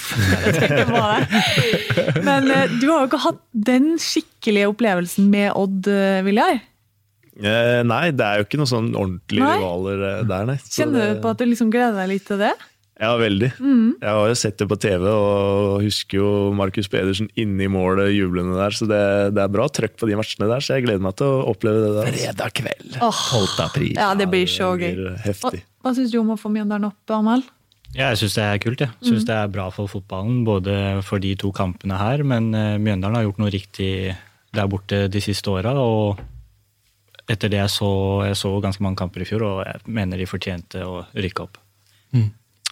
jeg 0.75 0.85
det. 0.91 2.23
Men 2.27 2.51
uh, 2.51 2.77
du 2.77 2.87
har 2.91 3.03
jo 3.05 3.09
ikke 3.09 3.25
hatt 3.29 3.43
den 3.71 3.93
skikkelige 4.01 4.71
opplevelsen 4.73 5.29
med 5.31 5.53
Odd, 5.55 5.91
Viljar. 6.27 6.63
Eh, 7.35 7.81
nei, 7.83 8.11
det 8.15 8.23
er 8.23 8.39
jo 8.39 8.45
ikke 8.47 8.59
noen 8.61 8.71
sånn 8.71 8.93
ordentlige 8.95 9.43
Nei. 9.43 9.57
rivaler 9.59 10.05
eh, 10.07 10.23
der, 10.29 10.45
nei. 10.47 10.55
Så 10.63 10.83
Kjenner 10.83 11.01
det- 11.01 11.17
du 11.17 11.21
på 11.25 11.33
at 11.33 11.37
du 11.41 11.45
liksom 11.49 11.71
gleder 11.73 11.97
deg 11.99 12.09
litt 12.13 12.25
til 12.29 12.37
det? 12.39 12.53
Ja, 12.95 13.09
veldig. 13.19 13.49
Mm. 13.59 13.87
Jeg 13.99 14.07
har 14.07 14.27
jo 14.29 14.35
sett 14.39 14.55
det 14.57 14.69
på 14.71 14.77
TV 14.79 15.03
og 15.11 15.81
husker 15.83 16.15
jo 16.15 16.27
Markus 16.55 16.87
Pedersen 16.87 17.27
inne 17.35 17.65
i 17.65 17.67
målet 17.67 18.13
jublende 18.15 18.55
der, 18.55 18.71
så 18.71 18.87
det, 18.87 19.01
det 19.35 19.41
er 19.43 19.51
bra 19.51 19.65
trøkk 19.67 19.97
på 19.99 20.07
de 20.07 20.15
matchene 20.15 20.47
der, 20.47 20.63
så 20.63 20.77
jeg 20.77 20.85
gleder 20.85 21.03
meg 21.03 21.17
til 21.19 21.27
å 21.27 21.41
oppleve 21.51 21.81
det 21.83 21.89
der. 21.97 22.13
Fredag 22.15 22.53
kveld, 22.55 22.95
oh. 23.03 23.11
12. 23.11 23.59
april. 23.65 23.91
Ja, 23.99 24.13
det 24.15 24.29
blir 24.31 24.47
så 24.47 24.69
gøy. 24.79 24.95
Hva, 25.27 25.51
hva 25.83 25.93
syns 25.97 26.13
du 26.15 26.21
om 26.21 26.31
å 26.31 26.39
få 26.39 26.47
Mjøndalen 26.55 26.87
opp, 26.87 27.03
Amal? 27.17 27.43
Ja, 27.95 28.13
jeg 28.13 28.21
syns 28.23 28.37
det 28.39 28.45
er 28.47 28.61
kult. 28.63 28.79
Jeg 28.85 29.09
syns 29.09 29.27
det 29.27 29.35
er 29.35 29.51
bra 29.51 29.67
for 29.75 29.91
fotballen, 29.91 30.45
både 30.47 30.77
for 31.03 31.19
de 31.23 31.33
to 31.39 31.51
kampene 31.55 31.99
her, 31.99 32.23
men 32.27 32.47
eh, 32.55 32.77
Mjøndalen 32.79 33.19
har 33.19 33.27
gjort 33.27 33.43
noe 33.43 33.51
riktig 33.51 33.91
der 34.55 34.71
borte 34.71 35.05
de 35.11 35.19
siste 35.23 35.51
åra. 35.51 35.75
Og 35.75 36.23
etter 37.31 37.51
det 37.51 37.61
jeg 37.61 37.73
så, 37.73 37.91
jeg 38.27 38.37
så 38.39 38.51
ganske 38.63 38.83
mange 38.85 38.99
kamper 38.99 39.23
i 39.23 39.27
fjor, 39.29 39.45
og 39.47 39.61
jeg 39.65 39.95
mener 39.97 40.21
de 40.21 40.27
fortjente 40.29 40.83
å 40.85 41.03
rykke 41.13 41.45
opp. 41.45 41.61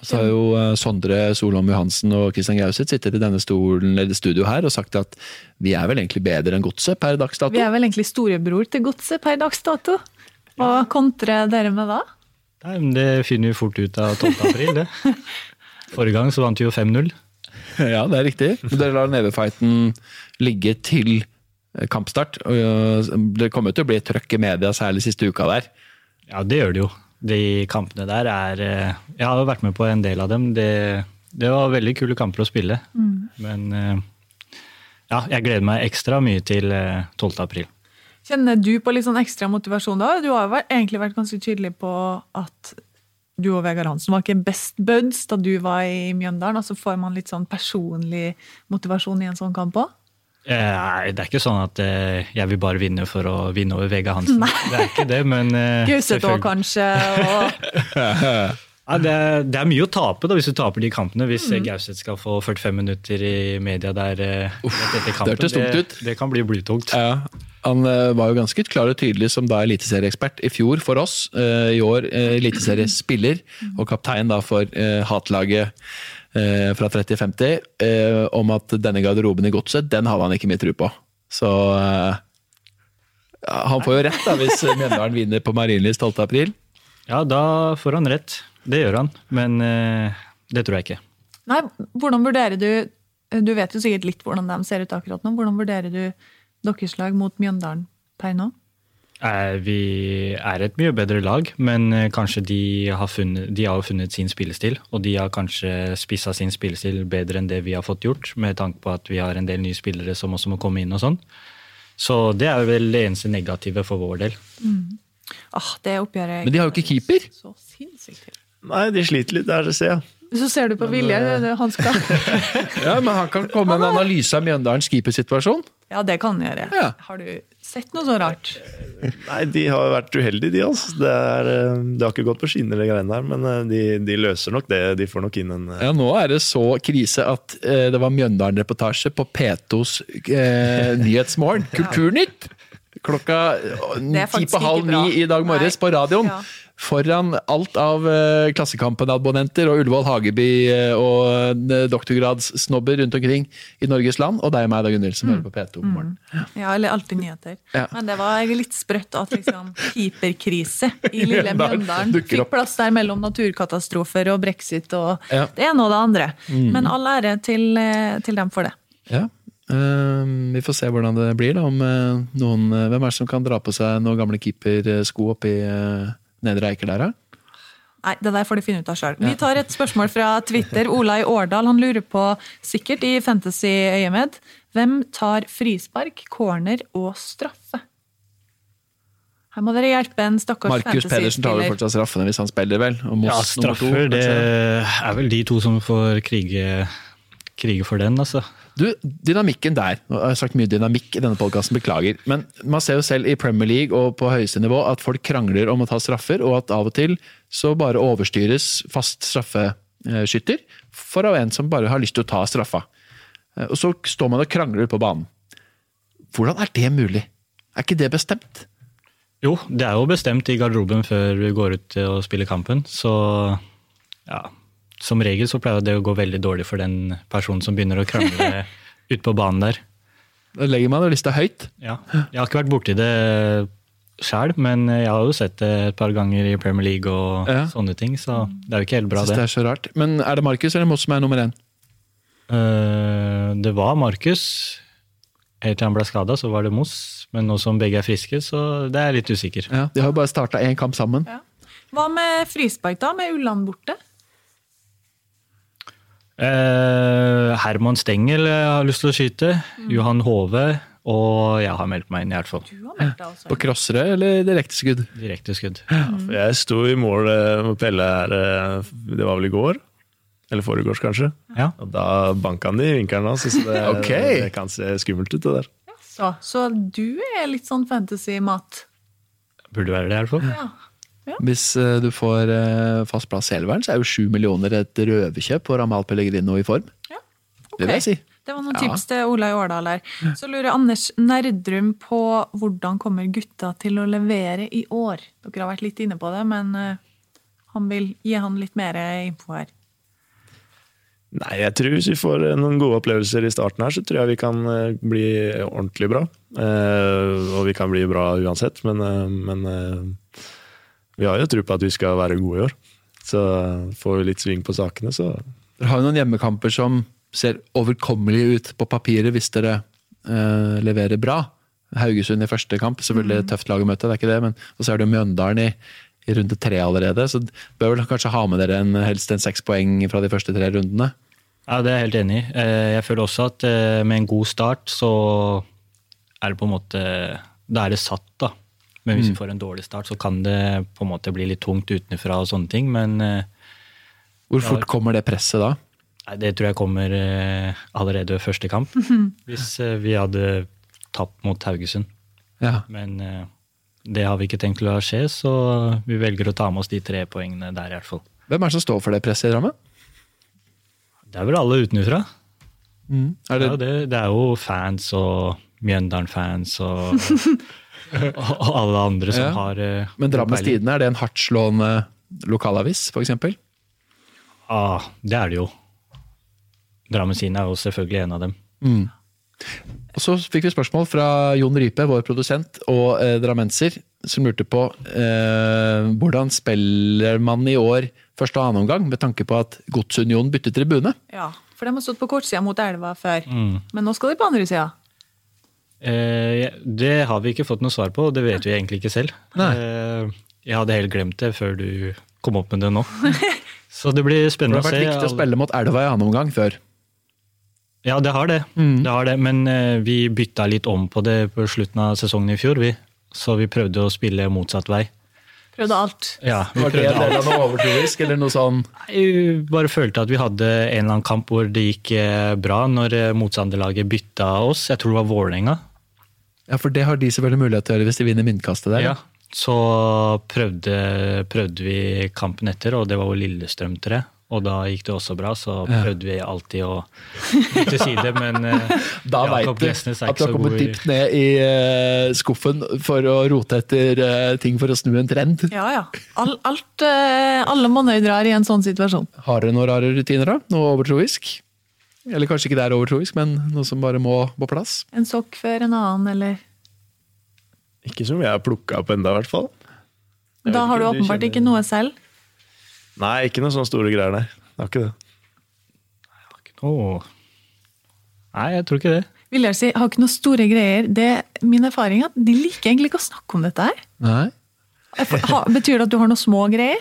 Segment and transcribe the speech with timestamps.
[0.04, 4.18] Så har jo eh, Sondre Solholm Johansen og Christian Gauseth sittet i denne stolen, eller
[4.18, 5.16] studio her og sagt at
[5.64, 7.54] vi er vel egentlig bedre enn Godset per dags dato.
[7.56, 9.98] Vi er vel egentlig storebror til Godset per dags dato.
[10.60, 12.02] Hva kontrer dere med da?
[12.68, 14.34] Nei, men Det finner vi fort ut av 12.
[14.50, 14.88] april, det.
[15.96, 17.10] Forrige gang så vant vi jo 5-0.
[17.80, 18.50] Ja, det er riktig.
[18.68, 19.94] Men Dere lar nevefighten
[20.44, 21.24] ligge til
[21.92, 22.42] kampstart.
[22.46, 25.72] og eh, Det kommer til å bli trøkk i media, særlig siste uka der.
[26.30, 26.90] Ja, det gjør det jo.
[27.24, 30.52] De kampene der er eh, Jeg har jo vært med på en del av dem.
[30.58, 32.80] Det, det var veldig kule kamper å spille.
[33.44, 34.02] Men eh,
[35.12, 37.34] ja, jeg gleder meg ekstra mye til eh, 12.
[37.44, 37.70] april.
[38.24, 40.16] Kjenner du på litt sånn ekstra motivasjon da?
[40.24, 41.92] Du har jo egentlig vært ganske tydelig på
[42.40, 42.76] at
[43.42, 46.62] du og Vegard Hansen var ikke best buds da du var i Mjøndalen.
[46.62, 48.34] Og så får man litt sånn personlig
[48.72, 49.92] motivasjon i en sånn kamp òg?
[50.46, 53.78] Eh, Nei, det er ikke sånn at eh, jeg vil bare vinne for å vinne
[53.78, 54.44] over Vega Hansen.
[54.44, 56.92] Det er ikke det, men eh, Gauseth òg, kanskje.
[57.24, 58.54] Og...
[58.84, 61.24] Ja, det, er, det er mye å tape da, hvis du taper de kampene.
[61.30, 61.54] Hvis Mm.
[61.56, 65.40] eh, Gauseth skal få 45 minutter i media der eh, rett etter kampen.
[65.40, 65.62] det.
[65.72, 66.92] Det, det kan bli blytungt.
[66.92, 67.22] Ja,
[67.64, 71.30] han eh, var jo ganske klar og tydelig som da eliteserieekspert i fjor for oss.
[71.32, 73.40] eh, I år eh, eliteseriespiller
[73.78, 77.60] og kaptein da for eh, hatlaget eh, fra 30-50.
[77.86, 80.90] eh, Om at denne garderoben i godset, den hadde han ikke mye tro på.
[81.34, 82.16] Så eh,
[83.50, 86.24] han får jo rett da hvis Mjøndalen vinner på Marienlyst 12.
[86.24, 86.54] april.
[87.10, 88.40] Ja, da får han rett.
[88.64, 90.22] Det gjør han, men eh,
[90.56, 91.00] det tror jeg ikke.
[91.52, 91.60] Nei,
[92.00, 92.70] hvordan vurderer du
[93.44, 95.34] Du vet jo sikkert litt hvordan de ser ut akkurat nå.
[95.36, 96.04] Hvordan vurderer du
[96.64, 97.88] deres lag mot Mjøndalen
[98.22, 98.52] per nå?
[99.24, 102.58] Eh, Vi er et mye bedre lag, men eh, kanskje de
[102.92, 104.76] har, funnet, de har funnet sin spillestil.
[104.92, 108.58] Og de har kanskje spissa sin spillestil bedre enn det vi har fått gjort, med
[108.60, 111.00] tanke på at vi har en del nye spillere som også må komme inn og
[111.04, 111.20] sånn.
[111.96, 114.36] Så det er vel det eneste negative for vår del.
[115.56, 117.30] Ah, det oppgjøret Men de har jo ikke keeper.
[117.32, 118.36] så sinnssykt til.
[118.68, 120.02] Nei, de sliter litt der, ser jeg.
[120.34, 121.94] Så ser du på Vilje, det- han skal
[122.86, 125.62] Ja, Men han kan komme med en analyse av Mjøndalens keepersituasjon.
[125.94, 126.68] Ja, det kan den gjøre.
[126.74, 126.88] Ja.
[127.08, 127.28] Har du
[127.64, 128.56] sett noe så rart?
[129.04, 130.64] Nei, de har vært uheldige, de.
[130.66, 130.96] altså.
[131.00, 133.82] Det, er, eh, det har ikke gått på skinner, de greiene der, men eh, de,
[134.08, 134.82] de løser nok det.
[135.00, 138.02] De får nok inn en eh, Ja, Nå er det så krise at eh, det
[138.02, 141.70] var Mjøndalen-reportasje på P2s eh, Nyhetsmorgen.
[141.78, 142.50] Kulturnytt!
[143.04, 143.40] Klokka
[144.00, 146.32] ti på halv ni i dag morges på radioen.
[146.32, 146.42] Ja.
[146.84, 153.46] Foran alt av eh, Klassekampen-abonnenter og Ullevål Hageby eh, og eh, doktorgradssnobber rundt omkring
[153.80, 154.42] i Norges land.
[154.42, 155.34] Og deg og meg, Dag Gunhild, som mm.
[155.36, 156.48] hører på P2 om morgenen.
[156.58, 157.60] Ja, eller alltid nyheter.
[157.76, 157.86] Ja.
[157.94, 163.22] Men det var litt sprøtt at liksom hyperkrise i lille Mjøndalen fikk plass der mellom
[163.24, 166.30] naturkatastrofer og brexit og det ene og det andre.
[166.50, 167.78] Men all ære til,
[168.26, 168.74] til dem for det.
[169.14, 169.28] Ja.
[169.72, 171.56] Eh, vi får se hvordan det blir.
[171.56, 174.40] da, om eh, noen, eh, Hvem er det som kan dra på seg noen gamle
[174.42, 176.12] keepersko oppi uh,
[176.44, 177.12] Nedre Eiker der, da?
[178.04, 179.16] Nei, det der får de finne ut av sjøl.
[179.16, 180.90] Vi tar et spørsmål fra Twitter.
[180.92, 182.26] Olai Årdal han lurer på,
[182.60, 184.42] sikkert i fantasy-øyemed,
[184.76, 187.80] hvem tar frispark, corner og straffe?
[189.54, 192.82] Her må dere hjelpe en stakkars Markus Pedersen tar vel fortsatt straffene hvis han spiller,
[192.82, 193.00] vel?
[193.08, 193.80] Og Moss Ja, straffer.
[193.80, 196.90] to, straffer, det er vel de to som får krige,
[197.56, 198.44] krige for den, altså.
[198.80, 200.00] Du, dynamikken der.
[200.10, 202.18] Nå har jeg sagt mye dynamikk i denne podkasten, beklager.
[202.30, 205.70] Men man ser jo selv i Premier League og på høyeste nivå at folk krangler
[205.70, 207.14] om å ta straffer, og at av og til
[207.54, 210.64] så bare overstyres fast straffeskytter
[210.94, 212.82] for av en som bare har lyst til å ta straffa.
[213.60, 215.28] Eh, Og så står man og krangler på banen.
[216.34, 217.22] Hvordan er det mulig?
[217.78, 218.66] Er ikke det bestemt?
[219.44, 223.12] Jo, det er jo bestemt i garderoben før vi går ut og spiller kampen, så
[224.26, 224.40] ja,
[225.04, 228.08] som regel så pleier det å gå veldig dårlig for den personen som begynner å
[228.08, 228.64] krangle
[229.12, 229.80] ute på banen der.
[230.56, 231.68] Da legger man lista høyt.
[231.82, 231.98] Ja.
[232.14, 233.10] Jeg har ikke vært borti det
[234.24, 237.64] sjæl, men jeg har jo sett det et par ganger i Premier League og Ja.
[237.72, 239.48] sånne ting, så det er jo ikke helt bra, Synes det det.
[239.50, 239.90] er så rart.
[239.98, 241.54] Men er det Markus eller Moss som er nummer én?
[242.54, 244.44] Uh, det var Markus.
[245.64, 247.26] Helt til han ble skada, så var det Moss.
[247.34, 249.70] Men nå som begge er friske, så det er jeg litt usikker.
[249.74, 251.26] Ja, de har jo bare starta én kamp sammen.
[251.94, 253.14] Hva med frispark, da?
[253.18, 253.96] Med Ulland borte?
[256.42, 259.54] Eh, Herman Stengel jeg har lyst til å skyte.
[259.92, 260.66] Johan Hove.
[261.04, 262.64] Og jeg har meldt meg inn, i hvert fall.
[262.64, 263.50] Du har meldt deg også.
[263.52, 265.02] På crossere eller direkteskudd?
[265.20, 265.82] Direkte skudd.
[265.90, 269.82] For Jeg sto i mål eh, med Pelle her, eh, det var vel i går?
[270.54, 271.32] Eller foregårs, kanskje.
[271.58, 271.72] Ja.
[271.82, 272.06] Og da
[272.38, 274.40] banka han i vinkelen hans, så det, okay.
[274.46, 275.70] det kan se skummelt ut, det der.
[276.14, 278.86] Så, så du er litt sånn fantasy-mat?
[279.74, 280.50] Burde være det, i hvert fall.
[280.54, 280.68] Ja.
[281.44, 285.00] Hvis eh, du får eh, fast plass i elveren, så er jo sju millioner et
[285.00, 286.84] røverkjøp for Amal Pellegrino i form.
[287.74, 288.16] Det vil jeg si.
[288.44, 288.82] Det var noen Ja.
[288.84, 290.02] tips til Ola i Årdal her.
[290.36, 292.20] Så lurer Anders Nerdrum på
[292.60, 295.24] hvordan kommer gutta til å levere i år?
[295.48, 297.00] Dere har vært litt inne på det, men eh,
[297.74, 299.72] han vil gi han litt mer info her.
[301.34, 304.36] Nei, jeg tror hvis vi får noen gode opplevelser i starten her, så tror jeg
[304.36, 304.60] vi kan
[305.02, 305.24] bli
[305.64, 306.22] ordentlig bra.
[306.54, 309.02] Eh, og vi kan bli bra uansett, men,
[309.48, 309.64] men
[311.20, 312.76] vi har jo tro på at vi skal være gode i år.
[313.24, 313.42] Så
[314.00, 315.34] får vi litt sving på sakene, så
[315.80, 317.02] Dere har jo noen hjemmekamper som
[317.34, 319.80] ser overkommelige ut på papiret hvis dere
[320.30, 321.40] eh, leverer bra.
[321.98, 323.48] Haugesund i første kamp, selvfølgelig mm.
[323.52, 325.62] tøft lag å møte, det er ikke det, men og så er det jo Mjøndalen
[325.66, 325.68] i,
[326.30, 327.42] i runde tre allerede, så
[327.82, 330.72] bør vel kanskje ha med dere en, helst en seks poeng fra de første tre
[330.74, 331.12] rundene.
[331.68, 332.46] Ja, Det er jeg helt enig i.
[332.60, 335.12] Eh, Jeg føler også at eh, med en god start, så
[336.42, 337.04] er det på en måte
[337.72, 338.52] Da er det satt, da.
[339.04, 341.62] Men hvis vi får en dårlig start, så kan det på en måte bli litt
[341.64, 342.88] tungt utenfra og sånne ting.
[342.92, 343.50] Men eh,
[344.48, 345.74] Hvor fort kommer det presset da?
[346.24, 348.94] nei, det tror jeg kommer eh, allerede ved første kamp.
[349.50, 350.66] Hvis eh, vi hadde
[351.12, 352.08] tapt mot Haugesund.
[352.64, 352.86] Ja.
[352.88, 353.20] Men
[354.08, 355.52] det har vi ikke tenkt å la skje, så
[356.08, 358.24] vi velger å ta med oss de tre poengene der, i hvert fall.
[358.48, 359.76] Hvem er det som står for det presset i Drammen?
[361.28, 362.24] Det er vel alle utenfra.
[363.12, 367.20] Er Det Ja, det, det er jo fans og Mjøndalen-fans og,
[368.64, 369.52] og alle andre som Ja.
[369.58, 370.64] har uh, men Drammens.
[370.66, 371.92] Tidende, er det en hardtslående
[372.50, 373.56] lokalavis, for eksempel?
[374.72, 375.68] Ah, det er det jo.
[377.14, 378.56] Drammens Tidende er jo selvfølgelig en av dem.
[380.14, 381.26] Og så fikk vi spørsmål fra
[381.58, 383.96] Jon Rype, vår produsent, og eh, drammenser,
[384.30, 388.08] som lurte på eh, hvordan spiller man i år
[388.40, 391.14] første og annen omgang, med tanke på at Godsunionen bytter tribune?
[391.34, 393.46] Ja, for de har stått på kortsida mot elva før.
[393.50, 393.80] Mm.
[393.94, 394.90] Men nå skal de på andre sida.
[396.04, 399.14] Eh, det har vi ikke fått noe svar på, og det vet vi egentlig ikke
[399.14, 399.36] selv.
[399.60, 399.72] Nei.
[399.80, 401.88] Eh, jeg hadde helt glemt det før du
[402.44, 403.06] kom opp med det nå.
[403.94, 406.52] Så det blir For det har vært viktig å spille mot elva i annen omgang
[406.52, 406.76] før.
[408.04, 408.64] Ja, det har det.
[408.76, 409.04] Mm.
[409.06, 409.38] det, har det.
[409.40, 412.92] Men eh, vi bytta litt om på det på slutten av sesongen i fjor, vi.
[413.34, 415.06] Så vi prøvde å spille motsatt vei.
[415.74, 416.34] Prøvde alt.
[416.46, 418.84] Ja, vi Var det en del av noe overtroisk, eller noe sånn?
[419.08, 422.12] Jeg bare følte at vi hadde en eller annen kamp hvor det gikk
[422.62, 424.90] bra når motstanderlaget bytta oss.
[424.92, 425.80] Jeg tror det var Vålerenga.
[426.72, 429.08] Ja, for det har de selvfølgelig mulighet til å gjøre hvis de vinner myntkastet der.
[429.12, 429.16] Ja.
[429.54, 429.74] Så
[430.50, 430.94] prøvde,
[431.52, 434.24] prøvde vi kampen etter, og det var jo Lillestrøm, 3.
[434.54, 437.00] Og da gikk det også bra, så prøvde vi alltid å
[437.90, 438.92] til side, men eh,
[439.26, 443.82] Da veit du at du har kommet dypt ned i eh, skuffen for å rote
[443.82, 445.66] etter eh, ting for å snu en trend.
[445.74, 446.04] Ja, ja.
[446.38, 449.30] All, alt, alle monner drar i en sånn situasjon.
[449.48, 450.60] Har dere noen rare rutiner, da?
[450.76, 451.56] Noe overtroisk?
[452.32, 455.02] Eller kanskje ikke det er overtroisk, men noe som bare må på plass?
[455.12, 456.62] En sokk før en annen, eller
[458.08, 459.70] ikke som jeg har plukka opp enda i hvert fall.
[460.64, 462.12] Jeg Da har du åpenbart kjenner- ikke noe selv.
[463.20, 464.46] Nei, ikke noen sånne store greier, nei.
[464.48, 465.14] Det har ikke det.
[466.84, 467.24] Åh.
[468.54, 469.26] Nei, jeg tror ikke det.
[469.54, 471.08] Vil jeg si, har ikke noe store greier.
[471.08, 471.30] Det
[471.62, 474.02] min erfaring er at de liker egentlig ikke å snakke om dette her.
[474.20, 474.50] Nei.
[475.14, 476.98] Betyr det at du har noen små greier?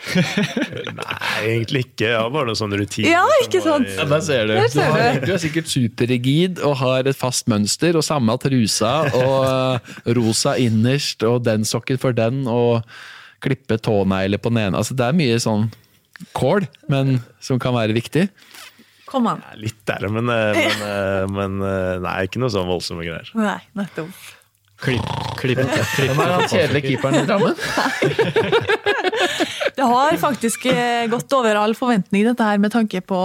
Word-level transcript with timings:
Nei, 0.98 1.16
egentlig 1.48 1.84
ikke. 1.86 2.08
Jeg 2.10 2.18
har 2.18 2.30
bare 2.34 2.50
noen 2.50 2.58
sånne 2.58 2.78
rutiner. 2.80 3.08
Ja, 3.14 3.22
ikke 3.44 3.62
sant? 3.64 3.88
Ja, 3.96 4.04
der 4.10 4.20
ser 4.26 4.46
du. 4.50 4.54
Der 4.56 4.68
Du, 4.68 4.74
ser 4.74 4.90
har, 4.92 5.16
du. 5.20 5.26
du 5.26 5.32
er 5.36 5.40
sikkert 5.42 5.70
superrigid 5.72 6.60
og 6.66 6.76
har 6.82 7.08
et 7.08 7.18
fast 7.18 7.48
mønster 7.52 7.96
og 7.98 8.04
samme 8.06 8.36
trusa 8.42 8.92
og 9.16 9.36
eh, 9.48 9.94
rosa 10.18 10.56
innerst 10.60 11.24
og 11.28 11.42
den 11.48 11.64
sokken 11.68 12.00
for 12.02 12.16
den 12.16 12.44
og 12.50 12.82
klippe 13.42 13.78
tånegler 13.82 14.38
på 14.42 14.52
den 14.52 14.60
ene. 14.68 14.78
Altså, 14.82 14.94
det 14.98 15.08
er 15.08 15.16
mye 15.18 15.40
sånn 15.42 15.68
kål, 16.36 16.68
men 16.92 17.16
som 17.42 17.58
kan 17.62 17.74
være 17.74 17.96
viktig. 17.96 18.28
Kom 19.08 19.26
an. 19.28 19.40
Ja, 19.44 19.56
Litt 19.60 19.80
der, 19.88 20.06
men, 20.12 20.28
eh, 20.30 20.60
men, 20.60 20.84
eh, 20.86 21.24
men 21.32 21.58
nei, 22.04 22.14
ikke 22.28 22.40
noe 22.44 22.52
sånn 22.54 22.68
voldsomme 22.70 23.04
greier. 23.08 23.32
Nei, 23.36 23.58
nettopp. 23.76 24.12
Klipp, 24.82 25.10
klipp, 25.38 25.60
klipp. 25.62 26.10
Hvem 26.10 26.20
er 26.24 26.32
han 26.34 26.48
kjedelige 26.50 26.88
keeperen 26.90 27.20
i 27.20 27.26
Drammen? 27.28 27.54
Det 29.76 29.86
har 29.88 30.16
faktisk 30.20 30.66
eh, 30.70 31.06
gått 31.10 31.32
over 31.32 31.56
all 31.58 31.74
forventning, 31.78 32.26
dette 32.26 32.44
her, 32.44 32.58
med 32.60 32.74
tanke 32.74 33.00
på 33.06 33.18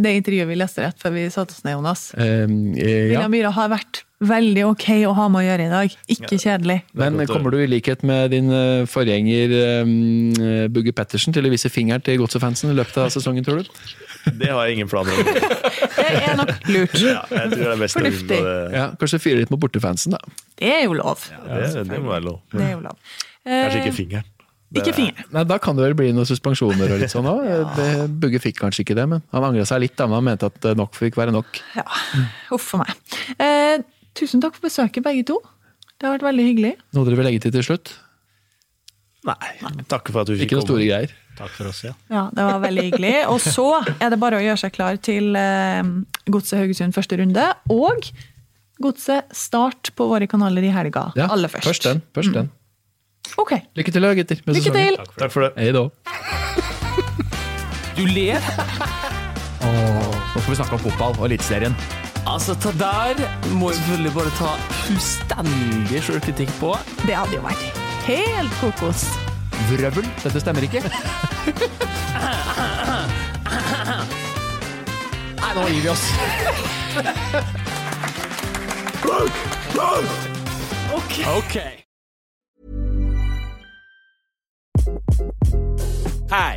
det 0.00 0.14
intervjuet 0.20 0.48
vi 0.48 0.56
leste 0.56 0.86
rett 0.86 1.02
før 1.02 1.14
vi 1.16 1.26
satte 1.30 1.52
oss 1.54 1.64
ned, 1.66 1.76
Jonas. 1.76 2.06
Um, 2.16 2.72
eh, 2.78 3.12
ja. 3.12 3.26
Myhre 3.30 3.52
har 3.54 3.68
vært 3.74 4.04
veldig 4.22 4.64
ok 4.70 4.86
å 5.08 5.14
ha 5.16 5.26
med 5.32 5.42
å 5.42 5.44
gjøre 5.46 5.66
i 5.66 5.72
dag. 5.72 5.96
Ikke 6.14 6.38
kjedelig. 6.40 6.78
Men 6.98 7.20
kommer 7.30 7.54
du 7.54 7.58
i 7.62 7.68
likhet 7.70 8.04
med 8.06 8.32
din 8.34 8.50
eh, 8.54 8.84
forgjenger 8.90 9.54
um, 9.82 10.32
Bugge 10.72 10.94
Pettersen 10.96 11.34
til 11.34 11.48
å 11.48 11.52
vise 11.52 11.70
fingeren 11.72 12.04
til 12.04 12.20
godsefansen 12.22 12.72
i 12.72 12.76
løpet 12.78 13.00
av 13.02 13.12
sesongen, 13.14 13.46
tror 13.46 13.62
du? 13.62 13.70
Det 14.38 14.52
har 14.52 14.68
jeg 14.68 14.78
ingen 14.78 14.90
planer 14.90 15.18
om. 15.18 15.30
Det 15.98 16.20
er 16.22 16.36
nok 16.38 16.52
lurt. 16.70 16.94
Ja, 17.02 17.24
jeg 17.26 17.54
tror 17.54 17.62
det 17.64 17.72
er 17.72 17.80
best 17.80 17.98
Fornuftig. 17.98 18.38
Ja, 18.74 18.84
Kanskje 19.00 19.18
fyre 19.22 19.42
litt 19.42 19.50
mot 19.50 19.60
bortefansen, 19.62 20.14
da. 20.14 20.20
Det 20.58 20.70
er 20.70 20.84
jo 20.86 20.94
lov. 20.98 21.24
Det, 21.48 21.82
det 21.88 21.98
må 21.98 22.12
være 22.14 22.26
lov. 22.28 22.38
Det 22.52 22.62
er 22.62 22.76
jo 22.76 22.84
lov. 22.86 23.00
Kanskje 23.42 23.80
Eh, 23.80 23.82
ikke 23.82 23.96
fingeren. 23.96 24.28
Ikke 24.72 24.92
fingeren. 24.96 25.26
Nei, 25.34 25.42
Da 25.48 25.58
kan 25.60 25.76
det 25.76 25.84
vel 25.84 25.96
bli 25.98 26.12
noen 26.16 26.28
suspensjoner 26.28 26.94
og 26.94 27.02
litt 27.02 27.12
sånn 27.12 27.26
òg. 27.28 27.42
Bugge 28.22 28.40
fikk 28.42 28.60
kanskje 28.62 28.86
ikke 28.86 28.96
det, 28.96 29.08
men 29.10 29.24
han 29.34 29.48
angra 29.48 29.66
seg 29.68 29.82
litt 29.84 29.96
da, 29.98 30.06
men 30.08 30.20
han 30.20 30.28
mente 30.30 30.48
at 30.48 30.70
nok 30.78 30.94
fikk 30.96 31.18
være 31.20 31.34
nok. 31.34 31.60
Ja, 31.76 31.84
Uff 32.54 32.70
a 32.78 32.84
meg. 32.84 33.18
Eh, 33.42 33.82
tusen 34.18 34.42
takk 34.44 34.56
for 34.58 34.68
besøket, 34.68 35.02
begge 35.06 35.24
to. 35.32 35.38
Det 35.98 36.08
har 36.08 36.16
vært 36.18 36.26
veldig 36.32 36.44
hyggelig. 36.50 36.72
Noe 36.96 37.06
dere 37.06 37.18
vil 37.20 37.28
legge 37.30 37.42
til 37.44 37.52
til 37.54 37.64
slutt? 37.66 37.92
Nei, 39.22 39.36
Takk 39.86 40.08
for 40.10 40.24
at 40.24 40.26
du 40.26 40.34
fikk 40.34 40.48
Ikke 40.48 40.56
noen 40.58 40.66
store 40.66 40.86
greier. 40.88 41.12
Takk 41.38 41.52
for 41.54 41.68
oss, 41.70 41.84
ja. 41.86 41.92
Ja, 42.10 42.24
Det 42.34 42.42
var 42.48 42.58
veldig 42.64 42.82
hyggelig. 42.88 43.12
Og 43.30 43.38
så 43.40 43.66
er 44.02 44.10
det 44.10 44.18
bare 44.20 44.40
å 44.40 44.42
gjøre 44.42 44.58
seg 44.64 44.74
klar 44.74 44.98
til 44.98 45.36
eh, 45.38 45.92
Godset 46.26 46.58
Haugesund 46.58 46.96
første 46.96 47.18
runde. 47.22 47.44
Og 47.70 48.10
Godset 48.82 49.30
Start 49.36 49.92
på 49.94 50.08
våre 50.10 50.26
kanaler 50.26 50.66
i 50.66 50.72
helga. 50.74 51.06
Ja, 51.16 51.28
aller 51.30 51.48
først. 51.52 51.68
Først 51.70 51.86
den. 51.86 52.02
først 52.18 52.34
den. 52.34 52.50
Ok, 53.38 53.54
Lykke 53.78 53.92
til, 53.94 54.02
gutter. 54.18 54.42
med 54.44 54.56
Lykke 54.58 54.72
sesongen. 54.72 54.96
til! 54.98 55.14
Takk 55.22 55.32
for 55.32 55.46
det. 55.46 55.52
Hei 55.56 55.70
da. 55.72 55.86
Du 57.96 58.02
ler? 58.10 58.42
Nå 59.62 60.40
skal 60.40 60.50
vi 60.50 60.58
snakke 60.58 60.74
om 60.80 60.82
fotball 60.90 61.14
og 61.20 61.28
Eliteserien. 61.30 61.78
Altså, 62.26 62.54
det 62.54 62.80
der 62.80 63.14
må 63.58 63.70
jeg 63.70 63.76
selvfølgelig 63.78 64.12
bare 64.14 64.30
ta 64.38 64.50
fullstendig 64.84 66.02
sjølkritikk 66.06 66.50
på. 66.60 66.70
Det 67.06 67.14
hadde 67.16 67.34
jo 67.36 67.42
vært 67.44 67.64
helt 68.06 68.52
kokos. 68.60 69.04
Vrøvl. 69.68 70.06
Dette 70.22 70.40
stemmer 70.42 70.62
ikke. 70.66 70.82
Nei, 75.42 75.52
nå 75.56 75.66
gir 75.68 75.82
vi 75.82 75.88
oss. 75.92 76.04
Okay. 81.36 81.72
Hi, 86.32 86.56